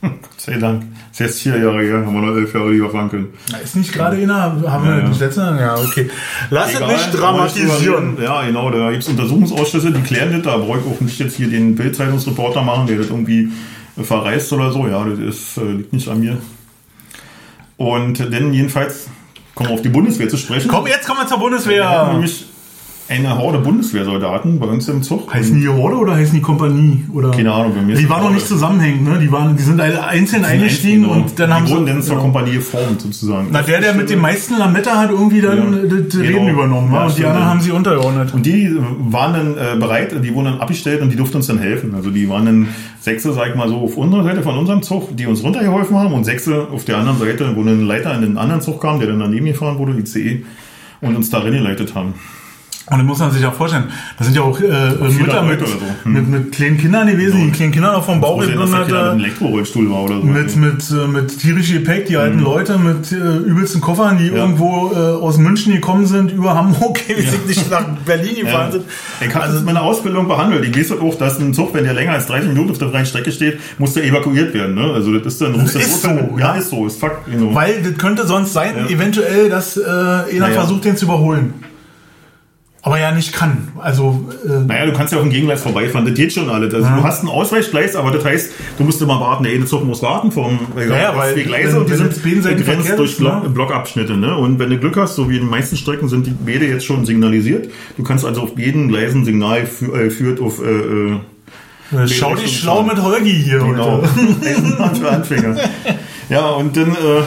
Gott 0.00 0.12
sei 0.36 0.58
Dank. 0.58 0.82
Das 1.10 1.20
ist 1.20 1.20
jetzt 1.20 1.42
vier 1.42 1.58
Jahre 1.58 1.80
her, 1.82 2.04
haben 2.04 2.14
wir 2.14 2.22
noch 2.22 2.34
elf 2.36 2.52
Jahre 2.52 2.72
lieber 2.72 2.90
fahren 2.90 3.08
können. 3.08 3.28
Ist 3.62 3.76
nicht 3.76 3.92
gerade 3.92 4.16
einer, 4.16 4.60
haben 4.66 4.84
wir 4.84 4.98
Ja, 4.98 5.08
nicht 5.08 5.20
letzte? 5.20 5.42
Ja, 5.42 5.76
okay. 5.78 6.10
Lass 6.50 6.70
es 6.70 6.76
Egal, 6.76 6.88
wir 6.88 6.96
nicht 6.96 7.12
dramatisieren. 7.12 8.16
Ja, 8.20 8.44
genau, 8.44 8.70
da 8.70 8.90
gibt 8.90 9.04
es 9.04 9.08
Untersuchungsausschüsse, 9.08 9.92
die 9.92 10.00
klären 10.00 10.32
das. 10.32 10.42
Da 10.42 10.56
brauche 10.56 10.80
ich 10.80 10.86
auch 10.86 11.00
nicht 11.00 11.18
jetzt 11.20 11.36
hier 11.36 11.48
den 11.48 11.76
Bildzeitungsreporter 11.76 12.62
machen, 12.62 12.88
der 12.88 12.98
das 12.98 13.10
irgendwie 13.10 13.52
verreist 14.00 14.52
oder 14.52 14.72
so. 14.72 14.86
Ja, 14.86 15.04
das 15.04 15.18
ist, 15.18 15.56
äh, 15.58 15.72
liegt 15.72 15.92
nicht 15.92 16.08
an 16.08 16.20
mir. 16.20 16.38
Und 17.76 18.20
dann 18.20 18.52
jedenfalls 18.52 19.08
kommen 19.54 19.70
wir 19.70 19.74
auf 19.74 19.82
die 19.82 19.88
Bundeswehr 19.88 20.28
zu 20.28 20.36
sprechen. 20.36 20.68
Komm, 20.68 20.86
jetzt 20.86 21.06
kommen 21.06 21.20
wir 21.20 21.26
zur 21.26 21.38
Wir 21.38 21.42
hatten 21.42 21.42
Bundeswehr. 21.42 22.12
nämlich 22.12 22.46
eine 23.08 23.36
Horde 23.36 23.58
Bundeswehrsoldaten 23.58 24.58
bei 24.58 24.66
uns 24.66 24.88
im 24.88 25.02
Zug. 25.02 25.34
Heißen 25.34 25.60
die 25.60 25.68
Horde 25.68 25.96
oder 25.96 26.14
heißen 26.14 26.34
die 26.34 26.40
Kompanie? 26.40 27.04
Oder? 27.12 27.32
Keine 27.32 27.52
Ahnung, 27.52 27.74
bei 27.74 27.82
mir 27.82 27.92
ist 27.94 27.98
Die 28.00 28.08
waren 28.08 28.22
noch 28.22 28.30
nicht 28.30 28.46
zusammenhängend, 28.46 29.02
ne? 29.06 29.18
Die, 29.18 29.30
waren, 29.30 29.54
die 29.56 29.62
sind 29.62 29.80
alle 29.80 30.02
einzeln 30.04 30.44
eingestiegen 30.46 31.02
Genau. 31.02 31.14
und 31.16 31.38
dann 31.38 31.52
haben 31.52 31.64
die 31.66 31.72
sie. 31.72 31.76
wurden 31.76 31.86
dann 31.86 32.02
zur 32.02 32.12
genau. 32.14 32.22
Kompanie 32.22 32.52
geformt 32.52 33.02
sozusagen. 33.02 33.48
Na, 33.50 33.60
der, 33.62 33.80
der 33.80 33.94
mit 33.94 34.08
dem 34.08 34.20
meisten 34.20 34.56
Lametta 34.56 34.96
hat 34.96 35.10
irgendwie 35.10 35.42
dann 35.42 35.58
Ja. 35.58 35.96
das 35.98 36.16
Reden 36.20 36.32
Genau. 36.46 36.48
übernommen? 36.48 36.92
Ja, 36.94 37.04
und 37.06 37.18
die 37.18 37.24
anderen 37.26 37.46
haben 37.46 37.60
sie 37.60 37.72
untergeordnet. 37.72 38.32
Und 38.32 38.46
die 38.46 38.74
waren 39.00 39.32
dann 39.34 39.58
äh, 39.58 39.78
bereit, 39.78 40.14
die 40.24 40.32
wurden 40.34 40.46
dann 40.46 40.60
abgestellt 40.60 41.02
und 41.02 41.10
die 41.10 41.16
durften 41.16 41.36
uns 41.38 41.48
dann 41.48 41.58
helfen. 41.58 41.94
Also 41.94 42.10
die 42.10 42.28
waren 42.30 42.46
dann 42.46 42.68
Sechse, 43.02 43.32
sag 43.32 43.48
ich 43.48 43.56
mal 43.56 43.68
so, 43.68 43.78
auf 43.78 43.96
unserer 43.96 44.22
Seite 44.22 44.42
von 44.42 44.56
unserem 44.56 44.80
Zug, 44.80 45.16
die 45.16 45.26
uns 45.26 45.42
runtergeholfen 45.42 45.98
haben 45.98 46.14
und 46.14 46.22
Sechse 46.22 46.68
auf 46.70 46.84
der 46.84 46.98
anderen 46.98 47.18
Seite, 47.18 47.56
wo 47.56 47.62
ein 47.62 47.84
Leiter 47.84 48.14
in 48.14 48.20
den 48.22 48.38
anderen 48.38 48.60
Zug 48.60 48.80
kam, 48.80 49.00
der 49.00 49.08
dann 49.08 49.18
daneben 49.18 49.46
gefahren 49.46 49.76
wurde, 49.76 49.94
die 49.94 50.04
CE, 50.04 50.44
und 51.00 51.16
uns 51.16 51.28
da 51.28 51.40
reingeleitet 51.40 51.96
haben. 51.96 52.14
Und 52.90 52.98
das 52.98 53.06
muss 53.06 53.18
man 53.20 53.30
sich 53.30 53.40
ja 53.42 53.50
vorstellen. 53.52 53.84
Das 54.18 54.26
sind 54.26 54.34
ja 54.36 54.42
auch 54.42 54.58
äh, 54.60 54.64
Mütter 54.64 55.42
mit, 55.42 55.60
oder 55.60 55.68
so. 55.70 55.78
Hm. 56.02 56.12
mit, 56.12 56.28
mit 56.28 56.52
kleinen 56.52 56.78
Kindern 56.78 57.06
gewesen, 57.06 57.40
die 57.46 57.50
kleinen 57.52 57.70
Kinder 57.72 57.92
noch 57.92 58.04
vom 58.04 58.20
Bauch 58.20 58.42
Kinder 58.44 58.68
hat. 58.70 58.92
einem 58.92 59.20
Elektrorollstuhl 59.20 59.88
war 59.88 60.02
oder 60.02 60.16
so. 60.16 60.22
Mit, 60.26 60.56
mit, 60.56 60.90
äh, 60.90 61.06
mit 61.06 61.38
tierischem 61.38 61.78
Gepäck, 61.84 62.06
die 62.06 62.14
Mhm. 62.14 62.18
alten 62.18 62.38
Leute 62.40 62.78
mit 62.78 63.12
äh, 63.12 63.16
übelsten 63.16 63.80
Koffern, 63.80 64.18
die 64.18 64.26
irgendwo 64.26 64.90
äh, 64.92 64.96
aus 64.96 65.38
München 65.38 65.72
gekommen 65.72 66.06
sind, 66.06 66.32
über 66.32 66.54
Hamburg, 66.56 66.98
sie 67.06 67.38
nicht 67.46 67.70
nach 67.70 67.84
Berlin 68.04 68.34
gefahren 68.40 68.66
Ja. 68.66 68.72
sind. 68.72 68.84
Ich 69.20 69.34
habe 69.34 69.46
das 69.46 69.58
in 69.60 69.64
meiner 69.64 69.82
Ausbildung 69.82 70.26
behandelt. 70.26 70.64
Ich 70.64 70.76
weiß 70.76 70.98
auch, 70.98 71.14
dass 71.14 71.38
ein 71.38 71.54
Zug, 71.54 71.72
wenn 71.74 71.84
der 71.84 71.94
länger 71.94 72.12
als 72.12 72.26
30 72.26 72.48
Minuten 72.48 72.72
auf 72.72 72.78
der 72.78 72.88
freien 72.90 73.06
Strecke 73.06 73.30
steht, 73.30 73.60
muss 73.78 73.94
der 73.94 74.04
evakuiert 74.04 74.52
werden. 74.54 74.74
Ne? 74.74 74.92
Also 74.92 75.16
das 75.16 75.34
ist 75.34 75.40
dann... 75.40 75.52
Das 75.54 75.74
ist 75.76 76.02
so, 76.02 76.08
Ja, 76.08 76.38
ja. 76.38 76.52
ist 76.54 76.70
so. 76.70 76.86
Ist 76.86 76.98
Fakt. 77.00 77.30
Genau. 77.30 77.54
Weil 77.54 77.80
das 77.82 77.96
könnte 77.96 78.26
sonst 78.26 78.52
sein, 78.52 78.74
Ja. 78.76 78.86
eventuell, 78.94 79.48
dass 79.48 79.76
äh, 79.76 79.82
einer 80.34 80.48
versucht, 80.48 80.84
den 80.84 80.96
zu 80.96 81.04
überholen. 81.04 81.54
Aber 82.84 82.98
ja 82.98 83.12
nicht 83.12 83.32
kann. 83.32 83.68
Also, 83.78 84.24
äh, 84.44 84.48
Naja, 84.66 84.86
du 84.86 84.92
kannst 84.92 85.12
ja 85.12 85.18
auf 85.20 85.24
dem 85.24 85.30
Gegengleis 85.32 85.62
vorbeifahren, 85.62 86.04
das 86.04 86.14
geht 86.16 86.32
schon 86.32 86.50
alles. 86.50 86.74
Also 86.74 86.88
du 86.88 87.04
hast 87.04 87.22
ein 87.22 87.28
Ausweichgleis, 87.28 87.94
aber 87.94 88.10
das 88.10 88.24
heißt, 88.24 88.50
du 88.76 88.82
musst 88.82 89.00
immer 89.00 89.20
warten, 89.20 89.44
der 89.44 89.52
eine 89.52 89.66
Zug 89.66 89.84
muss 89.84 90.02
warten 90.02 90.32
vom 90.32 90.58
Naja, 90.74 91.12
weil 91.16 91.32
zwei 91.34 91.42
Gleise 91.42 91.74
wenn- 91.74 91.82
und 91.82 91.90
die 91.90 91.94
sind 91.94 92.56
begrenzt 92.56 92.98
durch 92.98 93.16
Block, 93.18 93.44
ne? 93.44 93.50
Blockabschnitte. 93.50 94.16
Ne? 94.16 94.36
Und 94.36 94.58
wenn 94.58 94.68
du 94.70 94.78
Glück 94.78 94.96
hast, 94.96 95.14
so 95.14 95.30
wie 95.30 95.36
in 95.36 95.42
den 95.42 95.50
meisten 95.50 95.76
Strecken 95.76 96.08
sind 96.08 96.26
die 96.26 96.32
beide 96.44 96.66
jetzt 96.66 96.84
schon 96.84 97.04
signalisiert. 97.06 97.68
Du 97.96 98.02
kannst 98.02 98.24
also 98.24 98.42
auf 98.42 98.58
jeden 98.58 98.88
Gleis 98.88 99.14
ein 99.14 99.24
Signal 99.24 99.64
fü 99.66 99.92
äh, 99.94 100.10
führt 100.10 100.40
auf 100.40 100.60
äh, 100.60 101.12
äh, 101.94 102.08
schau 102.08 102.34
dich 102.34 102.58
schlau 102.58 102.76
fahren. 102.84 102.86
mit 102.88 103.00
Holgi 103.00 103.32
hier 103.44 103.58
Genau. 103.60 104.02
Für 104.02 105.08
Anfänger. 105.08 105.56
Ja, 106.30 106.46
und 106.50 106.76
dann 106.76 106.90
äh, 106.92 107.22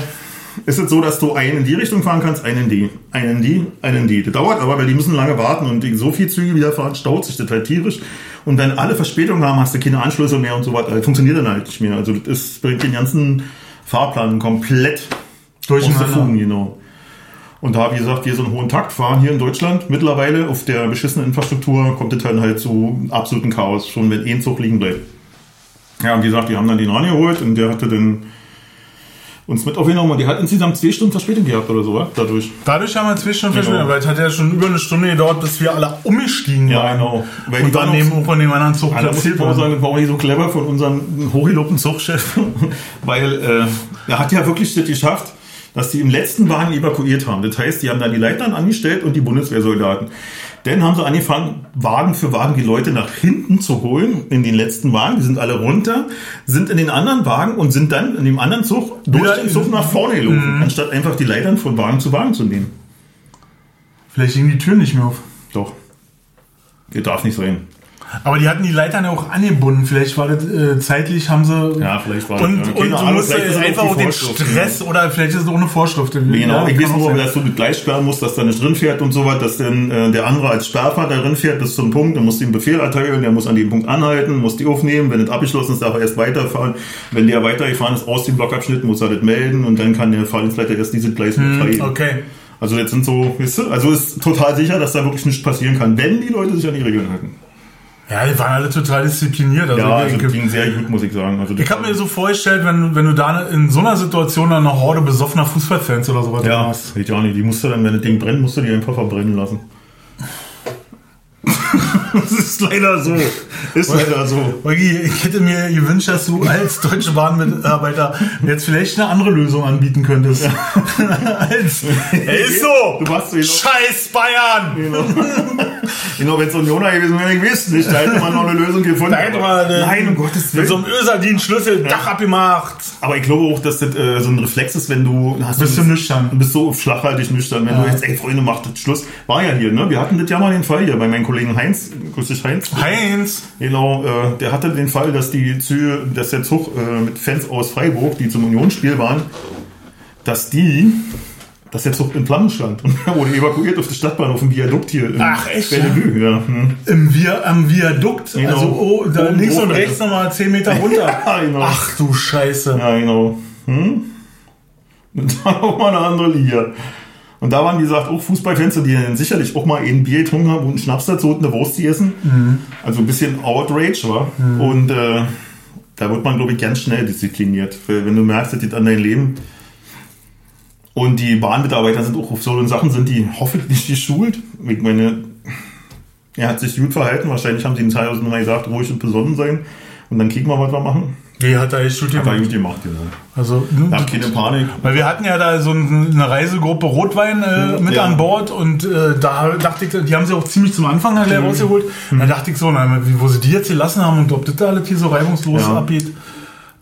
ist 0.66 0.80
es 0.80 0.90
so, 0.90 1.02
dass 1.02 1.20
du 1.20 1.34
einen 1.34 1.60
in 1.60 1.64
die 1.66 1.74
Richtung 1.74 2.04
fahren 2.04 2.22
kannst, 2.22 2.46
einen 2.46 2.64
in 2.64 2.70
die, 2.70 2.90
einen 3.12 3.38
in 3.38 3.42
die, 3.42 3.68
einen 3.82 3.98
in 4.04 4.08
die. 4.08 4.24
Das 4.24 4.34
dauert 4.34 4.62
aber, 4.62 4.78
weil 4.78 4.88
die 4.88 4.94
müssen 4.94 5.14
lange 5.14 5.38
warten 5.38 5.66
und 5.66 5.84
so 5.98 6.12
viel 6.12 6.28
Züge 6.28 6.56
wieder 6.56 6.72
fahren, 6.72 6.96
staut 6.96 7.26
sich 7.26 7.38
das 7.38 7.50
halt 7.50 7.66
tierisch. 7.66 8.00
Und 8.46 8.58
wenn 8.58 8.72
alle 8.78 8.96
Verspätungen 8.96 9.44
haben, 9.44 9.60
hast 9.60 9.76
du 9.76 9.80
keine 9.80 10.02
Anschlüsse 10.02 10.38
mehr 10.40 10.56
und 10.56 10.64
so 10.64 10.74
weiter. 10.74 10.92
Das 10.92 11.04
funktioniert 11.04 11.38
dann 11.38 11.48
halt 11.48 11.66
nicht 11.66 11.82
mehr. 11.82 11.96
Also 11.96 12.14
das 12.14 12.28
ist, 12.28 12.62
bringt 12.62 12.84
den 12.84 12.94
ganzen 12.94 13.44
Fahrplan 13.86 14.40
komplett 14.40 15.08
der 15.10 15.78
Durcheinander. 15.80 16.08
Fugen, 16.08 16.38
genau. 16.38 16.78
Und 17.62 17.76
da, 17.76 17.92
wie 17.92 17.98
gesagt, 17.98 18.26
wir 18.26 18.36
so 18.36 18.44
einen 18.44 18.54
hohen 18.54 18.70
Takt 18.70 18.92
fahren 18.92 19.22
hier 19.22 19.32
in 19.32 19.40
Deutschland. 19.40 19.90
Mittlerweile 19.90 20.48
auf 20.48 20.66
der 20.66 20.88
beschissenen 20.88 21.30
Infrastruktur 21.30 21.96
kommt 21.98 22.14
es 22.14 22.22
dann 22.22 22.40
halt 22.40 22.60
zu 22.60 23.08
absoluten 23.10 23.50
Chaos, 23.50 23.90
schon 23.90 24.10
wenn 24.12 24.24
ein 24.24 24.42
Zug 24.42 24.60
liegen 24.60 24.78
bleibt. 24.78 25.02
Ja, 26.04 26.16
und 26.16 26.22
wie 26.22 26.28
gesagt, 26.28 26.50
die 26.50 26.58
haben 26.58 26.68
dann 26.68 26.78
den 26.78 26.90
rangeholt 26.90 27.42
und 27.42 27.56
der 27.56 27.70
hatte 27.70 27.88
dann 27.88 28.24
uns 29.48 29.64
mit 29.64 29.78
aufgenommen 29.78 30.10
und 30.12 30.18
die 30.18 30.26
hat 30.26 30.40
insgesamt 30.40 30.76
zwei 30.76 30.92
Stunden 30.92 31.12
Verspätung 31.12 31.46
gehabt 31.46 31.70
oder 31.70 31.84
so, 31.84 32.08
dadurch. 32.16 32.50
Dadurch 32.66 32.96
haben 32.96 33.10
wir 33.10 33.16
zwei 33.16 33.32
Stunden 33.32 33.62
Genau. 33.62 33.88
weil 33.88 34.00
es 34.00 34.08
hat 34.08 34.18
ja 34.18 34.30
schon 34.30 34.52
über 34.54 34.66
eine 34.68 34.80
Stunde 34.80 35.10
gedauert, 35.10 35.40
bis 35.42 35.62
wir 35.62 35.74
alle 35.76 35.98
umgestiegen 36.04 36.68
Ja, 36.68 36.80
waren. 36.84 36.98
genau. 36.98 37.24
Weil 37.48 37.64
Und 37.66 37.76
dann 37.76 37.92
neben 37.92 38.12
auch- 38.12 38.26
von 38.26 38.40
dem 38.40 38.52
anderen 38.52 38.74
Zug 38.74 38.92
Ja, 38.94 39.00
platziert 39.02 39.38
waren. 39.40 39.56
sagen, 39.56 39.74
das 39.74 39.82
war 39.84 39.90
auch 39.90 39.98
nicht 39.98 40.08
so 40.08 40.16
clever 40.18 40.50
von 40.50 40.66
unserem 40.66 41.02
hochgelobten 41.32 41.78
Zugchef, 41.78 42.40
weil 43.06 43.34
äh, 43.34 44.12
er 44.12 44.20
hat 44.20 44.32
ja 44.32 44.46
wirklich 44.48 44.74
das 44.74 44.86
geschafft, 44.88 45.34
dass 45.76 45.92
die 45.92 46.00
im 46.00 46.10
letzten 46.10 46.48
Wagen 46.50 46.74
evakuiert 46.74 47.28
haben. 47.28 47.42
Das 47.44 47.58
heißt, 47.60 47.84
die 47.84 47.90
haben 47.90 48.00
da 48.00 48.08
die 48.08 48.16
Leitern 48.18 48.54
angestellt 48.54 49.04
und 49.04 49.14
die 49.14 49.22
Bundeswehrsoldaten. 49.22 50.08
Dann 50.66 50.82
haben 50.82 50.96
sie 50.96 51.06
angefangen, 51.06 51.68
Wagen 51.76 52.16
für 52.16 52.34
Wagen 52.34 52.56
die 52.56 52.64
Leute 52.64 52.92
nach 52.92 53.14
hinten 53.14 53.62
zu 53.62 53.84
holen, 53.84 54.24
in 54.32 54.42
den 54.42 54.56
letzten 54.56 54.92
Wagen. 54.94 55.18
Die 55.18 55.22
sind 55.22 55.38
alle 55.38 55.60
runter, 55.60 56.08
sind 56.48 56.72
in 56.72 56.78
den 56.78 56.90
anderen 56.90 57.24
Wagen 57.24 57.56
und 57.58 57.72
sind 57.72 57.92
dann 57.92 58.18
in 58.18 58.26
dem 58.26 58.40
anderen 58.40 58.64
Zug 58.64 59.04
durch 59.04 59.24
Wieder 59.24 59.38
den 59.38 59.50
Zug 59.50 59.70
nach 59.72 59.88
vorne 59.88 60.16
gelaufen, 60.16 60.64
anstatt 60.64 60.90
einfach 60.90 61.16
die 61.16 61.24
Leitern 61.24 61.60
von 61.60 61.78
Wagen 61.78 62.00
zu 62.00 62.12
Wagen 62.12 62.34
zu 62.34 62.46
nehmen. 62.46 62.72
Vielleicht 64.10 64.34
ging 64.34 64.50
die 64.50 64.58
Tür 64.58 64.76
nicht 64.76 64.96
mehr 64.96 65.06
auf. 65.06 65.20
Doch. 65.54 65.74
Ihr 66.92 67.04
darf 67.04 67.24
nicht 67.24 67.36
sein. 67.36 67.68
Aber 68.24 68.38
die 68.38 68.48
hatten 68.48 68.64
die 68.64 68.72
Leitern 68.72 69.04
ja 69.04 69.10
auch 69.10 69.30
angebunden. 69.30 69.86
Vielleicht 69.86 70.18
war 70.18 70.28
das 70.28 70.46
äh, 70.46 70.80
zeitlich, 70.80 71.30
haben 71.30 71.44
sie. 71.44 71.80
Ja, 71.80 72.00
vielleicht 72.00 72.30
war 72.30 72.40
und, 72.42 72.60
das- 72.62 72.68
ja, 72.70 72.74
und 72.76 72.92
du 72.92 73.14
musst 73.14 73.34
einfach 73.36 73.84
auch 73.84 73.96
den 73.96 74.12
Vorschrift, 74.12 74.40
Stress 74.42 74.82
oder 74.82 75.10
vielleicht 75.12 75.34
ist 75.36 75.42
es 75.42 75.48
auch 75.48 75.56
eine 75.58 75.68
Vorschrift. 75.68 76.14
Genau, 76.14 76.34
Ja, 76.38 76.68
ich 76.68 76.80
weiß 76.82 76.96
nur, 76.98 77.14
dass 77.16 77.34
du 77.34 77.42
mit 77.42 77.56
gleich 77.56 77.78
sperren 77.78 78.06
musst, 78.06 78.22
dass 78.22 78.36
da 78.36 78.44
nicht 78.44 78.62
drin 78.64 78.76
fährt 78.76 79.02
und 79.02 79.12
so 79.12 79.26
was, 79.26 79.40
dass 79.40 79.58
dann 79.58 79.92
äh, 79.92 80.12
der 80.12 80.28
andere 80.28 80.50
als 80.50 80.68
Sperrfahrer 80.68 81.18
drin 81.22 81.36
fährt 81.36 81.60
bis 81.60 81.76
zum 81.76 81.92
Punkt, 81.92 82.16
dann 82.16 82.24
musst 82.26 82.40
du 82.40 82.46
ihm 82.46 82.52
Befehl 82.52 82.80
erteilen, 82.80 83.22
der 83.22 83.32
muss 83.32 83.48
an 83.48 83.56
dem 83.56 83.70
Punkt 83.70 83.88
anhalten, 83.90 84.38
muss 84.38 84.56
die 84.56 84.66
aufnehmen, 84.66 85.10
wenn 85.12 85.22
es 85.22 85.30
abgeschlossen 85.30 85.74
ist, 85.74 85.82
darf 85.82 85.96
er 85.96 86.02
erst 86.02 86.16
weiterfahren. 86.16 86.76
Wenn 87.12 87.28
der 87.28 87.44
weitergefahren 87.44 87.96
ist 87.96 88.08
aus 88.08 88.26
dem 88.26 88.38
Blockabschnitt, 88.38 88.84
muss 88.84 89.02
er 89.02 89.10
das 89.10 89.24
melden 89.24 89.66
und 89.66 89.78
dann 89.78 89.94
kann 89.94 90.12
der 90.12 90.26
Fahrdienstleiter 90.26 90.78
erst 90.78 90.94
diese 90.94 91.12
Gleis. 91.14 91.36
Hm, 91.38 91.82
Okay. 91.82 92.24
Also 92.62 92.78
jetzt 92.78 92.92
sind 92.92 93.04
so, 93.04 93.36
weißt 93.38 93.58
du, 93.58 93.70
also 93.70 93.92
ist 93.92 94.22
total 94.22 94.56
sicher, 94.56 94.80
dass 94.80 94.94
da 94.94 95.04
wirklich 95.04 95.26
nichts 95.26 95.44
passieren 95.44 95.78
kann, 95.78 95.98
wenn 95.98 96.22
die 96.22 96.30
Leute 96.30 96.56
sich 96.56 96.66
an 96.66 96.74
die 96.74 96.82
Regeln 96.82 97.10
halten. 97.12 97.36
Ja, 98.10 98.26
die 98.26 98.38
waren 98.38 98.54
alle 98.54 98.70
total 98.70 99.04
diszipliniert. 99.04 99.68
Also 99.68 99.82
Ja, 99.82 100.06
ich, 100.06 100.14
also 100.14 100.26
ich, 100.28 100.32
ging 100.34 100.48
sehr 100.48 100.70
gut, 100.70 100.90
muss 100.90 101.02
ich 101.02 101.12
sagen. 101.12 101.40
Also 101.40 101.56
ich 101.58 101.72
habe 101.72 101.82
mir 101.88 101.96
so 101.96 102.06
vorgestellt, 102.06 102.64
wenn, 102.64 102.82
du- 102.90 102.96
wenn 102.96 103.06
du 103.06 103.14
da 103.14 103.48
in 103.48 103.70
so 103.72 103.80
einer 103.80 103.98
Situation 103.98 104.52
dann 104.52 104.68
eine 104.68 104.80
Horde 104.80 105.02
besoffener 105.02 105.46
Fußballfans 105.46 106.10
oder 106.10 106.22
sowas 106.24 106.46
ja, 106.46 106.68
hast. 106.68 106.94
geht 106.94 107.10
ja 107.10 107.16
auch 107.16 107.22
nicht. 107.24 107.36
Die 107.36 107.42
musst 107.42 107.64
du 107.64 107.70
dann, 107.70 107.84
wenn 107.84 107.94
das 107.94 108.02
Ding 108.02 108.20
brennt, 108.20 108.42
musst 108.42 108.58
du 108.58 108.62
die 108.62 108.72
einfach 108.72 108.94
verbrennen 108.94 109.36
lassen. 109.36 109.60
das 112.14 112.32
ist 112.32 112.62
leider 112.62 113.02
so. 113.02 113.16
Ist 113.74 113.94
leider 113.94 114.26
so. 114.28 114.54
Olgi, 114.64 115.00
ich 115.00 115.24
hätte 115.24 115.40
mir 115.40 115.72
gewünscht, 115.72 116.08
dass 116.08 116.28
du 116.28 116.44
als 116.44 116.80
Deutsche 116.82 117.12
Bahnmitarbeiter 117.12 118.14
jetzt 118.46 118.66
vielleicht 118.66 119.00
eine 119.00 119.10
andere 119.10 119.32
Lösung 119.32 119.64
anbieten 119.64 120.04
könntest. 120.04 120.48
als, 121.40 121.84
ey, 122.12 122.44
ist 122.44 122.62
so! 122.62 123.00
Du 123.00 123.06
genau, 123.06 123.22
Scheiß 123.32 124.10
Bayern! 124.14 124.76
genau 124.76 125.06
wenn 126.18 126.48
es 126.48 126.56
Unioner 126.56 126.92
gewesen 126.92 127.20
wäre, 127.20 127.34
ich 127.34 127.42
weiß 127.42 127.70
nicht, 127.70 127.92
da 127.92 128.00
hätte 128.00 128.20
man 128.20 128.34
noch 128.34 128.48
eine 128.48 128.60
Lösung 128.60 128.84
gefunden. 128.84 129.12
Da 129.12 129.18
hätte 129.18 129.40
man, 129.40 129.68
Nein, 129.68 130.08
um 130.10 130.16
Gottes 130.16 130.54
Mit 130.54 130.54
Willen. 130.54 130.68
so 130.68 130.76
einem 130.76 130.86
Öserdien-Schlüssel 130.86 131.84
Dach 131.84 132.08
abgemacht. 132.08 132.78
Aber 133.02 133.18
ich 133.18 133.24
glaube 133.24 133.54
auch, 133.54 133.60
dass 133.60 133.80
das 133.80 133.96
äh, 133.96 134.20
so 134.20 134.30
ein 134.30 134.40
Reflex 134.40 134.76
ist, 134.76 134.90
wenn 134.90 135.04
du 135.04 135.38
hast 135.44 135.60
Bist 135.60 135.78
du 135.78 135.84
nüchtern? 135.84 136.30
Du 136.32 136.38
bist 136.38 136.52
so 136.54 136.74
flachhaltig 136.74 137.32
nüchtern. 137.32 137.66
Wenn 137.66 137.82
du 137.82 137.88
jetzt, 137.88 138.04
ey 138.04 138.18
Freunde, 138.18 138.42
macht 138.42 138.66
das 138.66 138.80
Schluss. 138.80 139.06
War 139.28 139.44
ja 139.44 139.54
hier, 139.54 139.72
ne? 139.72 139.90
Wir 139.90 140.00
hatten 140.00 140.18
das 140.18 140.30
ja 140.30 140.40
mal 140.40 140.52
den 140.52 140.64
Fall 140.64 140.86
hier 140.86 140.98
bei 140.98 141.08
meinem 141.08 141.24
Kollegen 141.24 141.56
Heinz. 141.56 141.92
Grüß 142.14 142.28
dich, 142.28 142.44
Heinz. 142.44 142.72
Heinz! 142.76 143.44
Genau, 143.60 144.04
äh, 144.04 144.38
der 144.40 144.52
hatte 144.52 144.70
den 144.70 144.88
Fall, 144.88 145.12
dass 145.12 145.32
die 145.32 145.58
Züge, 145.60 146.06
dass 146.14 146.30
der 146.30 146.44
Zug 146.44 146.72
äh, 146.78 147.02
mit 147.02 147.18
Fans 147.20 147.50
aus 147.50 147.72
Freiburg, 147.72 148.18
die 148.18 148.30
zum 148.30 148.44
Unionsspiel 148.46 148.98
waren, 148.98 149.24
dass 150.24 150.50
die, 150.50 150.92
dass 151.76 151.84
der 151.84 151.92
Zug 151.92 152.16
in 152.16 152.26
Flammen 152.26 152.50
stand 152.50 152.84
und 152.84 152.96
er 153.06 153.16
wurde 153.18 153.36
evakuiert 153.36 153.78
auf 153.78 153.88
der 153.88 153.94
Stadtbahnhof 153.94 154.42
im 154.42 154.50
Viadukt 154.56 154.90
hier. 154.90 155.10
in 155.10 155.22
Ach, 155.22 155.48
echt, 155.48 155.70
Bellevue, 155.70 156.20
ja. 156.20 156.42
Hm. 156.46 156.76
Im 156.86 157.14
Vi 157.14 157.28
am 157.28 157.70
Viadukt. 157.70 158.34
Genau. 158.34 158.50
Also 158.50 158.66
oh, 158.68 159.06
da 159.10 159.28
Oben 159.28 159.40
links 159.40 159.58
und 159.58 159.72
rechts 159.72 160.00
nochmal 160.00 160.32
10 160.32 160.52
Meter 160.52 160.74
runter. 160.82 161.08
Ja, 161.26 161.42
genau. 161.44 161.60
Ach 161.62 161.98
du 161.98 162.14
Scheiße. 162.14 162.78
Ja, 162.80 162.98
genau. 162.98 163.38
Hm? 163.66 164.02
Und 165.14 165.38
dann 165.46 165.56
auch 165.56 165.78
mal 165.78 165.90
eine 165.90 166.00
andere 166.00 166.32
Liga. 166.32 166.68
Und 167.42 167.52
da 167.52 167.64
waren, 167.64 167.78
wie 167.78 167.84
gesagt, 167.84 168.08
auch 168.08 168.22
Fußballfans, 168.22 168.82
die 168.84 168.94
dann 168.94 169.18
sicherlich 169.18 169.56
auch 169.56 169.66
mal 169.66 169.82
ein 169.82 170.04
Bier 170.04 170.20
getrunken 170.24 170.50
haben 170.50 170.62
und 170.62 170.70
einen 170.70 170.78
Schnaps 170.78 171.06
dazu 171.06 171.36
und 171.36 171.44
eine 171.44 171.54
Wurst 171.54 171.76
gegessen. 171.76 172.14
Also 172.84 173.00
ein 173.00 173.06
bisschen 173.06 173.44
Outrage, 173.44 174.02
war. 174.06 174.32
Und 174.60 174.90
äh, 174.90 175.22
da 175.98 176.10
wird 176.10 176.24
man, 176.24 176.38
glaube 176.38 176.54
ich, 176.54 176.58
ganz 176.58 176.80
schnell 176.80 177.06
diszipliniert. 177.06 177.78
Weil 177.88 178.06
Wenn 178.06 178.16
du 178.16 178.24
merkst, 178.24 178.54
das 178.54 178.62
geht 178.62 178.74
an 178.74 178.86
dein 178.86 179.00
Leben. 179.00 179.36
Und 180.96 181.20
die 181.20 181.36
Bahnmitarbeiter 181.36 182.04
sind 182.04 182.18
auch 182.18 182.32
auf 182.32 182.42
so 182.42 182.66
Sachen, 182.68 182.90
sind 182.90 183.08
die 183.10 183.28
hoffentlich 183.40 183.86
geschult. 183.88 184.40
Ich 184.68 184.82
meine, 184.82 185.26
er 186.38 186.50
hat 186.50 186.60
sich 186.62 186.78
gut 186.78 186.94
verhalten. 186.94 187.30
Wahrscheinlich 187.30 187.64
haben 187.66 187.76
sie 187.76 187.84
ihm 187.84 187.90
teilweise 187.92 188.22
mal 188.22 188.40
gesagt, 188.40 188.68
ruhig 188.68 188.90
und 188.90 189.00
besonnen 189.00 189.36
sein. 189.36 189.60
Und 190.10 190.20
dann 190.20 190.30
kicken 190.30 190.48
wir, 190.50 190.58
was 190.60 190.72
wir 190.72 190.80
machen. 190.80 191.18
Wie 191.40 191.58
hat 191.58 191.74
er 191.74 191.80
echt 191.82 192.00
gut 192.00 192.10
Hat 192.10 192.16
er 192.16 192.22
gemacht? 192.24 192.44
gut 192.44 192.50
gemacht, 192.54 192.78
genau. 192.84 193.00
Also, 193.36 193.68
Hab 193.92 194.10
keine 194.10 194.28
Panik. 194.28 194.68
weil 194.82 194.96
wir 194.96 195.06
hatten 195.06 195.26
ja 195.26 195.38
da 195.38 195.60
so 195.62 195.72
ein- 195.72 196.12
eine 196.14 196.30
Reisegruppe 196.30 196.86
Rotwein 196.86 197.44
äh, 197.44 197.78
mit 197.82 197.94
Ja. 197.96 198.06
an 198.06 198.16
Bord 198.16 198.52
und 198.52 198.86
äh, 198.86 199.20
da 199.20 199.50
dachte 199.62 199.84
ich, 199.84 199.92
die 200.06 200.16
haben 200.16 200.26
sie 200.26 200.34
auch 200.34 200.46
ziemlich 200.46 200.74
zum 200.74 200.86
Anfang 200.86 201.16
gleich 201.26 201.40
Mhm. 201.42 201.48
rausgeholt. 201.48 201.84
Da 202.18 202.26
dachte 202.26 202.52
ich 202.52 202.58
so, 202.58 202.72
na, 202.72 203.02
wo 203.20 203.28
sie 203.28 203.42
die 203.42 203.52
jetzt 203.52 203.68
gelassen 203.68 204.02
haben 204.06 204.20
und 204.20 204.32
ob 204.32 204.46
das 204.46 204.56
da 204.56 204.68
alles 204.68 204.88
hier 204.88 204.96
so 204.98 205.10
reibungslos 205.10 205.62
Ja. 205.64 205.76
abgeht. 205.80 206.08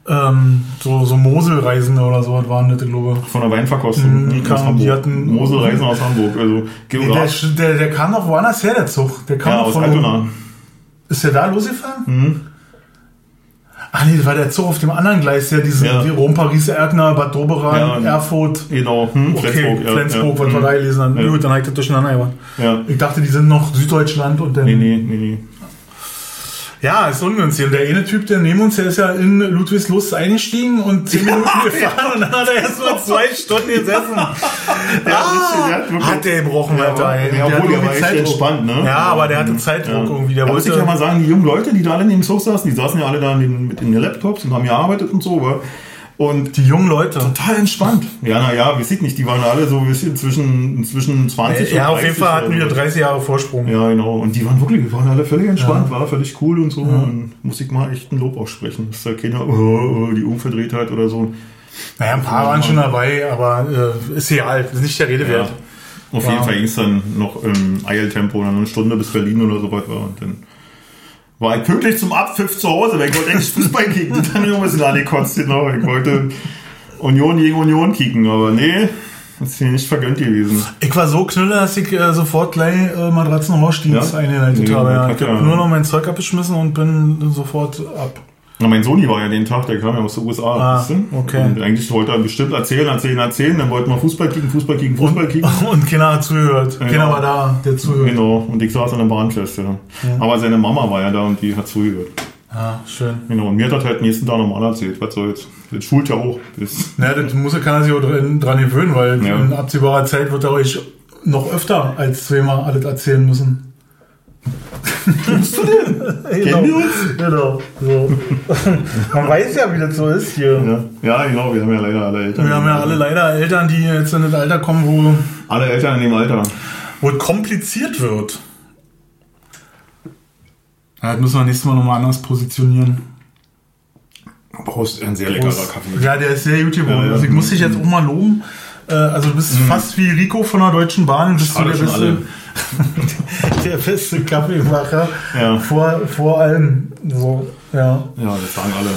Ähm, 0.05 0.63
so, 0.81 1.05
so 1.05 1.15
Moselreisende 1.15 2.01
oder 2.01 2.21
so 2.21 2.33
was 2.33 2.49
waren 2.49 2.67
das, 2.69 2.81
ich 2.81 2.89
glaube. 2.89 3.15
Von 3.31 3.39
der 3.41 3.49
Weinverkostung 3.51 4.25
Mhm, 4.25 4.29
die 4.31 4.41
kamen- 4.41 4.77
die 4.77 4.91
hatten- 4.91 5.27
Moselreisen 5.33 5.81
aus 5.85 6.01
Hamburg. 6.01 6.35
Also 6.37 6.55
Der, 6.91 6.99
geografisch. 6.99 7.55
der, 7.57 7.73
der 7.75 7.89
kam 7.89 8.11
doch 8.11 8.27
woanders 8.27 8.61
her, 8.63 8.73
der 8.75 8.85
Zug. 8.85 9.25
Der 9.27 9.37
kam 9.37 9.53
Ja, 9.53 9.59
aus 9.61 9.73
von 9.73 9.83
Altona. 9.85 10.25
Ist 11.07 11.23
der 11.23 11.31
da 11.31 11.45
losgefahren? 11.45 12.41
Ach 13.95 14.05
nee, 14.05 14.17
das 14.17 14.25
war 14.25 14.33
der 14.35 14.49
Zug 14.49 14.65
auf 14.65 14.79
dem 14.79 14.89
anderen 14.89 15.21
Gleis, 15.21 15.49
der 15.49 15.59
diesen 15.59 15.85
Ja. 15.85 16.01
die 16.03 16.09
Rom, 16.09 16.33
Paris, 16.33 16.67
Erkner, 16.67 17.13
Bad 17.13 17.33
Doberan, 17.35 18.03
Ja. 18.03 18.15
Erfurt. 18.15 18.65
Genau, 18.69 19.07
hm, 19.13 19.35
Okay, 19.35 19.47
Flensburg. 19.51 19.89
Flensburg, 19.93 20.39
ja, 20.39 20.45
was 20.45 20.53
wir 20.53 20.61
da 20.61 20.73
gelesen 20.73 21.01
haben. 21.03 21.17
Ja. 21.17 21.27
Gut, 21.29 21.43
dann 21.43 21.51
habe 21.51 21.59
ich 21.61 21.65
das 21.67 21.73
durcheinander 21.75 22.11
gemacht. 22.13 22.31
Ja. 22.57 22.81
Ich 22.87 22.97
dachte, 22.97 23.21
die 23.21 23.27
sind 23.27 23.47
noch 23.47 23.73
Süddeutschland 23.75 24.41
und 24.41 24.57
dann. 24.57 24.65
Nee, 24.65 24.75
nee, 24.75 24.97
nee, 24.97 25.15
nee. 25.17 25.37
Ja, 26.83 27.07
ist 27.07 27.23
ungünstig. 27.23 27.65
Und 27.67 27.71
der 27.71 27.87
eine 27.87 28.03
Typ, 28.03 28.27
der 28.27 28.39
neben 28.39 28.59
uns, 28.61 28.75
der 28.75 28.85
ist 28.87 28.97
ja 28.97 29.11
in 29.13 29.39
Ludwigslust 29.39 30.13
eingestiegen 30.13 30.83
und 30.83 31.09
zehn 31.09 31.23
Minuten 31.23 31.49
gefahren 31.63 32.11
und 32.15 32.21
dann 32.21 32.31
hat 32.31 32.47
er 32.49 32.61
erst 32.61 32.79
mal 32.79 32.99
zwei 33.01 33.23
Stunden 33.33 33.67
gesessen. 33.69 34.13
Der 34.15 35.15
richtig- 35.15 35.65
der 35.67 35.75
hat 35.75 35.91
wirklich- 35.91 36.05
Hat 36.11 36.25
der 36.25 36.41
gebrochen, 36.43 36.77
Ja, 36.77 36.83
Alter. 36.85 37.15
ja, 37.15 37.47
Der 37.47 37.57
obwohl, 37.57 37.71
der 37.71 37.85
war 37.85 37.91
echt 37.93 38.01
Zeitdruck. 38.01 38.19
entspannt, 38.27 38.65
ne? 38.65 38.81
Ja, 38.85 38.97
aber 38.97 39.27
der 39.29 39.39
hatte 39.39 39.55
Zeitdruck 39.57 40.09
irgendwie. 40.09 40.33
Der 40.35 40.45
da 40.45 40.51
muss 40.53 40.65
ich 40.65 40.71
wollte. 40.71 40.79
ja 40.85 40.85
mal 40.91 40.97
sagen, 40.97 41.23
die 41.23 41.29
jungen 41.29 41.45
Leute, 41.45 41.73
die 41.73 41.81
da 41.83 41.91
alle 41.93 42.03
in 42.03 42.09
dem 42.09 42.21
Zug 42.21 42.41
saßen, 42.41 42.69
die 42.69 42.75
saßen 42.75 42.99
ja 42.99 43.05
alle 43.07 43.19
da 43.21 43.31
in 43.31 43.39
den, 43.39 43.67
mit 43.69 43.79
den 43.79 43.93
Laptops 43.93 44.43
und 44.43 44.53
haben 44.53 44.65
gearbeitet 44.65 45.09
und 45.11 45.23
so. 45.23 45.41
wa? 45.41 45.61
Und 46.15 46.57
die 46.57 46.63
jungen 46.63 46.87
Leute. 46.89 47.17
total 47.19 47.55
entspannt. 47.57 48.05
Ja, 48.21 48.39
naja, 48.41 48.77
weiß 48.77 48.91
ich 48.91 49.01
nicht, 49.01 49.17
die 49.17 49.25
waren 49.25 49.41
alle 49.41 49.67
so 49.67 49.79
ein 49.79 49.87
bisschen 49.87 50.15
zwischen, 50.15 50.83
zwischen 50.83 51.27
20 51.27 51.71
Ja, 51.73 51.87
und 51.89 51.95
auf 51.95 52.01
jeden 52.03 52.13
30 52.15 52.23
Fall 52.23 52.33
hatten 52.33 52.53
wir 52.53 52.69
so. 52.69 52.75
30 52.75 53.01
Jahre 53.01 53.19
Vorsprung. 53.21 53.67
Ja, 53.67 53.89
genau. 53.89 54.19
Und 54.19 54.35
die 54.35 54.45
waren 54.45 54.59
wirklich, 54.61 54.81
die 54.85 54.91
waren 54.93 55.07
alle 55.07 55.25
völlig 55.25 55.47
entspannt, 55.49 55.89
war 55.89 56.07
völlig 56.07 56.39
cool 56.41 56.59
und 56.59 56.71
so. 56.71 56.81
Und 56.81 57.31
muss 57.41 57.59
ich 57.61 57.71
mal 57.71 57.91
echt 57.91 58.11
ein 58.11 58.19
Lob 58.19 58.37
aussprechen, 58.37 58.89
dass 58.91 59.03
da 59.03 59.13
keiner 59.13 59.47
oh, 59.47 60.07
oh, 60.09 60.13
die 60.13 60.23
Umverdrehtheit 60.23 60.91
oder 60.91 61.09
so. 61.09 61.33
Naja, 61.97 62.13
ein 62.13 62.23
paar 62.23 62.45
waren 62.45 62.61
schon 62.61 62.75
dabei, 62.75 63.31
aber 63.31 63.65
äh, 64.13 64.17
ist 64.17 64.29
egal, 64.31 64.69
ist 64.71 64.81
nicht 64.83 64.99
der 64.99 65.07
Rede 65.09 65.23
Ja. 65.23 65.29
wert. 65.29 65.51
Auf 66.11 66.23
Ja. 66.25 66.31
jeden 66.33 66.43
Fall 66.43 66.53
ging 66.55 66.63
es 66.65 66.75
dann 66.75 67.01
noch 67.17 67.43
im 67.43 67.79
Eiltempo, 67.85 68.43
dann 68.43 68.57
eine 68.57 68.67
Stunde 68.67 68.95
bis 68.95 69.07
Berlin 69.11 69.41
oder 69.41 69.59
so 69.59 69.71
weit 69.71 69.89
war. 69.89 70.01
Und 70.01 70.21
dann 70.21 70.37
war 71.43 71.57
ich 71.57 71.63
pünktlich 71.63 71.99
zum 71.99 72.11
Abpfiff 72.11 72.57
zu 72.57 72.67
Hause, 72.69 72.97
weil 72.97 73.09
ich 73.09 73.15
wollte 73.15 73.31
eigentlich 73.31 73.51
Fußball 73.51 73.83
kicken. 73.85 74.15
Hat 74.17 74.41
mich 74.41 74.51
auch 74.51 74.57
ein 74.57 74.63
bisschen 74.63 74.81
angekotzt, 74.83 75.35
genau. 75.35 75.69
Ich 75.69 75.85
wollte 75.85 76.29
Union 76.99 77.37
gegen 77.37 77.55
Union 77.55 77.93
kicken, 77.93 78.25
aber 78.27 78.51
nee, 78.51 78.89
das 79.39 79.49
ist 79.49 79.61
mir 79.61 79.71
nicht 79.73 79.87
vergönnt 79.87 80.17
gewesen. 80.17 80.65
Ich 80.79 80.95
war 80.95 81.07
so 81.07 81.25
knülle, 81.25 81.55
dass 81.55 81.75
ich 81.77 81.91
äh, 81.91 82.13
sofort 82.13 82.53
gleich 82.53 82.75
äh, 82.75 83.11
Matratzenhorstdienst 83.11 84.13
Ja? 84.13 84.19
eingeleitet 84.19 84.67
Nee, 84.67 84.73
habe. 84.73 84.91
Ja. 84.91 85.09
Ich 85.09 85.21
habe 85.21 85.33
ja- 85.33 85.41
nur 85.41 85.57
noch 85.57 85.67
mein 85.67 85.83
Zeug 85.83 86.07
abgeschmissen 86.07 86.55
und 86.55 86.73
bin 86.73 87.31
sofort 87.31 87.79
ab. 87.97 88.19
Na, 88.63 88.69
mein 88.69 88.81
Soni 88.81 89.07
war 89.09 89.19
ja 89.21 89.27
den 89.27 89.43
Tag, 89.43 89.67
der 89.67 89.77
kam 89.79 89.93
ja 89.95 90.01
aus 90.01 90.15
den 90.15 90.25
USA. 90.25 90.43
Ah, 90.55 90.77
weißt 90.79 90.91
du? 90.91 91.17
okay. 91.17 91.43
Und 91.43 91.61
eigentlich 91.61 91.91
wollte 91.91 92.13
er 92.13 92.19
bestimmt 92.19 92.53
erzählen, 92.53 92.87
erzählen, 92.87 93.17
erzählen. 93.17 93.57
Dann 93.57 93.69
wollten 93.69 93.89
wir 93.89 93.97
Fußball 93.97 94.29
kicken, 94.29 94.49
Fußball 94.49 94.77
kicken, 94.77 94.95
Fußball 94.95 95.27
kicken. 95.27 95.49
Und 95.69 95.85
keiner 95.85 96.13
hat 96.13 96.23
zugehört. 96.23 96.77
Ja. 96.79 96.87
Keiner 96.87 97.09
war 97.09 97.19
da, 97.21 97.59
der 97.65 97.75
zuhört. 97.75 98.07
Genau, 98.09 98.37
und 98.49 98.61
ich 98.61 98.71
saß 98.71 98.93
an 98.93 98.99
der 98.99 99.05
Bahn 99.05 99.29
fest, 99.31 99.57
ja. 99.57 99.75
Aber 100.19 100.39
seine 100.39 100.57
Mama 100.57 100.89
war 100.89 101.01
ja 101.01 101.11
da 101.11 101.21
und 101.23 101.41
die 101.41 101.53
hat 101.55 101.67
zugehört. 101.67 102.07
Ja, 102.53 102.79
schön. 102.87 103.15
Genau, 103.27 103.47
und 103.49 103.57
mir 103.57 103.65
hat 103.65 103.73
das 103.73 103.83
halt 103.83 104.01
nächsten 104.01 104.25
Tag 104.25 104.37
nochmal 104.37 104.63
erzählt. 104.63 105.01
Was 105.01 105.13
soll's? 105.13 105.47
Das 105.71 105.83
schult 105.83 106.07
ja 106.07 106.15
auch. 106.15 106.39
Das, 106.57 106.91
Ja, 106.97 107.13
das 107.13 107.33
muss, 107.33 107.53
kann 107.61 107.81
er 107.81 107.83
sich 107.83 107.91
auch 107.93 107.99
dran, 108.01 108.39
dran 108.39 108.59
gewöhnen, 108.59 108.95
weil 108.95 109.25
Ja. 109.25 109.35
in 109.35 109.51
absehbarer 109.51 110.05
Zeit 110.05 110.31
wird 110.31 110.43
er 110.45 110.51
euch 110.51 110.79
noch 111.25 111.51
öfter 111.51 111.95
als 111.97 112.27
zweimal 112.27 112.59
alles 112.63 112.85
erzählen 112.85 113.25
müssen. 113.25 113.73
Bist 115.05 115.57
du 115.57 115.65
denn? 115.65 116.03
Genau. 116.43 116.63
wir 116.63 116.75
uns? 116.75 117.17
Genau. 117.17 117.61
So. 117.79 118.11
Man 119.13 119.27
weiß 119.27 119.55
ja, 119.55 119.73
wie 119.73 119.79
das 119.79 119.95
so 119.95 120.07
ist 120.09 120.35
hier. 120.35 120.53
Ja. 120.63 120.83
ja, 121.01 121.27
genau, 121.27 121.53
wir 121.53 121.61
haben 121.61 121.73
ja 121.73 121.79
leider 121.79 122.01
alle 122.07 122.23
Eltern. 122.25 122.47
Wir 122.47 122.55
haben 122.55 122.65
ja 122.65 122.79
alle 122.79 122.95
leider 122.95 123.33
Eltern, 123.33 123.67
die 123.67 123.83
jetzt 123.83 124.13
in 124.13 124.23
das 124.23 124.33
Alter 124.33 124.59
kommen, 124.59 124.85
wo, 124.85 125.13
Alle 125.53 125.65
Eltern 125.67 125.95
in 125.95 126.09
dem 126.09 126.13
Alter. 126.13 126.43
wo 127.01 127.09
es 127.11 127.17
kompliziert 127.19 127.99
wird. 128.01 128.39
Ja, 131.01 131.11
das 131.13 131.21
müssen 131.21 131.35
wir 131.39 131.45
nächstes 131.45 131.65
Mal 131.65 131.75
nochmal 131.75 131.97
anders 131.99 132.21
positionieren. 132.21 133.01
Prost, 134.65 135.03
ein 135.03 135.15
sehr 135.15 135.29
leckerer 135.29 135.49
Kaffee. 135.51 136.01
Ja, 136.01 136.15
der 136.15 136.29
ist 136.29 136.43
sehr 136.45 136.63
gut 136.63 136.73
geworden. 136.75 136.99
Ja, 137.01 137.05
ja. 137.07 137.11
Also 137.13 137.25
ich 137.25 137.31
muss 137.31 137.49
dich 137.49 137.59
jetzt 137.59 137.75
auch 137.75 137.83
mal 137.85 138.03
loben. 138.05 138.43
Äh, 138.87 138.93
also 138.93 139.29
du 139.29 139.35
bist 139.35 139.57
fast 139.67 139.97
wie 139.97 140.09
Rico 140.09 140.43
von 140.43 140.59
der 140.59 140.71
Deutschen 140.71 141.05
Bahn. 141.05 141.35
Bist 141.37 141.51
du 141.51 141.59
Schade 141.59 141.69
der 141.71 141.77
schon 141.77 141.85
beste, 141.87 142.17
der 143.69 143.77
beste 143.77 144.21
Kaffeemacher 144.21 145.07
Ja. 145.39 145.57
vor, 145.59 146.01
vor 146.07 146.41
allem. 146.41 146.91
So, 147.07 147.47
ja. 147.71 148.03
Ja, 148.17 148.37
das 148.41 148.53
sagen 148.55 148.73
alle. 148.77 148.89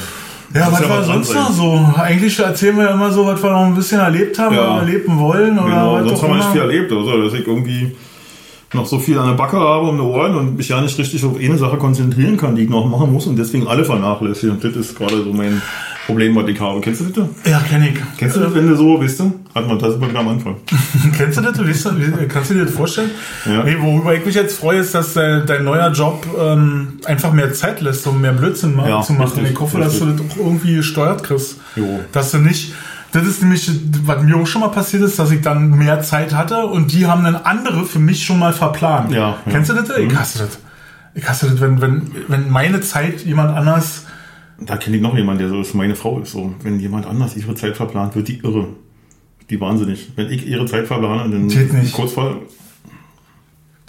Ja, 0.54 0.72
was 0.72 0.80
ja 0.80 0.88
war 0.88 0.98
was 1.00 1.06
sonst 1.06 1.34
noch 1.34 1.52
so? 1.52 1.94
Eigentlich 1.96 2.38
erzählen 2.38 2.76
wir 2.76 2.84
ja 2.84 2.90
immer 2.92 3.10
so, 3.10 3.26
was 3.26 3.42
wir 3.42 3.50
noch 3.50 3.66
ein 3.66 3.74
bisschen 3.74 4.00
erlebt 4.00 4.38
haben 4.38 4.54
Ja. 4.54 4.72
oder 4.74 4.80
erleben 4.82 5.18
wollen. 5.18 5.58
Oder 5.58 5.68
Genau, 5.68 6.04
sonst 6.08 6.22
haben 6.22 6.30
wir 6.30 6.36
nicht 6.36 6.50
viel 6.52 6.60
erlebt, 6.60 6.92
also 6.92 7.22
dass 7.22 7.32
ich 7.34 7.46
irgendwie 7.46 7.96
noch 8.72 8.86
so 8.86 8.98
viel 8.98 9.18
an 9.18 9.26
der 9.28 9.34
Backe 9.34 9.58
habe 9.58 9.86
um 9.86 9.96
die 9.96 10.02
Ohren 10.02 10.34
und 10.36 10.56
mich 10.56 10.68
ja 10.68 10.80
nicht 10.80 10.98
richtig 10.98 11.24
auf 11.24 11.36
eine 11.38 11.56
Sache 11.58 11.76
konzentrieren 11.76 12.36
kann, 12.36 12.56
die 12.56 12.62
ich 12.64 12.68
noch 12.70 12.86
machen 12.86 13.12
muss 13.12 13.26
und 13.26 13.36
deswegen 13.36 13.66
alle 13.66 13.84
vernachlässige. 13.84 14.52
Und 14.52 14.62
das 14.64 14.74
ist 14.74 14.96
gerade 14.98 15.22
so 15.22 15.32
mein 15.32 15.62
Problem, 16.06 16.36
was 16.36 16.48
ich 16.48 16.60
habe. 16.60 16.80
Kennst 16.80 17.00
du 17.00 17.04
das? 17.06 17.26
Ja, 17.50 17.60
kenn 17.68 17.82
ich. 17.82 17.94
Kennst 18.16 18.36
du 18.36 18.40
das, 18.40 18.54
wenn 18.54 18.68
du 18.68 18.76
so, 18.76 19.00
weißt 19.02 19.20
du? 19.20 19.40
Hat 19.54 19.66
man, 19.66 19.78
das 19.78 19.94
ist 19.94 20.00
mal 20.00 20.08
wieder 20.08 20.20
am 20.20 20.28
Anfang. 20.28 20.56
Kennst 21.16 21.36
du 21.38 21.42
das? 21.42 21.58
Weißt, 21.58 21.88
kannst 22.28 22.50
du 22.50 22.54
dir 22.54 22.64
das 22.64 22.74
vorstellen? 22.74 23.10
Ja. 23.44 23.64
Nee, 23.64 23.76
worüber 23.80 24.14
ich 24.14 24.24
mich 24.24 24.34
jetzt 24.36 24.58
freue, 24.58 24.78
ist, 24.78 24.94
dass 24.94 25.16
äh, 25.16 25.44
dein 25.44 25.64
neuer 25.64 25.90
Job 25.90 26.24
ähm, 26.40 27.00
einfach 27.06 27.32
mehr 27.32 27.52
Zeit 27.52 27.80
lässt, 27.80 28.06
um 28.06 28.20
mehr 28.20 28.32
Blödsinn 28.32 28.78
Ja, 28.86 29.02
zu 29.02 29.14
machen. 29.14 29.32
richtig, 29.40 29.52
ich 29.54 29.60
hoffe, 29.60 29.78
dass 29.78 29.98
du 29.98 30.04
richtig. 30.04 30.28
das 30.28 30.36
auch 30.38 30.44
irgendwie 30.46 30.76
gesteuert 30.76 31.24
kriegst. 31.24 31.56
Jo. 31.74 32.00
Dass 32.12 32.30
du 32.30 32.38
nicht. 32.38 32.72
Das 33.12 33.26
ist 33.26 33.40
nämlich, 33.42 33.70
was 34.04 34.22
mir 34.22 34.36
auch 34.36 34.46
schon 34.46 34.60
mal 34.60 34.68
passiert 34.68 35.02
ist, 35.02 35.18
dass 35.18 35.30
ich 35.30 35.40
dann 35.40 35.70
mehr 35.70 36.02
Zeit 36.02 36.34
hatte 36.34 36.66
und 36.66 36.92
die 36.92 37.06
haben 37.06 37.24
dann 37.24 37.34
andere 37.36 37.84
für 37.84 37.98
mich 37.98 38.24
schon 38.24 38.38
mal 38.38 38.52
verplant. 38.52 39.10
Ja, 39.10 39.18
ja. 39.18 39.36
Kennst 39.50 39.70
du 39.70 39.74
das? 39.74 39.88
Ich 39.96 40.12
Mhm. 40.12 40.18
hasse 40.18 40.38
das. 40.40 40.58
Ich 41.14 41.26
hasse 41.28 41.50
das, 41.50 41.60
wenn, 41.60 41.80
wenn, 41.80 42.02
wenn 42.28 42.50
meine 42.50 42.80
Zeit 42.82 43.22
jemand 43.22 43.56
anders. 43.56 44.04
Da 44.60 44.76
kenne 44.76 44.96
ich 44.96 45.02
noch 45.02 45.16
jemanden, 45.16 45.40
der 45.40 45.48
so 45.50 45.60
ist. 45.60 45.74
Meine 45.74 45.94
Frau 45.94 46.18
ist 46.20 46.32
so. 46.32 46.54
Wenn 46.62 46.80
jemand 46.80 47.06
anders 47.06 47.36
ihre 47.36 47.54
Zeit 47.54 47.76
verplant, 47.76 48.14
wird 48.16 48.28
die 48.28 48.38
irre. 48.38 48.68
Die 49.50 49.60
wahnsinnig. 49.60 50.10
Wenn 50.16 50.30
ich 50.30 50.46
ihre 50.46 50.66
Zeit 50.66 50.86
verplane, 50.86 51.30
dann 51.30 51.48
Geht 51.48 51.72
nicht. 51.72 51.92
kurz 51.92 52.12
vor, 52.12 52.36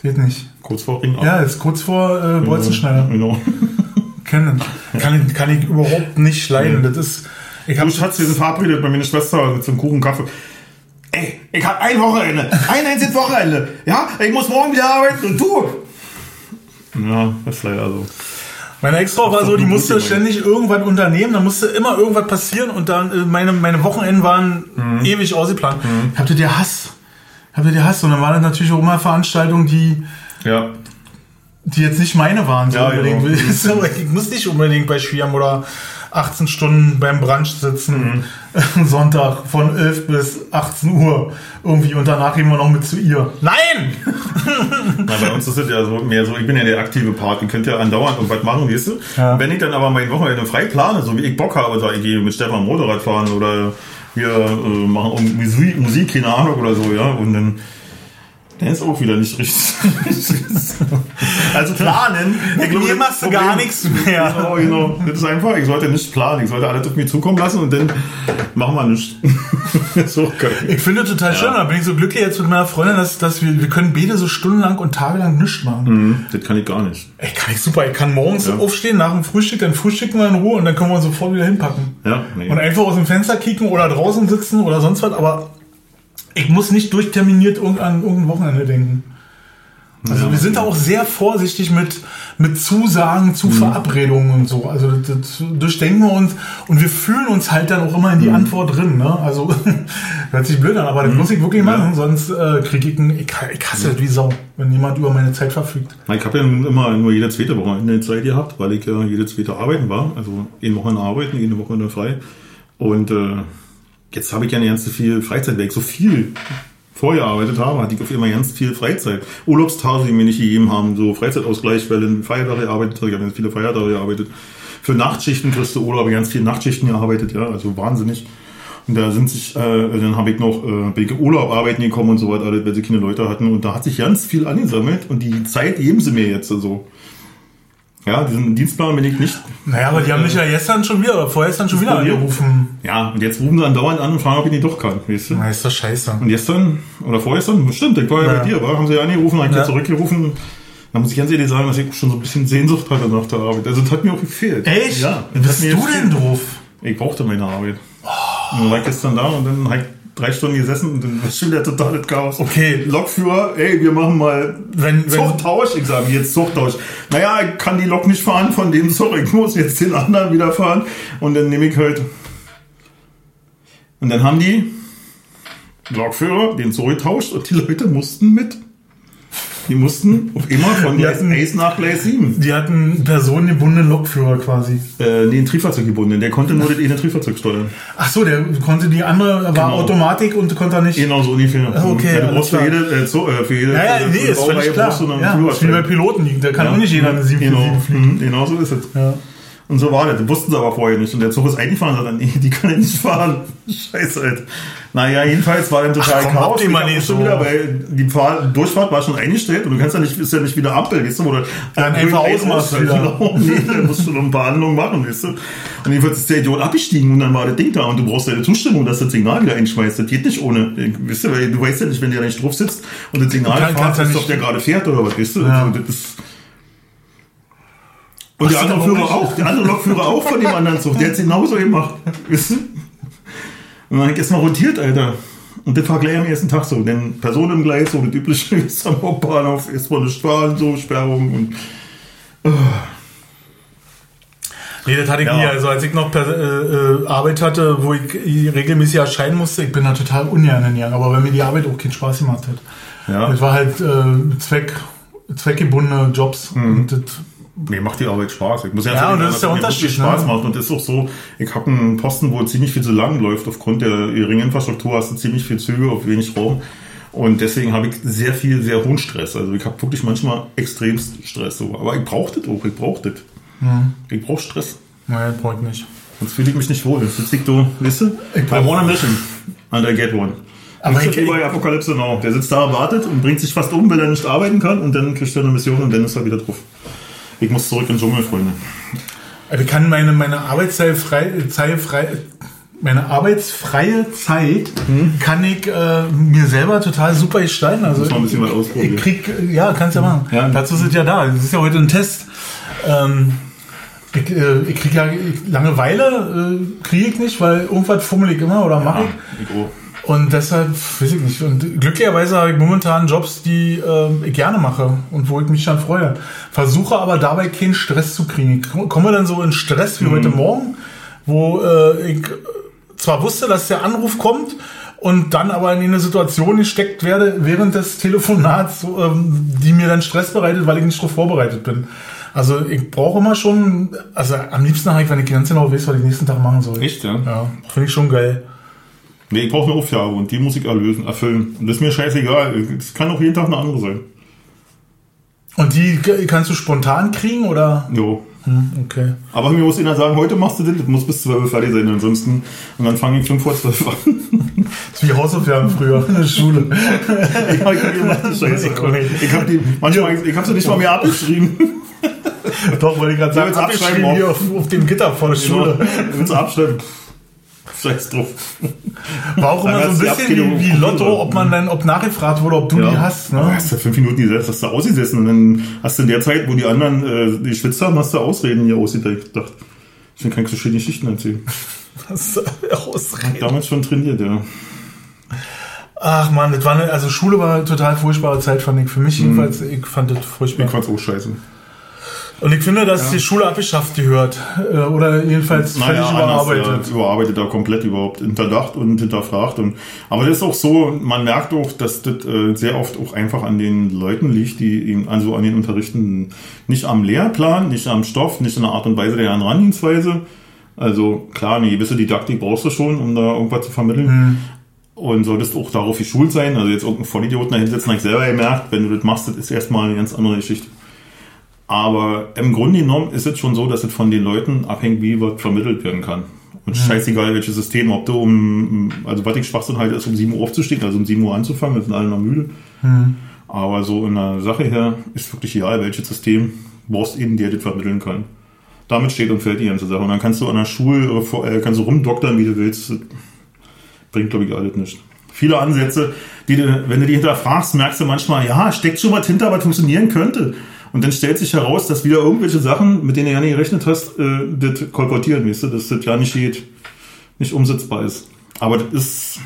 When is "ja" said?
1.22-1.38, 13.86-14.09, 17.09-17.34, 30.44-30.70, 32.78-32.90, 45.70-45.84, 46.58-46.64, 47.68-47.78, 49.16-49.38, 56.93-57.12, 78.47-78.55, 82.03-82.24, 90.28-90.32, 106.38-106.44, 108.86-109.02, 114.51-114.59, 127.34-127.45, 138.08-138.24, 140.34-140.45, 142.84-143.10, 148.24-148.34, 148.34-148.39, 148.95-149.01, 149.55-149.64, 155.01-155.26, 192.20-192.28, 193.74-193.84, 193.84-193.95, 195.22-195.34, 196.68-196.72, 198.95-199.13, 202.72-202.78, 209.93-209.99, 210.34-210.39, 221.82-221.88, 225.41-225.65, 245.28-245.36, 253.14-253.30, 258.86-258.93, 299.52-299.74, 299.96-300.02, 300.32-300.50, 300.94-301.04, 301.54-301.60, 304.94-305.08, 337.03-337.16, 337.26-337.45, 373.72-373.78, 384.22-384.39, 396.88-396.94, 448.45-448.72, 453.34-453.40, 456.06-456.18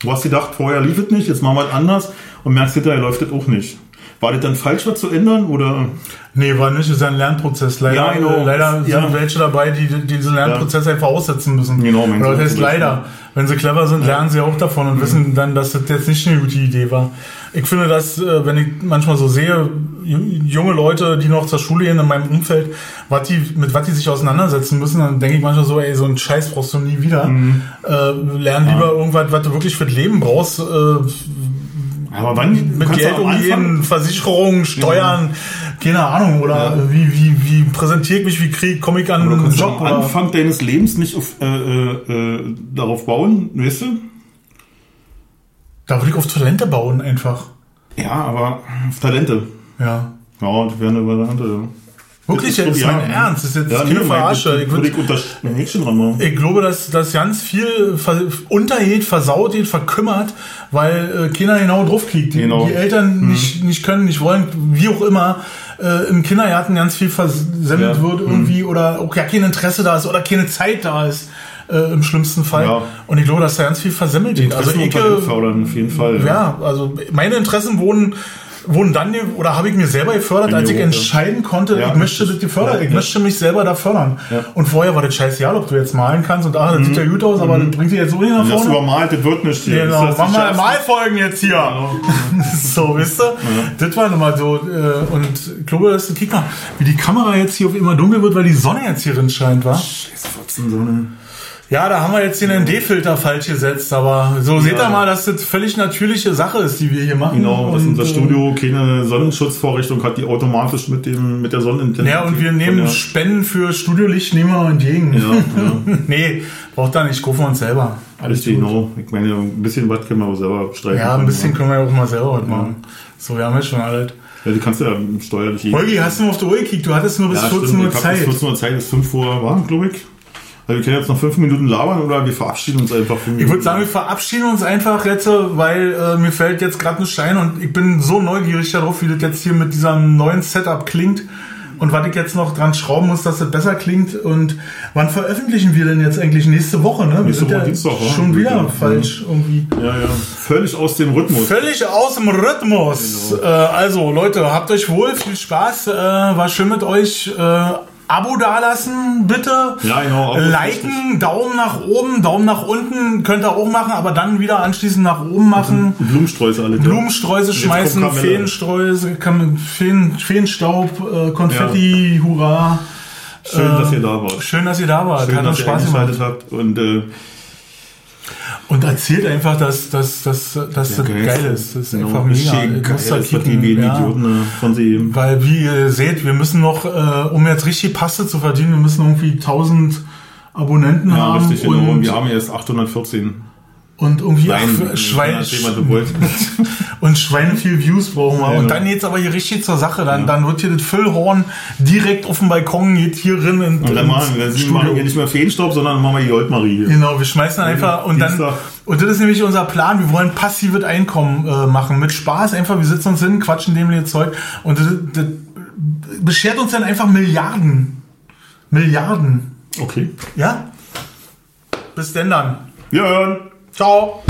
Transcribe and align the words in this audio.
du 0.00 0.12
hast 0.12 0.22
gedacht, 0.22 0.54
vorher 0.56 0.80
lief 0.80 0.98
es 0.98 1.10
nicht, 1.10 1.28
jetzt 1.28 1.42
machen 1.42 1.56
wir 1.56 1.66
es 1.66 1.72
anders 1.72 2.12
und 2.44 2.54
merkst 2.54 2.74
hinterher 2.74 3.00
läuft 3.00 3.22
das 3.22 3.32
auch 3.32 3.46
nicht. 3.46 3.78
War 4.20 4.32
das 4.32 4.40
dann 4.40 4.54
falsch, 4.54 4.86
was 4.86 4.98
zu 5.00 5.10
ändern 5.10 5.44
oder? 5.46 5.88
Nee, 6.32 6.56
war 6.58 6.70
nicht, 6.70 6.88
das 6.88 6.96
ist 6.96 7.02
ein 7.02 7.16
Lernprozess. 7.16 7.80
Leider, 7.80 7.96
Ja, 7.96 8.12
genau. 8.14 8.44
leider 8.46 8.82
sind 8.82 8.88
Ja. 8.88 9.12
welche 9.12 9.38
dabei, 9.38 9.70
die, 9.70 9.86
die 9.88 10.06
diesen 10.06 10.34
Lernprozess 10.34 10.86
einfach 10.86 11.08
aussetzen 11.08 11.54
müssen. 11.56 11.82
Genau, 11.82 12.06
mein 12.06 12.22
Oder 12.22 12.32
das 12.32 12.40
heißt 12.52 12.58
leider. 12.58 13.04
Wenn 13.34 13.46
sie 13.46 13.56
clever 13.56 13.86
sind, 13.86 14.06
lernen 14.06 14.30
sie 14.30 14.40
auch 14.40 14.56
davon 14.56 14.86
und 14.88 15.00
wissen 15.02 15.34
dann, 15.34 15.54
dass 15.54 15.72
das 15.72 15.82
jetzt 15.88 16.08
nicht 16.08 16.26
eine 16.28 16.40
gute 16.40 16.56
Idee 16.58 16.90
war. 16.90 17.10
Ich 17.58 17.66
finde, 17.66 17.88
dass, 17.88 18.18
äh, 18.18 18.44
wenn 18.44 18.58
ich 18.58 18.66
manchmal 18.82 19.16
so 19.16 19.28
sehe, 19.28 19.70
ju- 20.04 20.42
junge 20.44 20.72
Leute, 20.74 21.16
die 21.18 21.28
noch 21.28 21.46
zur 21.46 21.58
Schule 21.58 21.86
gehen 21.86 21.98
in 21.98 22.06
meinem 22.06 22.28
Umfeld, 22.28 22.74
was 23.08 23.26
die, 23.28 23.40
mit 23.56 23.72
was 23.72 23.86
die 23.86 23.92
sich 23.92 24.08
auseinandersetzen 24.08 24.78
müssen, 24.78 24.98
dann 25.00 25.20
denke 25.20 25.36
ich 25.38 25.42
manchmal 25.42 25.64
so, 25.64 25.80
ey, 25.80 25.94
so 25.94 26.04
einen 26.04 26.18
Scheiß 26.18 26.50
brauchst 26.50 26.74
du 26.74 26.78
nie 26.80 27.00
wieder. 27.00 27.24
Mhm. 27.26 27.62
Äh, 27.82 28.10
lern 28.38 28.66
lieber 28.68 28.92
irgendwas, 28.92 29.32
was 29.32 29.42
du 29.42 29.52
wirklich 29.52 29.74
für 29.76 29.86
das 29.86 29.94
Leben 29.94 30.20
brauchst. 30.20 30.58
Äh, 30.58 30.62
Aber 30.62 32.36
wann? 32.36 32.76
mit 32.78 32.92
Geld 32.92 33.18
umgehen, 33.18 33.82
Versicherungen, 33.82 34.64
Steuern, 34.64 35.30
keine 35.82 36.04
Ahnung, 36.04 36.42
oder 36.42 36.56
Ja. 36.76 36.90
wie, 36.90 37.12
wie, 37.12 37.36
wie 37.44 37.62
präsentiere 37.64 38.20
ich 38.20 38.24
mich, 38.26 38.42
wie 38.42 38.50
krieg, 38.50 38.80
komme 38.80 39.00
ich 39.00 39.12
an 39.12 39.22
einen 39.22 39.50
Job 39.54 39.80
am 39.80 39.86
Anfang 40.02 40.30
deines 40.30 40.60
Lebens 40.62 40.96
nicht 40.98 41.16
auf, 41.16 41.36
äh, 41.40 41.44
äh, 41.46 42.12
äh, 42.12 42.54
darauf 42.74 43.06
bauen, 43.06 43.50
weißt 43.54 43.82
du? 43.82 43.86
Da 45.86 45.96
würde 46.00 46.10
ich 46.10 46.16
auf 46.16 46.26
Talente 46.26 46.66
bauen 46.66 47.00
einfach. 47.00 47.46
Ja, 47.96 48.10
aber 48.12 48.60
auf 48.88 49.00
Talente. 49.00 49.42
Ja. 49.78 50.12
Ja, 50.40 50.64
das 50.66 50.78
wäre 50.80 50.90
eine 50.90 51.06
Variante. 51.06 51.44
ja. 51.44 51.68
Wirklich, 52.28 52.56
Das 52.56 52.66
jetzt 52.66 52.80
so, 52.80 52.86
mein 52.88 53.08
ja. 53.08 53.26
Ernst, 53.26 53.44
das 53.44 53.50
ist 53.50 53.56
jetzt 53.62 53.70
Ja, 53.72 53.84
keine 53.84 54.00
nee, 54.00 54.04
Verarsche. 54.04 54.60
Ich, 54.62 54.68
Würde 54.70 54.92
würd, 54.92 55.08
ich 55.08 55.44
unter 55.44 55.54
Häkchen 55.56 55.84
dran 55.84 55.96
machen. 55.96 56.16
ich 56.20 56.34
glaube, 56.34 56.60
dass 56.60 56.90
das 56.90 57.12
ganz 57.12 57.40
viel 57.40 57.96
ver 57.96 58.20
untergeht, 58.48 59.04
versaut 59.04 59.52
geht, 59.52 59.68
verkümmert, 59.68 60.34
weil 60.72 61.26
äh, 61.32 61.38
keiner 61.38 61.60
genau 61.60 61.84
drauf 61.86 62.08
kriegt. 62.10 62.34
Die, 62.34 62.40
Genau. 62.40 62.66
die 62.66 62.74
Eltern 62.74 63.28
nicht, 63.28 63.62
nicht 63.62 63.84
können, 63.84 64.06
nicht 64.06 64.20
wollen, 64.20 64.48
wie 64.72 64.88
auch 64.88 65.02
immer. 65.02 65.36
Äh, 65.80 66.08
Im 66.08 66.24
Kindergarten 66.24 66.74
ganz 66.74 66.96
viel 66.96 67.10
versendet 67.10 67.96
Ja. 67.98 68.02
wird 68.02 68.20
irgendwie 68.22 68.64
oder 68.64 68.98
auch 69.00 69.14
ja 69.14 69.22
kein 69.22 69.44
Interesse 69.44 69.84
da 69.84 69.96
ist 69.96 70.06
oder 70.06 70.20
keine 70.22 70.46
Zeit 70.46 70.84
da 70.84 71.06
ist. 71.06 71.28
Äh, 71.70 71.92
im 71.92 72.02
schlimmsten 72.02 72.44
Fall. 72.44 72.64
Ja. 72.64 72.82
Und 73.06 73.18
ich 73.18 73.24
glaube, 73.24 73.40
dass 73.40 73.56
da 73.56 73.64
ganz 73.64 73.80
viel 73.80 73.90
versemmelt 73.90 74.36
geht. 74.36 74.54
Also 74.54 74.72
ich, 74.72 74.92
fördern, 74.92 75.64
auf 75.64 75.74
jeden 75.74 75.90
Fall. 75.90 76.20
ja, 76.24 76.58
also 76.62 76.94
meine 77.12 77.36
Interessen 77.36 77.78
wurden 77.78 78.14
wurden 78.66 78.92
dann 78.92 79.14
oder 79.36 79.56
habe 79.56 79.68
ich 79.68 79.74
mir 79.74 79.86
selber 79.86 80.14
gefördert, 80.14 80.54
als 80.54 80.70
ich 80.70 80.76
ja. 80.76 80.82
entscheiden 80.82 81.42
konnte, 81.42 81.78
Ja, 81.78 81.88
ich 81.88 81.94
möchte 81.94 82.26
das 82.26 82.38
gefördert, 82.38 82.76
ja, 82.76 82.80
ich 82.80 82.88
ja. 82.88 82.96
möchte 82.96 83.18
mich 83.20 83.38
selber 83.38 83.64
da 83.64 83.74
fördern. 83.74 84.18
Ja. 84.30 84.38
Mhm. 84.38 84.44
Und 84.54 84.66
vorher 84.66 84.94
war 84.94 85.02
das 85.02 85.14
scheißegal, 85.14 85.56
ob 85.56 85.68
du 85.68 85.76
jetzt 85.76 85.94
malen 85.94 86.22
kannst 86.22 86.46
und 86.46 86.56
ah, 86.56 86.76
das 86.76 86.86
sieht 86.86 86.96
ja 86.96 87.04
gut 87.04 87.22
aus, 87.22 87.40
aber 87.40 87.58
das 87.58 87.70
bringt 87.70 87.90
dich 87.90 87.98
jetzt 87.98 88.10
so 88.10 88.20
nicht 88.20 88.30
nach 88.30 88.44
Wenn 88.44 88.50
das 88.50 88.62
vorne. 88.62 88.78
übermalt, 88.78 89.12
das 89.12 89.24
wird 89.24 89.44
nicht 89.44 89.62
hier. 89.62 89.84
Genau, 89.84 90.14
mach 90.16 90.30
mal 90.30 90.54
Malfolgen 90.54 91.18
jetzt 91.18 91.40
hier. 91.40 91.62
so, 92.62 92.96
wisst 92.96 93.20
ihr? 93.20 93.34
Das 93.78 93.96
war 93.96 94.08
nochmal 94.08 94.36
so. 94.36 94.56
Äh, 94.56 95.12
und 95.12 95.28
ich 95.60 95.66
glaube, 95.66 95.92
das 95.92 96.08
ist, 96.08 96.16
kick 96.16 96.32
mal, 96.32 96.44
wie 96.78 96.84
die 96.84 96.96
Kamera 96.96 97.36
jetzt 97.36 97.54
hier 97.56 97.68
auf 97.68 97.74
immer 97.74 97.94
dunkel 97.94 98.22
wird, 98.22 98.34
weil 98.34 98.44
die 98.44 98.52
Sonne 98.52 98.80
jetzt 98.86 99.02
hier 99.02 99.14
drin 99.14 99.30
scheint, 99.30 99.64
wa? 99.64 99.74
Scheiß 99.74 100.26
Fotzensonne. 100.26 101.06
Ja, 101.68 101.88
da 101.88 102.00
haben 102.00 102.12
wir 102.12 102.22
jetzt 102.22 102.40
den 102.40 102.50
ND-Filter 102.62 103.16
falsch 103.16 103.48
gesetzt, 103.48 103.92
aber 103.92 104.36
so 104.40 104.60
seht 104.60 104.78
ihr 104.78 104.88
mal, 104.88 105.04
dass 105.04 105.24
das 105.24 105.42
völlig 105.42 105.76
natürliche 105.76 106.32
Sache 106.32 106.58
ist, 106.58 106.78
die 106.78 106.92
wir 106.92 107.02
hier 107.02 107.16
machen. 107.16 107.38
Genau, 107.38 107.72
dass 107.72 107.82
Und, 107.82 107.88
unser 107.88 108.04
äh, 108.04 108.06
Studio 108.06 108.54
keine 108.54 109.04
Sonnenschutzvorrichtung 109.04 110.00
hat, 110.04 110.16
die 110.16 110.24
automatisch 110.24 110.86
mit 110.86 111.06
dem 111.06 111.42
mit 111.42 111.52
der 111.52 111.60
Sonnenintensität. 111.60 112.12
Ja, 112.12 112.22
und 112.24 112.40
wir 112.40 112.52
nehmen 112.52 112.78
Ja, 112.78 112.86
Spenden 112.86 113.42
für 113.42 113.72
Studiolicht, 113.72 114.32
nehmen 114.34 114.50
wir 114.50 114.68
entgegen. 114.68 115.12
ja, 115.12 115.20
ja. 115.20 115.98
nee, 116.06 116.42
braucht 116.76 116.94
da 116.94 117.02
nicht, 117.02 117.20
kaufen 117.20 117.40
wir 117.40 117.48
uns 117.48 117.58
selber. 117.58 117.98
Alles 118.22 118.44
genau. 118.44 118.90
Ich 118.96 119.10
meine, 119.10 119.34
ein 119.34 119.60
bisschen 119.60 119.88
was 119.88 120.06
können 120.06 120.20
wir 120.20 120.26
auch 120.26 120.36
selber 120.36 120.70
streichen. 120.72 120.98
Ja, 120.98 121.16
ein 121.16 121.26
bisschen 121.26 121.52
können 121.52 121.70
wir 121.70 121.80
ja 121.80 121.84
auch 121.84 121.90
mal 121.92 122.06
selber 122.06 122.40
was 122.40 122.48
machen. 122.48 122.76
So, 123.18 123.36
wir 123.36 123.44
haben 123.44 123.56
jetzt 123.56 123.66
schon 123.68 123.80
alles. 123.80 124.12
Ja, 124.44 124.52
die 124.52 124.60
kannst 124.60 124.80
du 124.80 124.84
ja 124.84 124.96
steuerlich. 125.20 125.72
Holgi, 125.72 125.96
hast 125.96 126.20
du 126.20 126.22
mal 126.24 126.30
auf 126.30 126.38
die 126.38 126.44
Uhr 126.44 126.58
gekickt? 126.58 126.86
Du 126.86 126.94
hattest 126.94 127.18
nur 127.18 127.28
bis 127.30 127.42
ja, 127.42 127.48
14 127.48 127.68
stimmt. 127.68 127.84
Uhr 127.86 127.90
Zeit. 127.90 128.18
bis 128.18 128.24
14 128.24 128.48
Uhr 128.48 128.54
Zeit, 128.54 128.72
ist 128.74 128.90
5 128.90 129.14
Uhr 129.14 129.42
warm, 129.42 129.66
glaube 129.66 129.88
ich. 129.88 130.06
Also 130.68 130.78
wir 130.80 130.84
können 130.84 130.96
jetzt 130.96 131.08
noch 131.08 131.18
5 131.18 131.36
Minuten 131.38 131.68
labern 131.68 132.02
oder 132.02 132.26
wir 132.26 132.32
verabschieden 132.32 132.80
uns 132.80 132.92
einfach. 132.92 133.16
fünf 133.18 133.40
Ich 133.40 133.48
würde 133.48 133.62
sagen, 133.62 133.80
wir 133.80 133.86
verabschieden 133.86 134.50
uns 134.50 134.62
einfach 134.64 135.06
jetzt, 135.06 135.28
weil 135.28 135.92
äh, 135.94 136.16
mir 136.16 136.32
fällt 136.32 136.60
jetzt 136.60 136.78
gerade 136.80 137.02
ein 137.02 137.06
Stein 137.06 137.36
und 137.36 137.62
ich 137.62 137.72
bin 137.72 138.00
so 138.02 138.20
neugierig 138.20 138.72
darauf, 138.72 139.00
wie 139.02 139.06
das 139.08 139.22
jetzt 139.22 139.42
hier 139.44 139.52
mit 139.52 139.72
diesem 139.72 140.16
neuen 140.16 140.42
Setup 140.42 140.84
klingt 140.84 141.22
und 141.78 141.92
was 141.92 142.06
ich 142.08 142.14
jetzt 142.16 142.34
noch 142.34 142.52
dran 142.54 142.74
schrauben 142.74 143.06
muss, 143.06 143.22
dass 143.22 143.38
das 143.38 143.50
besser 143.50 143.74
klingt. 143.76 144.16
Und 144.16 144.56
wann 144.94 145.08
veröffentlichen 145.10 145.74
wir 145.76 145.84
denn 145.84 146.00
jetzt 146.00 146.18
eigentlich 146.18 146.46
nächste 146.46 146.82
Woche? 146.82 147.06
Ne? 147.06 147.16
Wir 147.18 147.24
Nächste 147.24 147.44
Woche 147.44 147.52
ja 147.52 147.60
Dienstag, 147.60 147.92
wa? 147.92 148.08
schon 148.14 148.34
wieder 148.34 148.50
Ja. 148.50 148.66
falsch 148.68 149.24
irgendwie. 149.28 149.66
Ja, 149.80 149.86
ja. 150.00 150.08
Völlig 150.38 150.74
aus 150.74 150.96
dem 150.96 151.12
Rhythmus. 151.14 151.46
Völlig 151.46 151.86
aus 151.86 152.14
dem 152.16 152.28
Rhythmus. 152.28 153.30
Genau. 153.30 153.42
Äh, 153.42 153.46
also 153.46 154.10
Leute, 154.10 154.44
habt 154.52 154.70
euch 154.72 154.88
wohl, 154.88 155.14
viel 155.14 155.36
Spaß, 155.36 155.88
äh, 155.88 155.92
war 155.92 156.48
schön 156.48 156.70
mit 156.70 156.82
euch. 156.82 157.32
Äh, 157.38 157.70
Abo 158.08 158.36
dalassen, 158.36 159.26
bitte. 159.26 159.76
Ja, 159.82 160.02
genau, 160.02 160.36
Liken, 160.36 161.18
Daumen 161.18 161.56
nach 161.56 161.80
oben, 161.80 162.22
Daumen 162.22 162.44
nach 162.44 162.66
unten 162.66 163.24
könnt 163.24 163.44
ihr 163.44 163.50
auch 163.50 163.68
machen, 163.68 163.92
aber 163.92 164.12
dann 164.12 164.38
wieder 164.38 164.62
anschließend 164.62 165.02
nach 165.02 165.20
oben 165.20 165.50
machen. 165.50 165.94
Blumensträuße 165.98 166.62
alle. 166.62 166.78
Blumensträuße 166.78 167.52
schmeißen. 167.52 168.08
Feensträuße, 168.12 169.16
Feen, 169.76 170.18
Feenstaub, 170.18 170.90
äh, 171.00 171.30
Konfetti, 171.32 172.20
Hurra. 172.22 172.78
Schön, 173.44 173.72
dass 173.76 173.92
ihr 173.92 174.00
da 174.00 174.22
wart. 174.22 174.42
Schön, 174.42 174.64
dass 174.64 174.80
ihr 174.80 174.86
da 174.86 175.06
wart. 175.06 175.26
Schön, 175.26 175.36
Hat 175.36 175.46
uns 175.46 175.58
dass 175.58 175.66
ihr 175.66 175.90
Spaß 175.90 176.16
gemacht. 176.16 176.44
Und 176.50 176.78
äh, 176.78 177.02
Und 178.68 178.82
erzählt 178.82 179.24
einfach, 179.26 179.56
dass, 179.56 179.90
dass, 179.90 180.22
dass, 180.24 180.54
dass 180.54 180.96
das 180.96 181.06
geil 181.06 181.52
ist. 181.54 181.76
Das 181.76 181.82
ist 181.82 181.90
genau, 181.92 182.08
einfach 182.08 182.24
mega. 182.24 182.64
Ich 182.64 182.88
muss 182.88 183.06
da 183.06 183.18
die 183.18 183.28
kicken, 183.28 183.62
wenigen 183.62 183.82
ja. 183.82 183.96
Idioten 183.96 184.24
äh, 184.24 184.44
von 184.58 184.74
sie. 184.74 185.14
Weil, 185.14 185.44
wie 185.44 185.64
ihr 185.64 185.90
seht, 185.90 186.24
wir 186.24 186.32
müssen 186.32 186.60
noch, 186.60 186.84
äh, 186.84 187.28
um 187.32 187.46
jetzt 187.46 187.64
richtig 187.64 187.94
Paste 187.94 188.26
zu 188.26 188.38
verdienen, 188.40 188.70
wir 188.70 188.78
müssen 188.78 189.06
irgendwie 189.06 189.32
1000 189.32 190.02
Abonnenten 190.52 191.10
Ja, 191.10 191.16
haben. 191.34 191.46
richtig, 191.46 191.68
genau. 191.68 191.92
und, 191.92 192.02
Wir 192.02 192.12
haben 192.12 192.28
erst 192.28 192.50
814. 192.50 193.34
und 193.98 194.20
irgendwie 194.20 194.48
Nein, 194.48 194.90
ach, 194.92 194.96
Schwein, 194.96 195.36
wolltest. 195.88 196.14
und 197.00 197.18
Schweine 197.18 197.56
viel 197.56 197.78
Views 197.78 198.10
brauchen 198.10 198.40
wir. 198.40 198.52
Ja, 198.52 198.58
und 198.58 198.66
genau. 198.66 198.74
dann 198.74 198.84
geht's 198.84 199.04
aber 199.04 199.18
hier 199.18 199.32
richtig 199.32 199.64
zur 199.64 199.78
Sache. 199.78 200.04
Dann, 200.04 200.26
dann 200.26 200.46
wird 200.46 200.60
hier 200.60 200.70
das 200.70 200.82
Füllhorn 200.82 201.46
direkt 201.78 202.26
auf 202.26 202.40
dem 202.40 202.50
Balkon, 202.50 202.94
geht 202.94 203.16
hier 203.16 203.42
rein 203.42 203.62
in, 203.62 203.78
Und 203.78 203.94
dann 203.94 204.06
machen, 204.06 204.34
dann 204.38 204.72
machen 204.72 204.94
wir 204.94 205.02
nicht 205.02 205.16
mehr 205.16 205.26
Feenstaub, 205.26 205.72
sondern 205.72 206.02
machen 206.02 206.16
wir 206.16 206.24
die 206.24 206.28
Goldmarie 206.28 206.76
hier. 206.76 206.88
Genau, 206.88 207.18
wir 207.18 207.24
schmeißen 207.24 207.62
dann 207.62 207.72
einfach 207.72 208.04
und 208.04 208.18
dann 208.18 208.38
und 208.84 209.02
das 209.02 209.10
ist 209.10 209.18
nämlich 209.18 209.42
unser 209.42 209.64
Plan. 209.64 209.98
Wir 209.98 210.12
wollen 210.12 210.30
passives 210.32 210.84
Einkommen 210.84 211.46
äh, 211.46 211.66
machen 211.66 211.98
mit 211.98 212.12
Spaß. 212.12 212.54
Einfach, 212.54 212.78
wir 212.78 212.84
sitzen 212.84 213.08
uns 213.08 213.20
hin, 213.20 213.40
quatschen 213.40 213.74
dem 213.74 214.06
Zeug 214.06 214.32
und 214.62 214.78
das, 214.78 214.86
das 215.12 215.24
beschert 216.20 216.58
uns 216.58 216.72
dann 216.72 216.84
einfach 216.84 217.06
Milliarden, 217.06 218.02
Milliarden. 218.70 219.56
Okay. 219.80 220.10
Ja. 220.36 220.66
Bis 221.94 222.12
denn 222.12 222.30
dann. 222.30 222.58
Wir 222.90 223.02
hören. 223.02 223.38
Ciao. 223.76 224.22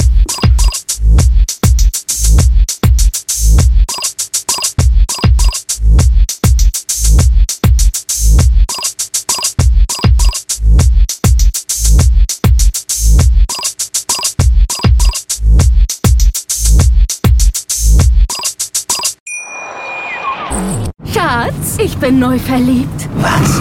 Schatz, 21.04 21.78
ich 21.78 21.96
bin 21.98 22.18
neu 22.18 22.36
verliebt. 22.40 23.08
Was? 23.14 23.60